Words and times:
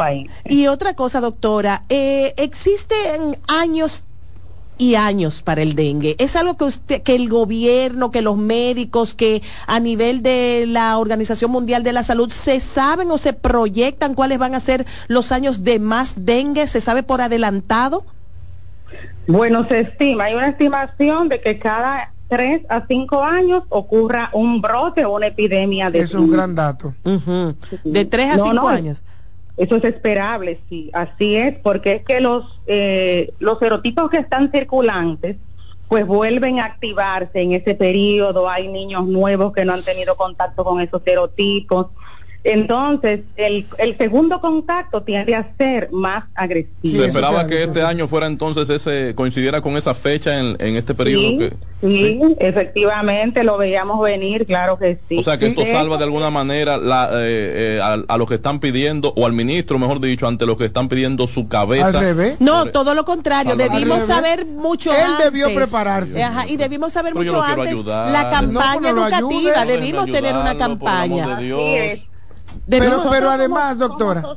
país. 0.00 0.30
Y 0.46 0.66
otra 0.66 0.94
cosa, 0.94 1.20
doctora, 1.20 1.84
eh, 1.90 2.32
existen 2.38 3.36
años 3.46 4.02
y 4.78 4.94
años 4.94 5.42
para 5.42 5.60
el 5.60 5.74
dengue. 5.74 6.16
Es 6.18 6.36
algo 6.36 6.56
que 6.56 6.64
usted, 6.64 7.02
que 7.02 7.14
el 7.14 7.28
gobierno, 7.28 8.10
que 8.10 8.22
los 8.22 8.38
médicos, 8.38 9.14
que 9.14 9.42
a 9.66 9.78
nivel 9.78 10.22
de 10.22 10.64
la 10.66 10.96
Organización 10.96 11.50
Mundial 11.50 11.82
de 11.82 11.92
la 11.92 12.02
Salud 12.02 12.30
se 12.30 12.60
saben 12.60 13.10
o 13.10 13.18
se 13.18 13.34
proyectan 13.34 14.14
cuáles 14.14 14.38
van 14.38 14.54
a 14.54 14.60
ser 14.60 14.86
los 15.06 15.32
años 15.32 15.64
de 15.64 15.78
más 15.78 16.24
dengue. 16.24 16.66
¿Se 16.66 16.80
sabe 16.80 17.02
por 17.02 17.20
adelantado? 17.20 18.04
Bueno, 19.26 19.68
se 19.68 19.80
estima, 19.80 20.24
hay 20.24 20.34
una 20.34 20.48
estimación 20.48 21.28
de 21.28 21.42
que 21.42 21.58
cada 21.58 22.14
tres 22.28 22.62
a 22.70 22.86
cinco 22.86 23.22
años 23.22 23.64
ocurra 23.68 24.30
un 24.32 24.62
brote 24.62 25.04
o 25.04 25.16
una 25.16 25.26
epidemia 25.26 25.90
de 25.90 25.98
Eso 25.98 26.16
es 26.16 26.24
un 26.24 26.30
gran 26.30 26.54
dato. 26.54 26.94
De 27.84 28.04
tres 28.06 28.30
a 28.34 28.38
cinco 28.38 28.66
años. 28.66 29.02
Eso 29.60 29.76
es 29.76 29.84
esperable, 29.84 30.58
sí, 30.70 30.90
así 30.94 31.36
es, 31.36 31.54
porque 31.58 31.96
es 31.96 32.02
que 32.02 32.22
los, 32.22 32.46
eh, 32.66 33.34
los 33.40 33.58
serotipos 33.58 34.08
que 34.08 34.16
están 34.16 34.50
circulantes, 34.50 35.36
pues 35.86 36.06
vuelven 36.06 36.60
a 36.60 36.64
activarse 36.64 37.42
en 37.42 37.52
ese 37.52 37.74
periodo, 37.74 38.48
hay 38.48 38.68
niños 38.68 39.06
nuevos 39.06 39.52
que 39.52 39.66
no 39.66 39.74
han 39.74 39.82
tenido 39.82 40.16
contacto 40.16 40.64
con 40.64 40.80
esos 40.80 41.02
serotipos, 41.04 41.88
entonces, 42.42 43.20
el, 43.36 43.66
el, 43.78 43.98
segundo 43.98 44.40
contacto 44.40 45.02
tiende 45.02 45.34
a 45.34 45.52
ser 45.58 45.90
más 45.92 46.24
agresivo. 46.34 46.96
¿Se 47.02 47.06
esperaba 47.06 47.46
que 47.46 47.62
este 47.62 47.82
año 47.82 48.08
fuera 48.08 48.26
entonces 48.26 48.70
ese, 48.70 49.14
coincidiera 49.14 49.60
con 49.60 49.76
esa 49.76 49.94
fecha 49.94 50.38
en, 50.38 50.56
en 50.58 50.76
este 50.76 50.94
periodo? 50.94 51.28
Sí, 51.28 51.38
que, 51.38 51.48
sí, 51.82 52.18
sí, 52.20 52.36
efectivamente, 52.38 53.44
lo 53.44 53.58
veíamos 53.58 54.00
venir, 54.02 54.46
claro 54.46 54.78
que 54.78 54.98
sí. 55.08 55.18
O 55.18 55.22
sea, 55.22 55.36
que 55.36 55.48
esto 55.48 55.66
salva 55.66 55.98
de 55.98 56.04
alguna 56.04 56.30
manera 56.30 56.78
la, 56.78 57.10
eh, 57.12 57.76
eh, 57.76 57.80
a, 57.82 58.02
a, 58.08 58.16
los 58.16 58.26
que 58.26 58.36
están 58.36 58.58
pidiendo, 58.58 59.12
o 59.16 59.26
al 59.26 59.32
ministro, 59.32 59.78
mejor 59.78 60.00
dicho, 60.00 60.26
ante 60.26 60.46
los 60.46 60.56
que 60.56 60.64
están 60.64 60.88
pidiendo 60.88 61.26
su 61.26 61.48
cabeza. 61.48 61.88
¿Al 61.88 62.00
revés? 62.00 62.36
No, 62.40 62.66
todo 62.66 62.94
lo 62.94 63.04
contrario, 63.04 63.54
debimos 63.56 64.04
saber 64.04 64.46
mucho 64.46 64.92
Él 64.92 65.02
antes. 65.02 65.24
debió 65.26 65.54
prepararse. 65.54 66.22
Ajá, 66.22 66.46
y 66.48 66.56
debimos 66.56 66.92
saber 66.92 67.12
Pero 67.14 67.32
mucho 67.34 67.42
antes 67.42 67.68
ayudar. 67.68 68.10
la 68.12 68.30
campaña 68.30 68.92
No, 68.92 69.06
educativa, 69.08 69.64
debimos 69.66 70.06
tener 70.06 70.34
una 70.36 70.50
ayudarlo, 70.50 70.78
por 70.78 70.88
el 70.88 70.94
amor 70.94 71.18
campaña. 71.18 71.36
de 71.36 71.44
Dios. 71.44 71.60
Así 71.60 71.76
es. 71.76 72.09
Pero, 72.70 73.02
pero 73.10 73.30
además, 73.30 73.76
doctora. 73.78 74.36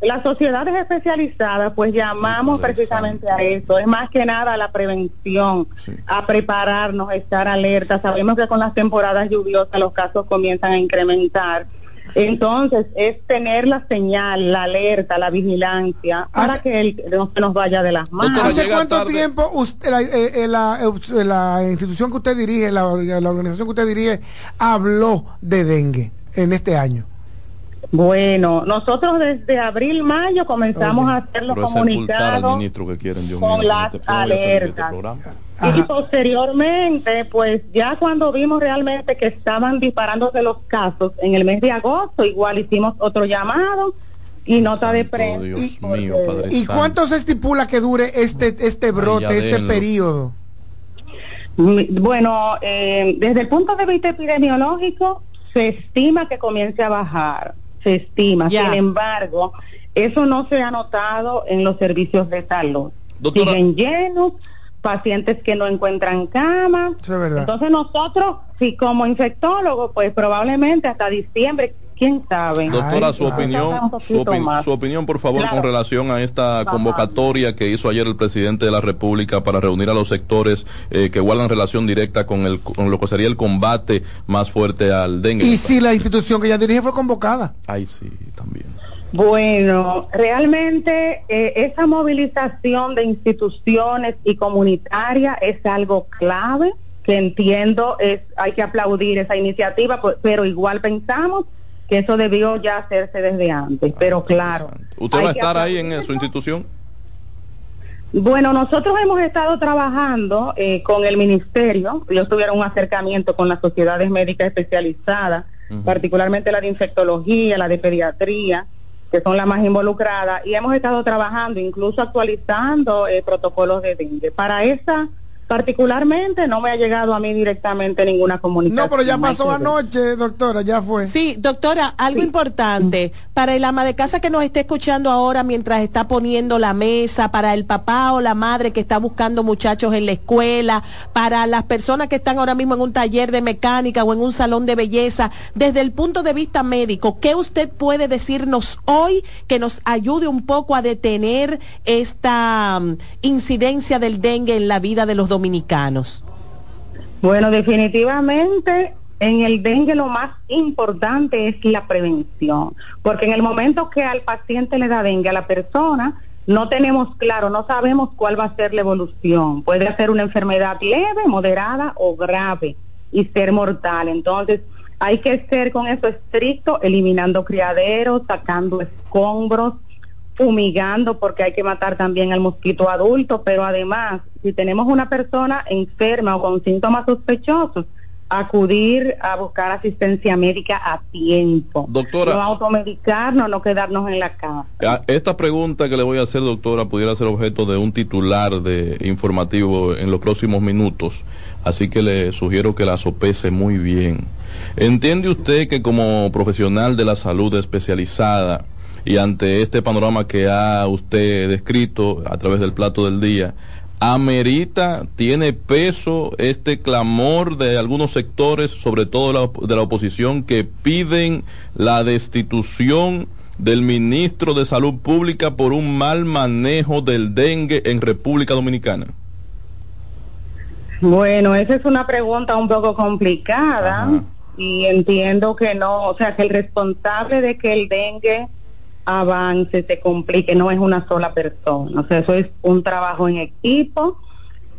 Las 0.00 0.22
sociedades 0.22 0.74
especializadas, 0.74 1.72
pues 1.74 1.92
llamamos 1.94 2.60
precisamente 2.60 3.30
a 3.30 3.36
eso. 3.36 3.78
Es 3.78 3.86
más 3.86 4.10
que 4.10 4.26
nada 4.26 4.52
a 4.54 4.56
la 4.58 4.70
prevención, 4.70 5.66
Sí. 5.76 5.92
a 6.06 6.26
prepararnos, 6.26 7.08
a 7.08 7.14
estar 7.14 7.48
alerta. 7.48 8.02
Sabemos 8.02 8.36
que 8.36 8.46
con 8.46 8.58
las 8.58 8.74
temporadas 8.74 9.30
lluviosas 9.30 9.78
los 9.80 9.92
casos 9.92 10.26
comienzan 10.26 10.72
a 10.72 10.78
incrementar. 10.78 11.66
Entonces, 12.14 12.86
es 12.94 13.26
tener 13.26 13.66
la 13.66 13.86
señal, 13.88 14.52
la 14.52 14.64
alerta, 14.64 15.16
la 15.18 15.30
vigilancia, 15.30 16.28
para 16.32 16.54
Hace- 16.54 16.62
que 16.62 16.80
el- 16.80 17.04
no 17.10 17.30
se 17.34 17.40
nos 17.40 17.54
vaya 17.54 17.82
de 17.82 17.90
las 17.92 18.12
manos. 18.12 18.34
Doctora, 18.42 18.62
¿Hace 18.62 18.68
cuánto 18.70 18.96
tarde. 18.98 19.12
tiempo 19.12 19.50
usted, 19.54 19.90
la, 19.90 20.02
eh, 20.02 20.44
eh, 20.44 20.46
la, 20.48 20.78
eh, 20.82 21.24
la 21.24 21.62
institución 21.68 22.10
que 22.10 22.18
usted 22.18 22.36
dirige, 22.36 22.70
la, 22.70 22.82
la 22.94 23.30
organización 23.30 23.66
que 23.66 23.70
usted 23.70 23.86
dirige, 23.86 24.20
habló 24.58 25.24
de 25.40 25.64
dengue 25.64 26.12
en 26.34 26.52
este 26.52 26.76
año? 26.76 27.06
Bueno, 27.92 28.64
nosotros 28.66 29.18
desde 29.18 29.58
abril, 29.58 30.02
mayo 30.02 30.44
comenzamos 30.46 31.04
Oye, 31.04 31.12
a 31.14 31.16
hacer 31.18 31.42
los 31.44 31.56
comunicados 31.56 32.56
ministro 32.56 32.86
que 32.86 32.98
quieren, 32.98 33.28
Dios 33.28 33.40
con 33.40 33.66
las 33.66 33.86
este- 33.86 33.98
este 33.98 34.10
alertas. 34.12 34.92
Y 35.62 35.66
Ajá. 35.66 35.86
posteriormente, 35.86 37.24
pues 37.26 37.62
ya 37.72 37.96
cuando 37.96 38.32
vimos 38.32 38.60
realmente 38.60 39.16
que 39.16 39.26
estaban 39.26 39.78
disparándose 39.78 40.42
los 40.42 40.58
casos 40.66 41.12
en 41.22 41.34
el 41.34 41.44
mes 41.44 41.60
de 41.60 41.70
agosto, 41.70 42.24
igual 42.24 42.58
hicimos 42.58 42.94
otro 42.98 43.24
llamado 43.24 43.94
y 44.44 44.60
nota 44.60 44.90
de 44.92 45.04
prensa. 45.04 45.44
Dios 45.44 45.60
Y- 45.80 45.86
mío, 45.86 46.16
Padre 46.26 46.48
¿Y 46.50 46.64
Santo. 46.64 46.74
cuánto 46.74 47.06
se 47.06 47.16
estipula 47.16 47.68
que 47.68 47.78
dure 47.80 48.10
este, 48.20 48.56
este 48.66 48.90
brote, 48.90 49.38
este 49.38 49.60
periodo? 49.60 50.32
Bueno, 51.56 52.54
eh, 52.60 53.14
desde 53.18 53.42
el 53.42 53.48
punto 53.48 53.76
de 53.76 53.86
vista 53.86 54.08
epidemiológico, 54.08 55.22
se 55.52 55.68
estima 55.68 56.28
que 56.28 56.36
comience 56.36 56.82
a 56.82 56.88
bajar, 56.88 57.54
se 57.84 57.94
estima. 57.96 58.48
Ya. 58.48 58.64
Sin 58.64 58.74
embargo, 58.74 59.52
eso 59.94 60.26
no 60.26 60.48
se 60.48 60.60
ha 60.60 60.70
notado 60.72 61.44
en 61.46 61.62
los 61.62 61.76
servicios 61.78 62.28
de 62.30 62.44
salud. 62.46 62.90
Doctora- 63.20 63.52
Siguen 63.52 63.76
llenos, 63.76 64.32
pacientes 64.80 65.42
que 65.42 65.54
no 65.54 65.66
encuentran 65.66 66.26
cama. 66.26 66.96
Es. 67.00 67.40
Entonces 67.40 67.70
nosotros, 67.70 68.36
si 68.58 68.76
como 68.76 69.06
infectólogos, 69.06 69.92
pues 69.94 70.12
probablemente 70.12 70.88
hasta 70.88 71.08
diciembre, 71.08 71.76
quién 71.96 72.22
sabe. 72.28 72.68
Doctora, 72.70 73.08
Ay, 73.08 73.14
su 73.14 73.24
ay. 73.26 73.32
opinión, 73.32 73.80
su, 74.00 74.14
poquito 74.14 74.32
opi- 74.32 74.40
más. 74.40 74.64
su 74.64 74.72
opinión, 74.72 75.06
por 75.06 75.18
favor, 75.18 75.40
Claro. 75.42 75.56
con 75.56 75.64
relación 75.64 76.10
a 76.10 76.22
esta 76.22 76.64
convocatoria 76.70 77.54
que 77.56 77.68
hizo 77.70 77.88
ayer 77.88 78.06
el 78.06 78.16
presidente 78.16 78.64
de 78.64 78.70
la 78.70 78.80
República 78.80 79.42
para 79.42 79.60
reunir 79.60 79.88
a 79.90 79.94
los 79.94 80.08
sectores 80.08 80.66
eh, 80.90 81.10
que 81.10 81.20
guardan 81.20 81.48
relación 81.48 81.86
directa 81.86 82.26
con, 82.26 82.46
el, 82.46 82.60
con 82.60 82.90
lo 82.90 82.98
que 83.00 83.06
sería 83.06 83.26
el 83.26 83.36
combate 83.36 84.02
más 84.26 84.50
fuerte 84.50 84.92
al 84.92 85.22
dengue. 85.22 85.44
Y 85.46 85.56
si 85.56 85.80
la 85.80 85.94
institución 85.94 86.40
que 86.40 86.48
ella 86.48 86.58
dirige 86.58 86.82
fue 86.82 86.92
convocada. 86.92 87.54
Ay, 87.66 87.86
sí, 87.86 88.10
también. 88.34 88.66
Bueno, 89.12 90.08
realmente 90.12 91.22
eh, 91.28 91.52
esa 91.54 91.86
movilización 91.86 92.96
de 92.96 93.04
instituciones 93.04 94.16
y 94.24 94.34
comunitaria 94.34 95.34
es 95.34 95.64
algo 95.64 96.08
clave 96.08 96.72
que 97.04 97.16
entiendo 97.18 97.96
es 98.00 98.22
hay 98.36 98.52
que 98.52 98.62
aplaudir 98.62 99.18
esa 99.18 99.36
iniciativa, 99.36 100.00
pues, 100.00 100.16
pero 100.20 100.44
igual 100.46 100.80
pensamos 100.80 101.44
que 101.88 101.98
eso 101.98 102.16
debió 102.16 102.56
ya 102.56 102.78
hacerse 102.78 103.20
desde 103.20 103.50
antes. 103.50 103.92
Pero 103.98 104.24
claro, 104.24 104.70
¿Usted 104.96 105.18
va 105.18 105.28
a 105.28 105.32
estar 105.32 105.56
ahí 105.56 105.76
en 105.76 106.02
su 106.02 106.12
institución? 106.12 106.66
Bueno, 108.12 108.52
nosotros 108.52 108.94
hemos 109.02 109.20
estado 109.20 109.58
trabajando 109.58 110.54
eh, 110.56 110.84
con 110.84 111.04
el 111.04 111.16
ministerio. 111.16 112.06
Ellos 112.08 112.28
tuvieron 112.28 112.58
un 112.58 112.64
acercamiento 112.64 113.34
con 113.34 113.48
las 113.48 113.60
sociedades 113.60 114.08
médicas 114.08 114.46
especializadas, 114.46 115.46
particularmente 115.84 116.52
la 116.52 116.60
de 116.60 116.68
infectología, 116.68 117.58
la 117.58 117.66
de 117.66 117.78
pediatría, 117.78 118.68
que 119.10 119.20
son 119.20 119.36
las 119.36 119.46
más 119.46 119.64
involucradas, 119.64 120.42
y 120.46 120.54
hemos 120.54 120.72
estado 120.74 121.02
trabajando, 121.02 121.58
incluso 121.58 122.02
actualizando 122.02 123.08
eh, 123.08 123.24
protocolos 123.26 123.82
de 123.82 123.96
dengue. 123.96 124.30
Para 124.30 124.62
esa, 124.62 125.08
particularmente, 125.46 126.48
no 126.48 126.60
me 126.60 126.70
ha 126.70 126.76
llegado 126.76 127.14
a 127.14 127.20
mí 127.20 127.32
directamente 127.32 128.04
ninguna 128.04 128.38
comunicación. 128.38 128.84
No, 128.84 128.90
pero 128.90 129.02
ya 129.02 129.18
pasó 129.18 129.50
anoche, 129.50 130.16
doctora, 130.16 130.62
ya 130.62 130.80
fue. 130.82 131.08
Sí, 131.08 131.36
doctora, 131.38 131.94
algo 131.96 132.22
importante 132.22 133.12
para 133.34 133.54
el 133.54 133.64
ama 133.64 133.84
de 133.84 133.94
casa 133.94 134.20
que 134.20 134.30
nos 134.30 134.42
esté 134.42 134.60
escuchando 134.60 135.10
ahora 135.10 135.42
mientras 135.42 135.82
está 135.82 136.08
poniendo 136.08 136.58
la 136.58 136.74
mesa, 136.74 137.30
para 137.30 137.54
el 137.54 137.66
papá 137.66 138.12
o 138.12 138.20
la 138.20 138.34
madre 138.34 138.72
que 138.72 138.80
está 138.80 138.98
buscando 138.98 139.42
muchachos 139.42 139.94
en 139.94 140.06
la 140.06 140.12
escuela, 140.12 140.82
para 141.12 141.46
las 141.46 141.64
personas 141.64 142.08
que 142.08 142.16
están 142.16 142.38
ahora 142.38 142.54
mismo 142.54 142.74
en 142.74 142.80
un 142.80 142.92
taller 142.92 143.30
de 143.30 143.42
mecánica 143.42 144.04
o 144.04 144.12
en 144.12 144.20
un 144.20 144.32
salón 144.32 144.66
de 144.66 144.74
belleza, 144.74 145.30
desde 145.54 145.80
el 145.80 145.92
punto 145.92 146.22
de 146.22 146.32
vista 146.32 146.62
médico, 146.62 147.18
¿qué 147.20 147.34
usted 147.34 147.68
puede 147.68 148.08
decirnos 148.08 148.78
hoy 148.86 149.24
que 149.46 149.58
nos 149.58 149.80
ayude 149.84 150.26
un 150.26 150.46
poco 150.46 150.74
a 150.74 150.82
detener 150.82 151.60
esta 151.84 152.80
mm, 152.80 152.96
incidencia 153.22 153.98
del 153.98 154.20
dengue 154.20 154.56
en 154.56 154.68
la 154.68 154.78
vida 154.78 155.06
de 155.06 155.14
los 155.14 155.28
dominicanos? 155.28 155.43
Bueno, 157.22 157.50
definitivamente 157.50 158.94
en 159.20 159.40
el 159.40 159.62
dengue 159.62 159.94
lo 159.94 160.08
más 160.08 160.32
importante 160.48 161.48
es 161.48 161.64
la 161.64 161.86
prevención, 161.86 162.74
porque 163.02 163.26
en 163.26 163.32
el 163.32 163.42
momento 163.42 163.88
que 163.88 164.02
al 164.02 164.20
paciente 164.20 164.78
le 164.78 164.88
da 164.88 165.02
dengue 165.02 165.30
a 165.30 165.32
la 165.32 165.46
persona, 165.46 166.20
no 166.46 166.68
tenemos 166.68 167.16
claro, 167.16 167.48
no 167.48 167.66
sabemos 167.66 168.10
cuál 168.16 168.38
va 168.38 168.44
a 168.44 168.56
ser 168.56 168.74
la 168.74 168.82
evolución. 168.82 169.62
Puede 169.62 169.94
ser 169.96 170.10
una 170.10 170.22
enfermedad 170.22 170.76
leve, 170.82 171.26
moderada 171.26 171.94
o 171.96 172.16
grave 172.16 172.76
y 173.10 173.24
ser 173.26 173.52
mortal. 173.52 174.08
Entonces, 174.08 174.60
hay 174.98 175.18
que 175.18 175.46
ser 175.48 175.72
con 175.72 175.86
eso 175.86 176.06
estricto, 176.06 176.80
eliminando 176.82 177.44
criaderos, 177.44 178.22
sacando 178.26 178.80
escombros, 178.82 179.74
fumigando 180.34 181.18
porque 181.18 181.42
hay 181.44 181.52
que 181.52 181.62
matar 181.62 181.96
también 181.96 182.32
al 182.32 182.40
mosquito 182.40 182.90
adulto, 182.90 183.42
pero 183.42 183.64
además, 183.64 184.22
si 184.42 184.52
tenemos 184.52 184.86
una 184.86 185.08
persona 185.08 185.64
enferma 185.68 186.36
o 186.36 186.40
con 186.40 186.62
síntomas 186.62 187.06
sospechosos, 187.06 187.86
acudir 188.28 189.16
a 189.20 189.36
buscar 189.36 189.70
asistencia 189.70 190.36
médica 190.36 190.80
a 190.82 191.02
tiempo. 191.12 191.86
Doctora. 191.88 192.34
No 192.34 192.42
automedicarnos, 192.42 193.48
no 193.48 193.62
quedarnos 193.62 194.10
en 194.10 194.18
la 194.18 194.36
casa. 194.36 194.66
Ah, 194.84 195.02
Esta 195.06 195.36
pregunta 195.36 195.88
que 195.88 195.96
le 195.96 196.02
voy 196.02 196.18
a 196.18 196.22
hacer, 196.22 196.40
doctora, 196.40 196.86
pudiera 196.86 197.14
ser 197.16 197.26
objeto 197.26 197.66
de 197.66 197.76
un 197.76 197.92
titular 197.92 198.62
de 198.62 198.96
informativo 199.00 199.94
en 199.94 200.10
los 200.10 200.20
próximos 200.20 200.62
minutos, 200.62 201.22
así 201.64 201.88
que 201.88 202.02
le 202.02 202.32
sugiero 202.32 202.74
que 202.74 202.84
la 202.84 202.96
sopese 202.96 203.50
muy 203.50 203.78
bien. 203.78 204.26
¿Entiende 204.76 205.28
usted 205.28 205.68
que 205.68 205.82
como 205.82 206.30
profesional 206.32 206.96
de 206.96 207.04
la 207.04 207.16
salud 207.16 207.54
especializada 207.54 208.64
y 209.04 209.18
ante 209.18 209.62
este 209.62 209.82
panorama 209.82 210.26
que 210.26 210.48
ha 210.48 210.86
usted 210.86 211.48
descrito 211.48 212.22
a 212.26 212.38
través 212.38 212.60
del 212.60 212.72
plato 212.72 213.04
del 213.04 213.20
día, 213.20 213.54
amerita, 214.00 215.06
tiene 215.16 215.52
peso 215.52 216.32
este 216.38 216.80
clamor 216.80 217.56
de 217.56 217.78
algunos 217.78 218.12
sectores, 218.12 218.70
sobre 218.70 219.06
todo 219.06 219.32
la 219.32 219.66
de 219.66 219.76
la 219.76 219.82
oposición, 219.82 220.42
que 220.42 220.64
piden 220.64 221.44
la 221.74 222.04
destitución 222.04 223.28
del 223.58 223.82
ministro 223.82 224.54
de 224.54 224.66
Salud 224.66 224.94
Pública 225.00 225.56
por 225.56 225.72
un 225.72 225.96
mal 225.96 226.24
manejo 226.24 227.00
del 227.02 227.34
dengue 227.34 227.82
en 227.86 228.00
República 228.00 228.54
Dominicana? 228.54 229.06
Bueno, 231.00 231.54
esa 231.54 231.76
es 231.76 231.84
una 231.84 232.06
pregunta 232.06 232.56
un 232.56 232.68
poco 232.68 232.94
complicada 232.94 234.22
y 234.56 234.86
entiendo 234.86 235.54
que 235.56 235.74
no, 235.74 236.04
o 236.04 236.16
sea, 236.16 236.34
que 236.36 236.42
el 236.42 236.48
responsable 236.48 237.40
de 237.40 237.58
que 237.58 237.72
el 237.72 237.88
dengue 237.88 238.48
avance, 239.04 239.84
se 239.86 240.00
complique, 240.00 240.54
no 240.54 240.70
es 240.70 240.78
una 240.78 241.06
sola 241.08 241.34
persona, 241.34 242.00
o 242.00 242.06
sea, 242.06 242.18
eso 242.18 242.34
es 242.34 242.46
un 242.62 242.82
trabajo 242.82 243.28
en 243.28 243.38
equipo. 243.38 244.18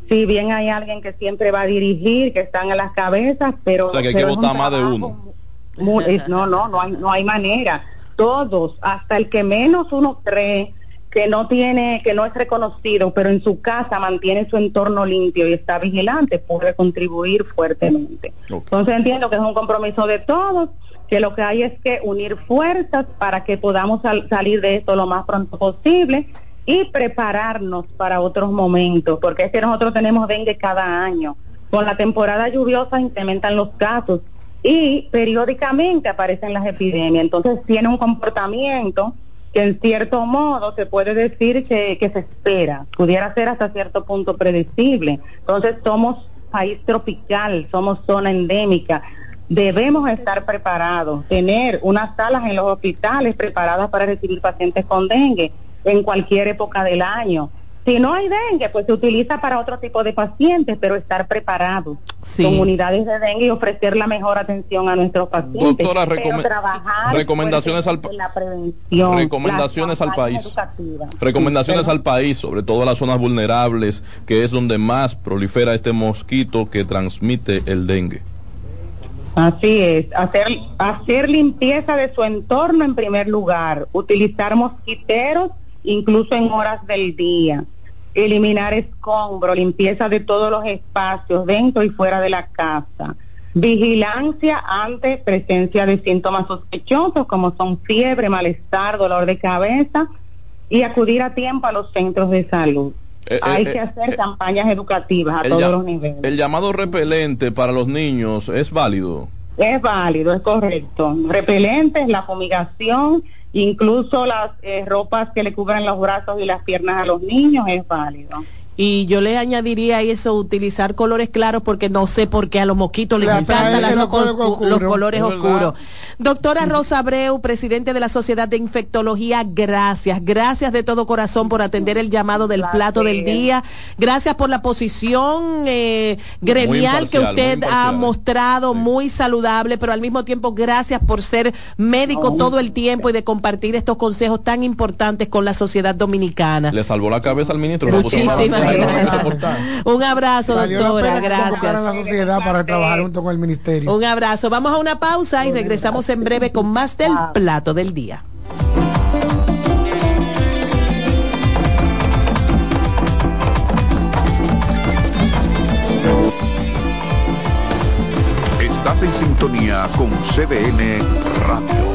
Si 0.10 0.25
bien 0.25 0.51
hay 0.51 0.69
alguien 0.69 1.01
que 1.01 1.13
siempre 1.13 1.51
va 1.51 1.62
a 1.62 1.66
dirigir, 1.66 2.31
que 2.31 2.42
están 2.42 2.69
en 2.69 2.77
las 2.77 2.92
cabezas, 2.92 3.56
pero... 3.63 3.88
O 3.88 3.92
sea, 3.92 4.01
que 4.01 4.10
hay 4.10 4.13
que 4.13 4.25
votar 4.25 4.56
más 4.56 4.72
de 4.72 4.83
uno. 4.83 5.33
no, 5.77 6.48
no, 6.48 6.68
no 6.68 6.81
hay, 6.81 6.92
no 6.92 7.12
hay 7.12 7.24
manera. 7.24 7.83
Todos, 8.16 8.77
hasta 8.81 9.18
el 9.18 9.30
que 9.30 9.44
menos 9.44 9.92
uno 9.92 10.22
cree, 10.24 10.75
que 11.16 11.27
no 11.27 11.48
tiene, 11.48 12.01
que 12.04 12.13
no 12.13 12.25
es 12.25 12.33
reconocido, 12.33 13.13
pero 13.13 13.30
en 13.30 13.42
su 13.42 13.62
casa 13.62 14.00
mantiene 14.00 14.50
su 14.50 14.57
entorno 14.57 15.06
limpio 15.06 15.48
y 15.48 15.54
está 15.54 15.80
vigilante, 15.80 16.39
puede 16.39 16.75
contribuir 16.75 17.45
fuertemente. 17.56 18.33
Entonces 18.50 18.95
entiendo 18.95 19.30
que 19.30 19.38
es 19.38 19.42
un 19.42 19.54
compromiso 19.54 20.06
de 20.07 20.19
todos, 20.19 20.72
que 21.07 21.19
lo 21.19 21.36
que 21.36 21.42
hay 21.42 21.63
es 21.63 21.74
que 21.84 22.00
unir 22.04 22.38
fuerzas 22.48 23.06
para 23.18 23.44
que 23.44 23.57
podamos 23.57 24.02
salir 24.30 24.62
de 24.62 24.75
esto 24.75 24.96
lo 24.96 25.06
más 25.07 25.25
pronto 25.25 25.57
posible 25.57 26.28
y 26.66 26.86
prepararnos 26.86 27.86
para 27.98 28.22
otros 28.22 28.52
momentos, 28.52 29.19
porque 29.22 29.44
es 29.44 29.52
que 29.52 29.62
nosotros 29.62 29.94
tenemos 29.94 30.28
dengue 30.28 30.57
cada 30.57 31.04
año. 31.04 31.38
Con 31.69 31.86
la 31.86 31.96
temporada 31.98 32.48
lluviosa 32.48 33.00
incrementan 33.00 33.56
los 33.56 33.69
casos 33.78 34.22
y 34.63 35.10
periódicamente 35.12 36.10
aparecen 36.10 36.54
las 36.54 36.66
epidemias, 36.66 37.24
entonces 37.24 37.60
tiene 37.68 37.88
un 37.88 37.98
comportamiento 37.98 39.13
que 39.54 39.63
en 39.63 39.80
cierto 39.80 40.25
modo 40.25 40.74
se 40.75 40.86
puede 40.86 41.13
decir 41.13 41.66
que, 41.66 41.98
se 42.00 42.19
espera, 42.19 42.88
pudiera 42.98 43.34
ser 43.34 43.48
hasta 43.48 43.72
cierto 43.72 44.04
punto 44.04 44.36
predecible. 44.36 45.22
Entonces 45.40 45.75
somos 45.81 46.36
país 46.51 46.80
tropical, 46.86 47.68
somos 47.72 48.00
zona 48.06 48.31
endémica, 48.31 49.01
debemos 49.50 50.09
estar 50.09 50.45
preparados, 50.45 51.27
tener 51.27 51.80
unas 51.83 52.15
salas 52.15 52.44
en 52.45 52.56
los 52.56 52.65
hospitales 52.65 53.36
preparadas 53.36 53.89
para 53.89 54.06
recibir 54.06 54.42
pacientes 54.42 54.86
con 54.86 55.07
dengue 55.07 55.51
en 55.83 56.03
cualquier 56.03 56.47
época 56.47 56.83
del 56.83 57.01
año. 57.01 57.50
Si 57.86 58.00
no 58.00 58.13
hay 58.13 58.27
dengue, 58.27 58.69
pues 58.69 58.88
se 58.88 58.94
utiliza 58.94 59.39
para 59.39 59.59
otro 59.59 59.77
tipo 59.77 60.03
de 60.03 60.12
pacientes, 60.12 60.75
pero 60.81 60.95
estar 60.95 61.27
preparados 61.27 62.00
con 62.36 62.59
unidades 62.59 63.06
de 63.06 63.19
dengue 63.19 63.45
y 63.45 63.50
ofrecer 63.51 63.95
la 63.95 64.07
mejor 64.07 64.39
atención 64.39 64.89
a 64.89 64.95
nuestros 64.95 65.30
pacientes. 65.30 65.86
Doctora, 65.86 66.06
recomendaciones 67.13 67.86
al 67.86 68.01
la 68.12 68.33
prevención, 68.33 69.15
recomendaciones 69.15 70.01
al 70.01 70.15
país. 70.15 70.51
Recomendaciones 71.19 71.88
al 71.88 72.01
país, 72.01 72.39
sobre 72.39 72.63
todo 72.63 72.81
a 72.81 72.86
las 72.86 72.98
zonas 72.98 73.19
vulnerables, 73.19 74.01
que 74.25 74.44
es 74.44 74.50
donde 74.50 74.80
más 74.80 75.15
prolifera 75.15 75.75
este 75.75 75.91
mosquito 75.91 76.71
que 76.71 76.86
transmite 76.86 77.62
el 77.68 77.86
dengue. 77.86 78.24
Así 79.36 79.82
es, 79.82 80.08
hacer, 80.16 81.30
limpieza 81.30 81.98
de 81.98 82.14
su 82.14 82.24
entorno 82.24 82.86
en 82.86 82.96
primer 82.96 83.28
lugar, 83.28 83.88
utilizar 83.92 84.56
mosquiteros 84.56 85.52
incluso 85.84 86.36
en 86.36 86.52
horas 86.52 86.86
del 86.88 87.16
día 87.16 87.66
eliminar 88.16 88.74
escombro, 88.74 89.54
limpieza 89.54 90.08
de 90.08 90.22
todos 90.22 90.50
los 90.50 90.66
espacios 90.66 91.46
dentro 91.46 91.84
y 91.84 91.90
fuera 91.90 92.22
de 92.22 92.30
la 92.30 92.48
casa, 92.48 93.18
vigilancia 93.54 94.64
ante 94.66 95.18
presencia 95.18 95.86
de 95.86 96.02
síntomas 96.02 96.48
sospechosos 96.48 97.28
como 97.28 97.56
son 97.58 97.82
fiebre, 97.82 98.30
malestar, 98.30 98.98
dolor 98.98 99.26
de 99.26 99.38
cabeza 99.38 100.08
y 100.70 100.84
acudir 100.84 101.22
a 101.22 101.36
tiempo 101.36 101.68
a 101.68 101.74
los 101.74 101.92
centros 101.92 102.30
de 102.32 102.50
salud. 102.50 102.94
Eh, 103.27 103.36
eh, 103.36 103.39
Hay 103.42 103.63
que 103.63 103.74
eh, 103.74 103.80
hacer 103.80 104.16
campañas 104.16 104.68
educativas 104.69 105.39
a 105.39 105.50
todos 105.50 105.72
los 105.72 105.83
niveles. 105.83 106.19
¿El 106.24 106.38
llamado 106.38 106.72
repelente 106.72 107.51
para 107.51 107.72
los 107.72 107.88
niños 107.88 108.50
es 108.50 108.72
válido? 108.72 109.30
Es 109.57 109.81
válido, 109.81 110.33
es 110.33 110.42
correcto. 110.42 111.16
Repelente 111.27 112.01
es 112.01 112.07
la 112.07 112.24
fumigación 112.24 113.24
Incluso 113.56 114.25
las 114.25 114.51
eh, 114.63 114.83
ropas 114.86 115.30
que 115.33 115.42
le 115.42 115.54
cubran 115.54 115.86
los 115.86 115.98
brazos 115.98 116.42
y 116.42 116.45
las 116.45 116.62
piernas 116.63 117.01
a 117.01 117.06
los 117.06 117.22
niños 117.22 117.66
es 117.69 117.88
válido. 117.88 118.44
Y 118.77 119.06
yo 119.06 119.22
le 119.22 119.38
añadiría 119.38 120.01
eso, 120.01 120.33
utilizar 120.33 120.95
colores 120.95 121.30
claros, 121.30 121.62
porque 121.63 121.89
no 121.89 122.07
sé 122.07 122.27
por 122.27 122.50
qué 122.50 122.60
a 122.60 122.66
los 122.66 122.75
mosquitos 122.75 123.19
les 123.19 123.30
encantan 123.30 123.95
los, 123.95 124.07
colores 124.07 125.22
oscuros. 125.22 125.75
Doctora 126.19 126.66
Rosa 126.66 127.00
Abreu, 127.00 127.39
presidente 127.39 127.94
de 127.94 128.00
la 128.00 128.10
Sociedad 128.10 128.48
de 128.48 128.57
Infectología, 128.57 129.44
gracias. 129.45 130.19
Gracias 130.24 130.74
de 130.74 130.83
todo 130.83 131.07
corazón 131.07 131.48
por 131.48 131.62
atender 131.62 131.98
el 131.98 132.10
llamado 132.10 132.48
del 132.48 132.63
plato 132.72 133.04
del 133.04 133.24
día. 133.24 133.63
Gracias 133.98 134.36
por 134.36 134.50
la 134.50 134.62
posición 134.62 135.63
eh, 135.68 136.18
gremial 136.42 137.10
que 137.10 137.19
usted 137.19 137.63
ha 137.69 137.92
mostrado, 137.94 138.74
muy 138.74 139.10
saludable, 139.10 139.77
pero 139.77 139.94
al 139.94 140.01
mismo 140.01 140.25
tiempo 140.25 140.54
gracias 140.54 141.01
por 141.06 141.22
ser 141.22 141.54
médico 141.77 142.33
todo 142.36 142.60
el 142.60 142.72
tiempo 142.72 143.10
y 143.10 143.13
de 143.13 143.24
compartir 143.24 143.75
estos 143.75 143.98
consejos 143.98 144.44
tan 144.44 144.63
importantes 144.63 145.30
con 145.30 145.45
la 145.45 145.54
sociedad 145.54 145.95
dominicana. 145.95 146.72
Le 146.72 146.83
salvó 146.83 147.10
la 147.10 147.22
cabeza 147.22 147.54
al 147.54 147.60
ministro. 147.60 147.89
Muchísimas 147.89 148.64
un 149.85 150.03
abrazo, 150.03 150.56
doctora. 150.56 151.19
Gracias. 151.19 151.62
la 151.63 151.94
sociedad 151.94 152.39
para 152.39 152.65
trabajar 152.65 153.01
junto 153.01 153.23
con 153.23 153.31
el 153.31 153.38
ministerio. 153.38 153.94
Un 153.94 154.03
abrazo. 154.03 154.50
Vamos 154.50 154.73
a 154.73 154.77
una 154.77 155.00
pausa 155.00 155.45
y 155.45 155.51
regresamos 155.51 156.09
en 156.09 156.23
breve 156.23 156.51
con 156.51 156.67
más 156.67 156.97
del 156.97 157.13
plato 157.33 157.73
del 157.73 157.94
día. 157.94 158.23
Estás 168.59 169.01
en 169.01 169.13
sintonía 169.13 169.89
con 169.97 170.09
CDN 170.09 171.00
Radio. 171.47 171.94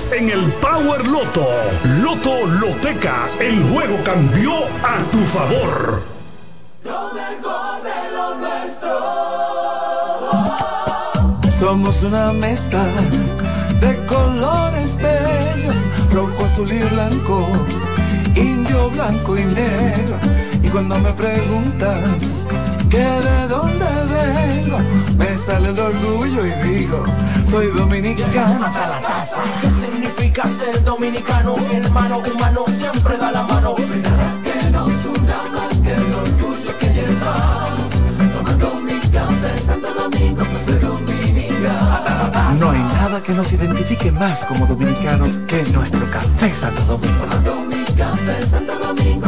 en 0.11 0.29
el 0.29 0.51
Power 0.53 1.05
Loto. 1.05 1.47
Loto 2.01 2.45
Loteca, 2.45 3.29
el 3.39 3.61
juego 3.63 3.97
cambió 4.03 4.65
a 4.83 5.03
tu 5.11 5.19
favor. 5.19 6.03
Lo 6.83 7.13
mejor 7.13 7.83
de 7.83 7.91
nuestro. 8.39 8.91
Somos 11.59 12.01
una 12.03 12.33
mezcla 12.33 12.83
de 13.79 14.05
colores 14.07 14.97
bellos, 14.97 15.77
rojo, 16.13 16.45
azul 16.45 16.71
y 16.71 16.79
blanco, 16.79 17.47
indio, 18.35 18.89
blanco 18.89 19.37
y 19.37 19.43
negro. 19.43 20.15
Y 20.63 20.69
cuando 20.69 20.97
me 20.99 21.11
preguntan 21.13 22.17
que 22.89 22.97
de 22.97 23.47
vengo, 24.25 24.79
me 25.17 25.37
sale 25.37 25.69
el 25.69 25.79
orgullo 25.79 26.45
y 26.45 26.51
digo, 26.67 27.03
soy 27.49 27.67
dominicano 27.67 28.65
hasta 28.65 28.87
la 28.87 29.01
casa. 29.01 29.41
¿Qué 29.61 29.69
significa 29.69 30.47
ser 30.47 30.83
dominicano? 30.83 31.55
Hermano 31.71 32.19
humano 32.19 32.65
siempre 32.67 33.17
da 33.17 33.31
la 33.31 33.43
mano. 33.43 33.75
que 33.75 34.71
nos 34.71 35.05
una 35.05 35.37
más 35.53 35.77
que 35.83 35.93
el 35.93 36.13
orgullo 36.13 36.77
que 36.79 36.87
llevamos. 36.93 37.89
Tomando 38.35 38.75
mi 38.83 38.99
café 39.11 39.59
Santo 39.65 39.93
Domingo, 39.93 40.43
pues 40.43 40.65
soy 40.65 40.79
dominicano. 40.79 42.31
No 42.59 42.71
hay 42.71 42.79
nada 42.79 43.23
que 43.23 43.33
nos 43.33 43.51
identifique 43.51 44.11
más 44.11 44.45
como 44.45 44.65
dominicanos 44.65 45.39
que 45.47 45.63
nuestro 45.71 46.05
café 46.11 46.53
Santo 46.53 46.81
Domingo. 46.83 47.25
Tomando 47.25 47.55
mi 47.65 47.83
café 47.95 48.41
Santo 48.45 48.73
Domingo, 48.79 49.27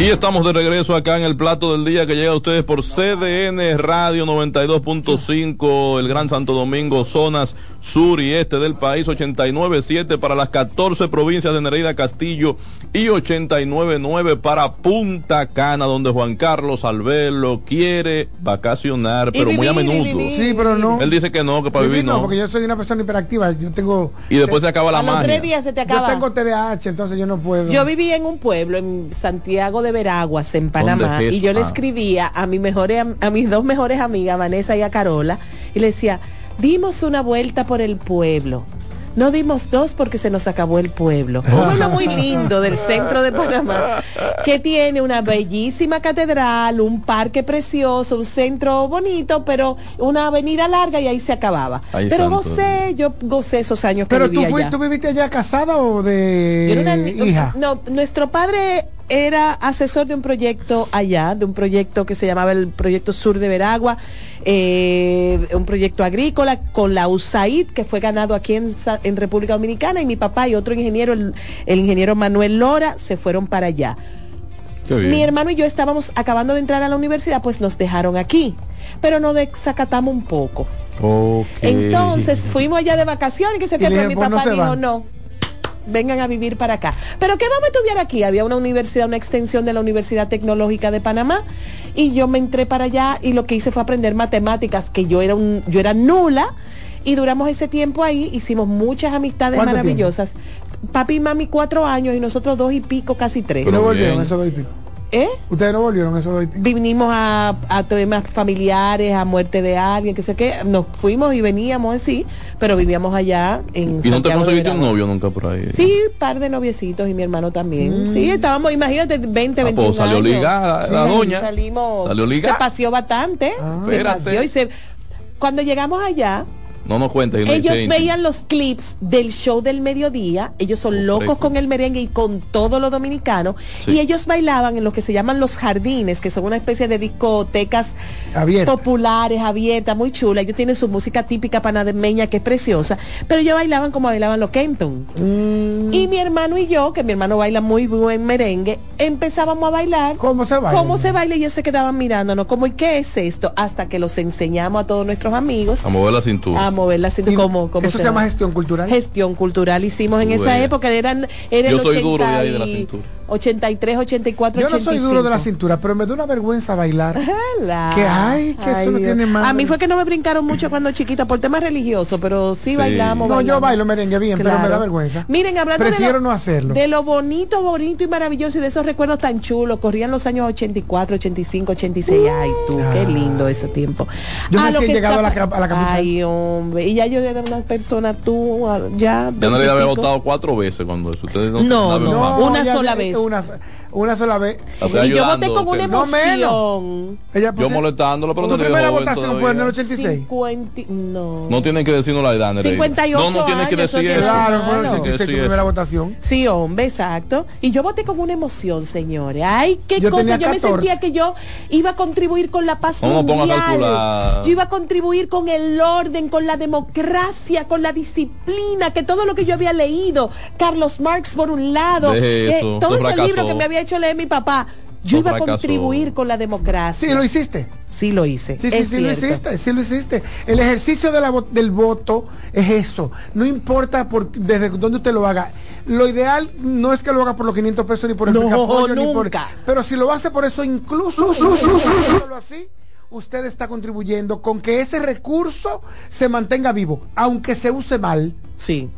Y 0.00 0.04
estamos 0.04 0.46
de 0.46 0.52
regreso 0.52 0.94
acá 0.94 1.18
en 1.18 1.24
el 1.24 1.36
plato 1.36 1.72
del 1.72 1.84
día 1.84 2.06
que 2.06 2.14
llega 2.14 2.30
a 2.30 2.36
ustedes 2.36 2.62
por 2.62 2.84
CDN 2.84 3.76
Radio 3.78 4.26
92.5, 4.26 5.98
el 5.98 6.06
Gran 6.06 6.28
Santo 6.28 6.52
Domingo, 6.52 7.04
zonas 7.04 7.56
sur 7.80 8.20
y 8.20 8.32
este 8.34 8.58
del 8.58 8.74
país, 8.74 9.06
89.7 9.06 10.18
para 10.18 10.34
las 10.34 10.48
14 10.50 11.08
provincias 11.08 11.54
de 11.54 11.60
Nereida, 11.60 11.94
Castillo 11.94 12.56
y 12.92 13.06
89.9 13.06 14.40
para 14.40 14.72
Punta 14.74 15.46
Cana, 15.46 15.84
donde 15.86 16.10
Juan 16.10 16.36
Carlos 16.36 16.84
Albelo 16.84 17.62
quiere 17.64 18.28
vacacionar, 18.40 19.30
pero 19.32 19.52
muy 19.52 19.66
a 19.66 19.72
menudo. 19.72 20.04
Sí, 20.34 20.54
pero 20.56 20.76
no. 20.76 21.00
Él 21.00 21.10
dice 21.10 21.30
que 21.30 21.44
no, 21.44 21.62
que 21.62 21.70
para 21.70 21.86
vivir, 21.86 22.04
no. 22.04 22.20
porque 22.20 22.36
yo 22.36 22.48
soy 22.48 22.64
una 22.64 22.76
persona 22.76 23.02
hiperactiva, 23.02 23.52
yo 23.52 23.70
tengo... 23.72 24.12
Y 24.28 24.36
después 24.36 24.62
se 24.62 24.68
acaba 24.68 24.90
la 24.92 24.98
A 24.98 25.02
los 25.02 25.14
magia. 25.14 25.26
tres 25.28 25.42
días 25.42 25.64
se 25.64 25.72
te 25.72 25.80
acaba. 25.80 26.08
Yo 26.08 26.12
tengo 26.14 26.32
TDAH, 26.32 26.88
entonces 26.88 27.18
yo 27.18 27.26
no 27.26 27.38
puedo. 27.38 27.70
Yo 27.70 27.84
vivía 27.84 28.16
en 28.16 28.24
un 28.26 28.38
pueblo, 28.38 28.78
en 28.78 29.10
Santiago 29.12 29.82
de 29.82 29.92
Veraguas, 29.92 30.54
en 30.54 30.70
Panamá, 30.70 31.08
¿Dónde 31.12 31.28
es 31.28 31.34
y 31.34 31.40
yo 31.40 31.52
le 31.52 31.60
eso? 31.60 31.68
escribía 31.68 32.30
a, 32.34 32.46
mi 32.46 32.58
mejores, 32.58 33.00
am- 33.00 33.14
a 33.20 33.30
mis 33.30 33.48
dos 33.48 33.64
mejores 33.64 34.00
amigas, 34.00 34.36
Vanessa 34.38 34.76
y 34.76 34.82
a 34.82 34.90
Carola, 34.90 35.38
y 35.74 35.80
le 35.80 35.88
decía, 35.88 36.20
dimos 36.58 37.02
una 37.02 37.22
vuelta 37.22 37.64
por 37.64 37.80
el 37.80 37.96
pueblo. 37.96 38.64
No 39.16 39.32
dimos 39.32 39.68
dos 39.72 39.94
porque 39.94 40.16
se 40.16 40.30
nos 40.30 40.46
acabó 40.46 40.78
el 40.78 40.90
pueblo. 40.90 41.40
Un 41.40 41.64
pueblo 41.64 41.88
muy 41.88 42.06
lindo 42.06 42.60
del 42.60 42.76
centro 42.76 43.20
de 43.22 43.32
Panamá, 43.32 44.00
que 44.44 44.60
tiene 44.60 45.02
una 45.02 45.22
bellísima 45.22 45.98
catedral, 46.00 46.80
un 46.80 47.00
parque 47.00 47.42
precioso, 47.42 48.16
un 48.16 48.24
centro 48.24 48.86
bonito, 48.86 49.44
pero 49.44 49.76
una 49.98 50.28
avenida 50.28 50.68
larga 50.68 51.00
y 51.00 51.08
ahí 51.08 51.18
se 51.18 51.32
acababa. 51.32 51.82
Ay, 51.92 52.06
pero 52.08 52.24
santo 52.30 52.36
gocé, 52.50 52.94
yo 52.94 53.12
gocé 53.22 53.58
esos 53.58 53.84
años 53.84 54.06
que 54.06 54.14
Pero 54.14 54.26
tú, 54.26 54.38
vivía 54.40 54.56
allá. 54.56 54.70
tú 54.70 54.78
viviste 54.78 55.08
allá 55.08 55.28
casada 55.28 55.78
o 55.78 56.00
de 56.02 56.66
Yo 56.72 56.80
era 56.80 56.94
una 56.94 57.08
hija. 57.08 57.54
No, 57.56 57.80
nuestro 57.90 58.28
padre 58.28 58.86
era 59.08 59.52
asesor 59.54 60.06
de 60.06 60.14
un 60.14 60.22
proyecto 60.22 60.88
allá, 60.92 61.34
de 61.34 61.44
un 61.44 61.54
proyecto 61.54 62.04
que 62.06 62.14
se 62.14 62.26
llamaba 62.26 62.52
el 62.52 62.68
Proyecto 62.68 63.12
Sur 63.12 63.38
de 63.38 63.48
Veragua, 63.48 63.96
eh, 64.44 65.46
un 65.54 65.64
proyecto 65.64 66.04
agrícola 66.04 66.60
con 66.72 66.94
la 66.94 67.08
USAID 67.08 67.68
que 67.68 67.84
fue 67.84 68.00
ganado 68.00 68.34
aquí 68.34 68.54
en, 68.54 68.72
Sa- 68.74 69.00
en 69.04 69.16
República 69.16 69.54
Dominicana 69.54 70.00
y 70.00 70.06
mi 70.06 70.16
papá 70.16 70.48
y 70.48 70.54
otro 70.54 70.74
ingeniero, 70.74 71.12
el, 71.12 71.34
el 71.66 71.78
ingeniero 71.78 72.14
Manuel 72.14 72.58
Lora, 72.58 72.96
se 72.98 73.16
fueron 73.16 73.46
para 73.46 73.66
allá. 73.66 73.96
Mi 74.90 75.22
hermano 75.22 75.50
y 75.50 75.54
yo 75.54 75.66
estábamos 75.66 76.12
acabando 76.14 76.54
de 76.54 76.60
entrar 76.60 76.82
a 76.82 76.88
la 76.88 76.96
universidad, 76.96 77.42
pues 77.42 77.60
nos 77.60 77.76
dejaron 77.76 78.16
aquí, 78.16 78.54
pero 79.02 79.20
nos 79.20 79.34
desacatamos 79.34 80.14
un 80.14 80.22
poco. 80.24 80.66
Ok. 81.02 81.46
Entonces 81.60 82.40
fuimos 82.40 82.78
allá 82.78 82.96
de 82.96 83.04
vacaciones, 83.04 83.58
que 83.58 83.68
se 83.68 83.76
Y 83.76 83.80
le 83.80 84.08
mi 84.08 84.14
"Pues 84.14 84.30
no 84.30 84.36
papá 84.36 84.44
se 84.44 84.50
dijo, 84.54 84.62
van". 84.64 84.80
no, 84.80 85.04
vengan 85.88 86.20
a 86.20 86.26
vivir 86.26 86.56
para 86.56 86.74
acá. 86.74 86.94
Pero 87.18 87.36
¿qué 87.38 87.46
vamos 87.48 87.64
a 87.64 87.66
estudiar 87.66 87.98
aquí? 87.98 88.22
Había 88.22 88.44
una 88.44 88.56
universidad, 88.56 89.06
una 89.06 89.16
extensión 89.16 89.64
de 89.64 89.72
la 89.72 89.80
Universidad 89.80 90.28
Tecnológica 90.28 90.90
de 90.90 91.00
Panamá 91.00 91.44
y 91.94 92.12
yo 92.12 92.28
me 92.28 92.38
entré 92.38 92.66
para 92.66 92.84
allá 92.84 93.18
y 93.22 93.32
lo 93.32 93.46
que 93.46 93.54
hice 93.54 93.70
fue 93.70 93.82
aprender 93.82 94.14
matemáticas, 94.14 94.90
que 94.90 95.06
yo 95.06 95.22
era 95.22 95.34
un, 95.34 95.62
yo 95.66 95.80
era 95.80 95.94
nula 95.94 96.54
y 97.04 97.14
duramos 97.14 97.48
ese 97.48 97.68
tiempo 97.68 98.04
ahí, 98.04 98.28
hicimos 98.32 98.68
muchas 98.68 99.12
amistades 99.14 99.56
¿Cuánto 99.56 99.74
maravillosas. 99.74 100.34
Papi 100.92 101.16
y 101.16 101.20
mami 101.20 101.46
cuatro 101.46 101.86
años 101.86 102.14
y 102.14 102.20
nosotros 102.20 102.56
dos 102.56 102.72
y 102.72 102.80
pico, 102.80 103.16
casi 103.16 103.42
tres. 103.42 103.70
no 103.70 103.82
volvieron 103.82 104.20
esos 104.20 104.38
dos 104.38 104.46
y 104.46 104.50
pico. 104.50 104.68
¿Eh? 105.10 105.26
Ustedes 105.48 105.72
no 105.72 105.80
volvieron 105.80 106.16
esos 106.18 106.34
dos 106.34 106.44
y 106.44 106.46
pico. 106.48 106.62
Vinimos 106.62 107.08
a, 107.10 107.56
a 107.70 107.82
temas 107.84 108.24
familiares, 108.30 109.14
a 109.14 109.24
muerte 109.24 109.62
de 109.62 109.78
alguien, 109.78 110.14
que 110.14 110.20
sé 110.20 110.34
qué. 110.34 110.52
Nos 110.66 110.84
fuimos 111.00 111.32
y 111.34 111.40
veníamos 111.40 111.94
así, 111.96 112.26
pero 112.58 112.76
vivíamos 112.76 113.14
allá 113.14 113.62
en 113.72 114.00
¿Y 114.04 114.10
no 114.10 114.20
te 114.20 114.30
conseguiste 114.30 114.70
un 114.70 114.80
novio 114.80 115.06
nunca 115.06 115.30
por 115.30 115.46
ahí? 115.46 115.70
Sí, 115.72 115.94
par 116.18 116.38
de 116.40 116.50
noviecitos 116.50 117.08
y 117.08 117.14
mi 117.14 117.22
hermano 117.22 117.50
también. 117.52 118.10
Sí, 118.12 118.28
estábamos, 118.30 118.70
imagínate, 118.72 119.16
20, 119.16 119.60
Ah, 119.60 119.64
21 119.64 119.86
pues 119.88 119.96
salió 119.96 120.16
años. 120.18 120.28
ligada 120.28 120.86
la 120.88 121.04
Sí, 121.06 121.10
doña. 121.16 121.40
Salimos, 121.40 122.06
Salió 122.06 122.26
ligada. 122.26 122.54
se 122.54 122.58
paseó 122.58 122.90
bastante. 122.90 123.52
se 123.56 123.90
Espérate. 123.92 124.24
paseó 124.24 124.42
y 124.42 124.48
se... 124.48 124.68
Cuando 125.38 125.62
llegamos 125.62 126.02
allá, 126.02 126.44
No 126.88 126.98
nos 126.98 127.12
cuentes. 127.12 127.42
ellos 127.48 127.64
inocente. 127.66 127.88
veían 127.88 128.22
los 128.22 128.38
clips 128.48 128.96
del 129.00 129.30
show 129.32 129.60
del 129.62 129.80
mediodía, 129.80 130.52
ellos 130.58 130.78
son 130.78 131.06
locos 131.06 131.26
fresco. 131.26 131.40
con 131.40 131.56
el 131.56 131.68
merengue 131.68 132.00
y 132.00 132.06
con 132.08 132.40
todo 132.40 132.80
lo 132.80 132.90
dominicano, 132.90 133.54
Sí. 133.84 133.92
y 133.92 134.00
ellos 134.00 134.26
bailaban 134.26 134.76
en 134.78 134.84
lo 134.84 134.92
que 134.92 135.02
se 135.02 135.12
llaman 135.12 135.38
los 135.38 135.56
jardines, 135.56 136.20
que 136.20 136.30
son 136.30 136.44
una 136.44 136.56
especie 136.56 136.88
de 136.88 136.98
discotecas 136.98 137.94
populares, 138.66 139.40
abiertas, 139.40 139.96
muy 139.96 140.10
chulas. 140.10 140.44
Ellos 140.44 140.56
tienen 140.56 140.74
su 140.74 140.88
música 140.88 141.24
típica 141.24 141.60
panameña, 141.62 142.26
que 142.28 142.38
es 142.38 142.42
preciosa, 142.42 142.98
pero 143.26 143.40
ellos 143.40 143.54
bailaban 143.54 143.90
como 143.90 144.08
bailaban 144.08 144.40
los 144.40 144.50
Kenton. 144.50 145.06
Mm. 145.16 145.92
Y 145.92 146.08
mi 146.08 146.18
hermano 146.18 146.58
y 146.58 146.66
yo, 146.66 146.92
que 146.92 147.02
mi 147.04 147.12
hermano 147.12 147.36
baila 147.38 147.60
muy 147.60 147.86
buen 147.86 148.24
merengue, 148.24 148.78
empezábamos 148.98 149.68
a 149.68 149.70
bailar. 149.70 150.16
¿Cómo 150.16 150.44
se 150.46 150.54
baila? 150.58 150.78
¿Cómo 150.78 150.98
se 150.98 151.12
baila? 151.12 151.34
Y 151.36 151.40
ellos 151.40 151.52
se 151.52 151.62
quedaban 151.62 151.96
mirándonos, 151.98 152.46
como, 152.46 152.66
¿y 152.66 152.72
qué 152.72 152.98
es 152.98 153.16
esto? 153.16 153.52
Hasta 153.56 153.88
que 153.88 153.98
los 153.98 154.16
enseñamos 154.18 154.82
a 154.82 154.86
todos 154.86 155.04
nuestros 155.06 155.34
amigos 155.34 155.84
A 155.84 155.88
mover 155.88 156.12
la 156.12 156.22
cintura. 156.22 156.66
a 156.66 156.70
la 156.98 157.10
cintura. 157.10 157.36
¿Cómo, 157.36 157.70
cómo 157.70 157.86
Eso 157.86 157.98
se 157.98 158.04
llama 158.04 158.20
llama 158.20 158.30
gestión 158.30 158.52
cultural. 158.52 158.88
Gestión 158.88 159.34
cultural 159.34 159.84
hicimos 159.84 160.22
en 160.22 160.32
esa 160.32 160.62
época, 160.62 160.90
eran, 160.90 161.26
era 161.50 161.70
Yo 161.70 161.76
el 161.76 161.82
soy 161.82 162.02
duro 162.02 162.24
de 162.24 162.30
80 162.30 162.38
ahí 162.38 162.52
de 162.52 162.58
la 162.58 162.66
cintura. 162.66 163.17
83, 163.28 163.96
84, 163.98 164.60
Yo 164.60 164.68
no 164.68 164.74
85. 164.76 164.90
soy 164.90 164.98
duro 165.08 165.22
de 165.22 165.30
la 165.30 165.38
cintura, 165.38 165.78
pero 165.80 165.94
me 165.94 166.06
da 166.06 166.14
una 166.14 166.26
vergüenza 166.26 166.74
bailar. 166.74 167.16
Que 167.94 168.02
ay, 168.06 168.54
que 168.54 168.70
eso 168.70 168.90
no 168.90 168.98
Dios. 168.98 169.08
tiene 169.08 169.26
más. 169.26 169.46
A 169.46 169.52
mí 169.52 169.66
fue 169.66 169.78
que 169.78 169.86
no 169.86 169.96
me 169.96 170.04
brincaron 170.04 170.44
mucho 170.44 170.70
cuando 170.70 170.90
chiquita 170.92 171.26
por 171.26 171.38
temas 171.40 171.60
religiosos, 171.62 172.18
pero 172.20 172.54
sí, 172.54 172.76
bailamos. 172.76 173.28
No, 173.28 173.40
yo 173.40 173.60
bailo 173.60 173.84
merengue 173.84 174.18
bien, 174.18 174.38
pero 174.38 174.58
me 174.58 174.68
da 174.68 174.78
vergüenza. 174.78 175.24
Miren, 175.28 175.58
hablando 175.58 175.84
Prefiero 175.84 176.14
de 176.14 176.18
lo, 176.18 176.20
no 176.20 176.30
hacerlo. 176.30 176.74
de 176.74 176.88
lo 176.88 177.02
bonito, 177.02 177.62
bonito 177.62 178.04
y 178.04 178.08
maravilloso 178.08 178.58
y 178.58 178.60
de 178.60 178.68
esos 178.68 178.84
recuerdos 178.86 179.18
tan 179.18 179.40
chulos, 179.40 179.78
corrían 179.80 180.10
los 180.10 180.26
años 180.26 180.46
84, 180.48 181.16
85, 181.16 181.72
86. 181.72 182.22
Ay, 182.40 182.50
tú, 182.66 182.78
qué 182.92 183.06
lindo 183.06 183.48
ese 183.48 183.68
tiempo. 183.68 184.06
Yo 184.50 184.60
A 184.60 184.70
lo 184.70 184.80
que 184.80 184.86
llegado 184.88 185.18
a 185.18 185.22
la 185.22 185.28
está- 185.28 185.44
a 185.44 185.60
la 185.60 185.68
capital. 185.68 185.86
Ay, 185.94 186.22
hombre, 186.22 186.86
y 186.86 186.94
ya 186.94 187.06
yo 187.06 187.20
era 187.20 187.40
una 187.40 187.58
persona, 187.60 188.14
tú, 188.16 188.68
ah, 188.68 188.78
ya. 188.96 189.32
Ya 189.38 189.50
no 189.50 189.58
le 189.58 189.68
había 189.68 189.84
votado 189.84 190.22
cuatro 190.22 190.56
veces 190.56 190.86
cuando 190.86 191.10
eso. 191.10 191.26
Ustedes 191.26 191.52
no, 191.52 191.62
No, 191.62 192.38
una 192.46 192.64
sola 192.64 192.94
vez. 192.94 193.16
Una, 193.20 193.44
una 193.92 194.16
sola 194.16 194.38
vez. 194.38 194.58
Y 195.04 195.08
yo 195.10 195.24
voté 195.26 195.48
con 195.48 195.66
una 195.68 195.82
que- 195.82 195.88
No 195.88 196.06
menos. 196.06 196.78
emoción. 196.78 197.18
Ella 197.34 197.54
Yo 197.56 197.70
molestándolo, 197.70 198.34
pero 198.34 198.46
tu 198.46 198.52
no 198.52 198.58
te 198.58 198.64
primera 198.64 198.90
votación 198.90 199.14
todavía. 199.16 199.40
fue 199.40 199.50
en 199.52 199.60
el 199.60 199.68
86. 199.68 200.18
50, 200.20 200.82
no. 200.88 201.46
No 201.48 201.62
tienen 201.62 201.84
que 201.84 201.92
decirnos 201.92 202.22
la 202.22 202.34
edad, 202.34 202.52
Nereida. 202.54 202.74
58 202.76 203.18
No, 203.18 203.30
no 203.40 203.44
tienen 203.44 203.68
que 203.68 203.76
decir 203.76 204.10
eso. 204.10 204.20
Claro, 204.20 204.60
fue 204.60 204.68
en 204.70 204.74
el 204.76 204.80
Claro. 204.82 204.94
86 205.02 205.18
tu 205.28 205.36
primera 205.36 205.54
eso. 205.56 205.64
votación. 205.64 206.16
Sí, 206.20 206.46
hombre, 206.48 206.84
exacto. 206.86 207.46
Y 207.60 207.70
yo 207.70 207.82
voté 207.82 208.04
con 208.04 208.18
una 208.20 208.32
emoción, 208.32 208.84
señores. 208.86 209.42
Ay, 209.46 209.80
qué 209.86 210.00
Yo 210.00 210.10
cosa. 210.10 210.22
Yo 210.36 210.48
me 210.48 210.56
14. 210.56 210.68
sentía 210.68 211.00
que 211.00 211.12
yo 211.12 211.34
iba 211.70 211.90
a 211.90 211.96
contribuir 211.96 212.50
con 212.50 212.66
la 212.66 212.80
paz 212.80 213.02
No 213.02 213.22
mundial. 213.22 214.42
Yo 214.44 214.50
iba 214.50 214.64
a 214.64 214.68
contribuir 214.68 215.28
con 215.28 215.48
el 215.48 215.80
orden, 215.80 216.28
con 216.28 216.46
la 216.46 216.56
democracia, 216.56 217.64
con 217.64 217.82
la 217.82 217.92
disciplina, 217.92 218.92
que 218.92 219.02
todo 219.02 219.24
lo 219.24 219.34
que 219.34 219.44
yo 219.44 219.54
había 219.54 219.72
leído, 219.72 220.30
Carlos 220.58 221.00
Marx 221.00 221.34
por 221.34 221.50
un 221.50 221.72
lado, 221.72 222.12
eh, 222.14 222.60
todo 222.80 222.96
ese 222.96 223.16
libro 223.22 223.46
que 223.46 223.54
me 223.54 223.64
había 223.64 223.77
hecho 223.80 223.98
leer 223.98 224.16
mi 224.16 224.26
papá. 224.26 224.66
Yo 225.04 225.18
iba 225.18 225.30
a 225.36 225.38
contribuir 225.38 226.12
con 226.12 226.26
la 226.26 226.36
democracia. 226.36 227.08
Sí, 227.08 227.14
lo 227.14 227.22
hiciste. 227.22 227.68
Sí, 227.90 228.10
lo 228.12 228.26
hice. 228.26 228.58
Sí, 228.60 228.70
sí, 228.70 228.76
es 228.78 228.88
sí 228.88 228.98
lo 229.00 229.10
hiciste, 229.12 229.56
sí 229.56 229.72
lo 229.72 229.80
hiciste. 229.80 230.22
El 230.46 230.58
ejercicio 230.58 231.12
de 231.12 231.20
la 231.20 231.32
del 231.52 231.70
voto 231.70 232.26
es 232.52 232.68
eso. 232.68 233.12
No 233.32 233.46
importa 233.46 234.08
por, 234.08 234.30
desde 234.32 234.70
dónde 234.70 234.96
usted 234.98 235.12
lo 235.12 235.24
haga. 235.26 235.52
Lo 235.86 236.08
ideal 236.08 236.50
no 236.58 236.92
es 236.92 237.02
que 237.04 237.12
lo 237.12 237.22
haga 237.22 237.36
por 237.36 237.46
los 237.46 237.54
500 237.54 237.86
pesos 237.86 238.10
ni 238.10 238.14
por 238.16 238.28
el 238.28 238.34
No, 238.34 238.42
picapollo, 238.42 238.94
ni 238.96 239.04
por- 239.06 239.24
nunca. 239.26 239.48
Pero 239.64 239.82
si 239.84 239.94
lo 239.94 240.10
hace 240.12 240.30
por 240.30 240.44
eso, 240.44 240.64
incluso, 240.64 241.30
así, 242.36 242.68
usted 243.10 243.46
está 243.46 243.68
contribuyendo 243.68 244.42
con 244.42 244.60
que 244.60 244.80
ese 244.80 244.98
recurso 244.98 245.80
se 246.10 246.28
mantenga 246.28 246.72
vivo, 246.72 247.02
aunque 247.14 247.54
se 247.54 247.70
use 247.70 247.98
mal. 247.98 248.34
Sí. 248.58 248.90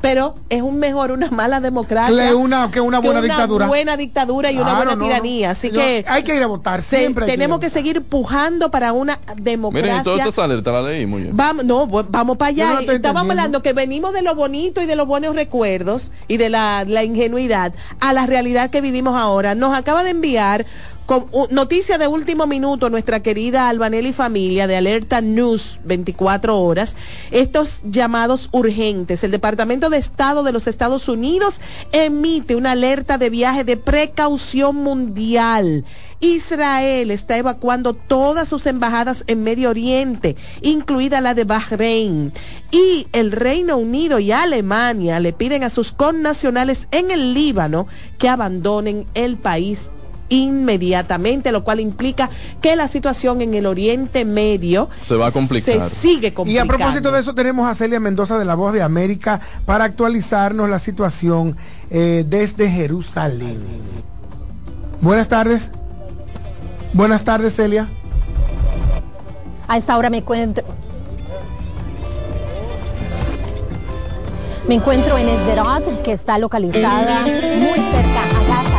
Pero 0.00 0.34
es 0.48 0.62
un 0.62 0.78
mejor 0.78 1.10
una 1.10 1.28
mala 1.30 1.60
democracia 1.60 2.28
Que 2.28 2.34
una- 2.34 2.70
que 2.70 2.80
una 2.80 3.00
buena 3.00 3.20
dictadura. 3.20 3.66
buena 3.66 3.96
dictadura 3.96 4.52
y 4.52 4.58
una 4.58 4.76
buena 4.76 4.94
no, 4.94 5.02
tiranía. 5.04 5.50
Así 5.50 5.70
que 5.70 6.04
hay 6.06 6.22
que 6.22 6.36
ir 6.36 6.42
a 6.42 6.46
votar, 6.46 6.82
siempre 6.82 7.26
que 7.26 7.32
tenemos 7.32 7.58
que, 7.60 7.68
seguir 7.68 8.02
pujando 8.02 8.70
para 8.70 8.92
una 8.92 9.18
Miren, 9.28 9.44
democracia. 9.44 10.02
toda 10.04 10.24
esta 10.28 10.44
alerta 10.44 10.70
la 10.72 10.82
leí 10.82 11.04
muy 11.06 11.22
bien. 11.22 11.36
Vamos, 11.36 11.64
no, 11.64 11.86
vamos 11.86 12.36
para 12.36 12.50
allá. 12.50 12.74
no 12.74 12.92
Estábamos 12.92 13.30
hablando 13.30 13.62
que 13.62 13.72
venimos 13.72 14.12
de 14.12 14.22
lo 14.22 14.34
bonito 14.34 14.80
y 14.82 14.86
de 14.86 14.94
los 14.96 15.06
buenos 15.06 15.34
recuerdos 15.34 16.12
y 16.28 16.36
de 16.36 16.48
la, 16.48 16.84
la 16.86 17.02
ingenuidad 17.04 17.72
a 18.00 18.12
la 18.12 18.26
realidad 18.26 18.70
que 18.70 18.80
vivimos 18.80 19.16
ahora. 19.18 19.54
Nos 19.54 19.76
acaba 19.76 20.04
de 20.04 20.10
enviar 20.10 20.64
con 21.08 21.24
noticia 21.48 21.96
de 21.96 22.06
último 22.06 22.46
minuto 22.46 22.90
nuestra 22.90 23.20
querida 23.20 23.70
Albanelli 23.70 24.12
familia 24.12 24.66
de 24.66 24.76
Alerta 24.76 25.22
News 25.22 25.80
24 25.84 26.60
horas. 26.60 26.96
Estos 27.30 27.80
llamados 27.90 28.50
urgentes. 28.52 29.24
El 29.24 29.30
Departamento 29.30 29.88
de 29.88 29.96
Estado 29.96 30.42
de 30.42 30.52
los 30.52 30.66
Estados 30.66 31.08
Unidos 31.08 31.62
emite 31.92 32.56
una 32.56 32.72
alerta 32.72 33.16
de 33.16 33.30
viaje 33.30 33.64
de 33.64 33.78
precaución 33.78 34.76
mundial. 34.76 35.86
Israel 36.20 37.10
está 37.10 37.38
evacuando 37.38 37.94
todas 37.94 38.50
sus 38.50 38.66
embajadas 38.66 39.24
en 39.28 39.42
Medio 39.42 39.70
Oriente, 39.70 40.36
incluida 40.60 41.22
la 41.22 41.32
de 41.32 41.44
Bahrein. 41.44 42.34
Y 42.70 43.06
el 43.12 43.32
Reino 43.32 43.78
Unido 43.78 44.18
y 44.18 44.32
Alemania 44.32 45.20
le 45.20 45.32
piden 45.32 45.64
a 45.64 45.70
sus 45.70 45.92
connacionales 45.92 46.86
en 46.90 47.10
el 47.10 47.32
Líbano 47.32 47.86
que 48.18 48.28
abandonen 48.28 49.06
el 49.14 49.38
país 49.38 49.90
inmediatamente, 50.28 51.52
lo 51.52 51.64
cual 51.64 51.80
implica 51.80 52.30
que 52.60 52.76
la 52.76 52.88
situación 52.88 53.40
en 53.40 53.54
el 53.54 53.66
Oriente 53.66 54.24
Medio 54.24 54.88
Se 55.04 55.14
va 55.16 55.28
a 55.28 55.30
complicar. 55.32 55.88
se 55.88 55.94
sigue 55.96 56.28
Y 56.28 56.30
complicando. 56.32 56.74
a 56.74 56.76
propósito 56.76 57.12
de 57.12 57.20
eso 57.20 57.34
tenemos 57.34 57.68
a 57.68 57.74
Celia 57.74 58.00
Mendoza 58.00 58.38
de 58.38 58.44
La 58.44 58.54
Voz 58.54 58.72
de 58.72 58.82
América 58.82 59.40
para 59.64 59.84
actualizarnos 59.84 60.68
la 60.68 60.78
situación 60.78 61.56
eh, 61.90 62.24
desde 62.28 62.70
Jerusalén. 62.70 63.58
Buenas 65.00 65.28
tardes. 65.28 65.70
Buenas 66.92 67.22
tardes, 67.24 67.54
Celia. 67.54 67.86
A 69.68 69.76
esta 69.76 69.96
hora 69.96 70.10
me 70.10 70.18
encuentro. 70.18 70.64
Me 74.66 74.74
encuentro 74.74 75.16
en 75.16 75.28
Esderot, 75.28 76.02
que 76.02 76.12
está 76.12 76.36
localizada 76.38 77.20
muy 77.22 77.80
cerca 77.90 78.22
a 78.22 78.44
Gaza. 78.48 78.77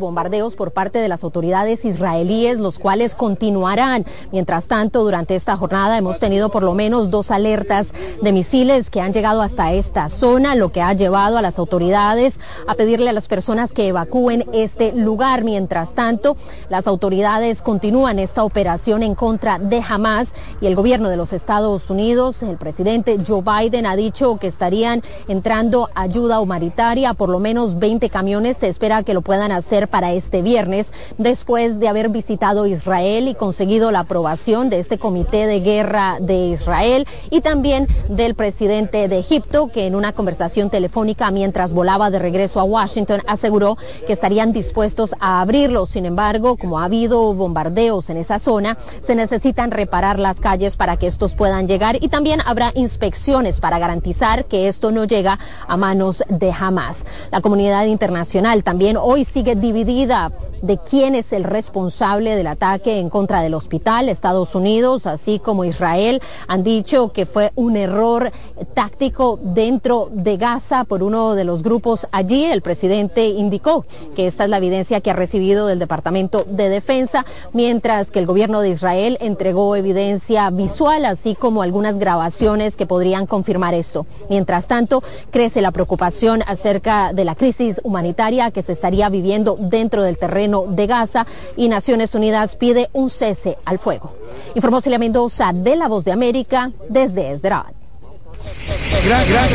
Bombardeos 0.00 0.56
por 0.56 0.72
parte 0.72 0.98
de 0.98 1.08
las 1.08 1.22
autoridades 1.22 1.84
israelíes, 1.84 2.58
los 2.58 2.80
cuales 2.80 3.14
continuarán. 3.14 4.04
Mientras 4.32 4.66
tanto, 4.66 5.04
durante 5.04 5.36
esta 5.36 5.56
jornada 5.56 5.96
hemos 5.96 6.18
tenido 6.18 6.48
por 6.48 6.64
lo 6.64 6.74
menos 6.74 7.10
dos 7.10 7.30
alertas 7.30 7.92
de 8.20 8.32
misiles 8.32 8.90
que 8.90 9.00
han 9.00 9.12
llegado 9.12 9.42
hasta 9.42 9.72
esta 9.72 10.08
zona, 10.08 10.56
lo 10.56 10.72
que 10.72 10.82
ha 10.82 10.92
llevado 10.94 11.38
a 11.38 11.42
las 11.42 11.58
autoridades 11.58 12.40
a 12.66 12.74
pedirle 12.74 13.10
a 13.10 13.12
las 13.12 13.28
personas 13.28 13.70
que 13.70 13.86
evacúen 13.86 14.46
este 14.52 14.92
lugar. 14.92 15.44
Mientras 15.44 15.94
tanto, 15.94 16.36
las 16.68 16.86
autoridades 16.86 17.62
continúan 17.62 18.18
esta 18.18 18.42
operación 18.42 19.02
en 19.02 19.14
contra 19.14 19.58
de 19.58 19.82
Hamas 19.86 20.34
y 20.60 20.66
el 20.66 20.74
gobierno 20.74 21.08
de 21.08 21.16
los 21.16 21.32
Estados 21.32 21.90
Unidos, 21.90 22.42
el 22.42 22.56
presidente 22.56 23.18
Joe 23.26 23.42
Biden 23.42 23.84
ha 23.86 23.96
dicho 23.96 24.38
que 24.38 24.46
estarían 24.46 25.02
entrando 25.28 25.90
ayuda 25.94 26.40
humanitaria, 26.40 27.14
por 27.14 27.28
lo 27.28 27.38
menos 27.38 27.78
20 27.78 28.08
camiones 28.08 28.56
se 28.56 28.68
espera 28.68 29.02
que 29.02 29.14
lo 29.14 29.20
puedan 29.20 29.52
hacer 29.52 29.88
para 29.90 30.12
este 30.12 30.42
viernes, 30.42 30.92
después 31.18 31.78
de 31.78 31.88
haber 31.88 32.08
visitado 32.08 32.66
Israel 32.66 33.28
y 33.28 33.34
conseguido 33.34 33.90
la 33.90 34.00
aprobación 34.00 34.70
de 34.70 34.78
este 34.78 34.98
comité 34.98 35.46
de 35.46 35.60
guerra 35.60 36.18
de 36.20 36.46
Israel 36.46 37.06
y 37.30 37.40
también 37.40 37.88
del 38.08 38.34
presidente 38.34 39.08
de 39.08 39.18
Egipto, 39.18 39.68
que 39.68 39.86
en 39.86 39.94
una 39.94 40.12
conversación 40.12 40.70
telefónica 40.70 41.30
mientras 41.30 41.72
volaba 41.72 42.10
de 42.10 42.18
regreso 42.18 42.60
a 42.60 42.64
Washington 42.64 43.22
aseguró 43.26 43.76
que 44.06 44.12
estarían 44.12 44.52
dispuestos 44.52 45.14
a 45.20 45.40
abrirlo. 45.40 45.86
Sin 45.86 46.06
embargo, 46.06 46.56
como 46.56 46.78
ha 46.78 46.84
habido 46.84 47.34
bombardeos 47.34 48.10
en 48.10 48.16
esa 48.16 48.38
zona, 48.38 48.78
se 49.02 49.14
necesitan 49.14 49.70
reparar 49.70 50.18
las 50.18 50.40
calles 50.40 50.76
para 50.76 50.96
que 50.96 51.06
estos 51.06 51.34
puedan 51.34 51.68
llegar 51.68 51.96
y 52.00 52.08
también 52.08 52.40
habrá 52.44 52.72
inspecciones 52.74 53.60
para 53.60 53.78
garantizar 53.78 54.44
que 54.46 54.68
esto 54.68 54.90
no 54.90 55.04
llega 55.04 55.38
a 55.66 55.76
manos 55.76 56.22
de 56.28 56.52
Hamas. 56.52 57.04
La 57.30 57.40
comunidad 57.40 57.86
internacional 57.86 58.62
también 58.64 58.96
hoy 58.96 59.24
sigue 59.24 59.54
de 59.84 60.78
quién 60.78 61.14
es 61.14 61.32
el 61.32 61.44
responsable 61.44 62.36
del 62.36 62.46
ataque 62.46 62.98
en 62.98 63.08
contra 63.08 63.40
del 63.42 63.54
hospital. 63.54 64.08
Estados 64.08 64.54
Unidos, 64.54 65.06
así 65.06 65.38
como 65.38 65.64
Israel, 65.64 66.20
han 66.48 66.62
dicho 66.62 67.12
que 67.12 67.26
fue 67.26 67.52
un 67.54 67.76
error 67.76 68.30
táctico 68.74 69.38
dentro 69.42 70.08
de 70.12 70.36
Gaza 70.36 70.84
por 70.84 71.02
uno 71.02 71.34
de 71.34 71.44
los 71.44 71.62
grupos 71.62 72.06
allí. 72.12 72.44
El 72.44 72.62
presidente 72.62 73.28
indicó 73.28 73.86
que 74.14 74.26
esta 74.26 74.44
es 74.44 74.50
la 74.50 74.58
evidencia 74.58 75.00
que 75.00 75.10
ha 75.10 75.14
recibido 75.14 75.66
del 75.66 75.78
Departamento 75.78 76.44
de 76.44 76.68
Defensa, 76.68 77.24
mientras 77.52 78.10
que 78.10 78.18
el 78.18 78.26
gobierno 78.26 78.60
de 78.60 78.70
Israel 78.70 79.16
entregó 79.20 79.76
evidencia 79.76 80.50
visual, 80.50 81.04
así 81.04 81.34
como 81.34 81.62
algunas 81.62 81.98
grabaciones 81.98 82.76
que 82.76 82.86
podrían 82.86 83.26
confirmar 83.26 83.74
esto. 83.74 84.06
Mientras 84.28 84.66
tanto, 84.66 85.02
crece 85.30 85.62
la 85.62 85.70
preocupación 85.70 86.42
acerca 86.46 87.12
de 87.12 87.24
la 87.24 87.34
crisis 87.34 87.80
humanitaria 87.82 88.50
que 88.50 88.62
se 88.62 88.72
estaría 88.72 89.08
viviendo 89.08 89.56
dentro 89.70 90.02
del 90.02 90.18
terreno 90.18 90.64
de 90.68 90.86
Gaza 90.86 91.26
y 91.56 91.68
Naciones 91.68 92.14
Unidas 92.14 92.56
pide 92.56 92.90
un 92.92 93.08
cese 93.08 93.56
al 93.64 93.78
fuego. 93.78 94.14
Informó 94.54 94.80
Celia 94.80 94.98
Mendoza 94.98 95.52
de 95.54 95.76
La 95.76 95.88
Voz 95.88 96.04
de 96.04 96.12
América 96.12 96.72
desde 96.88 97.30
Esdras. 97.32 97.64
Gracias, 99.06 99.50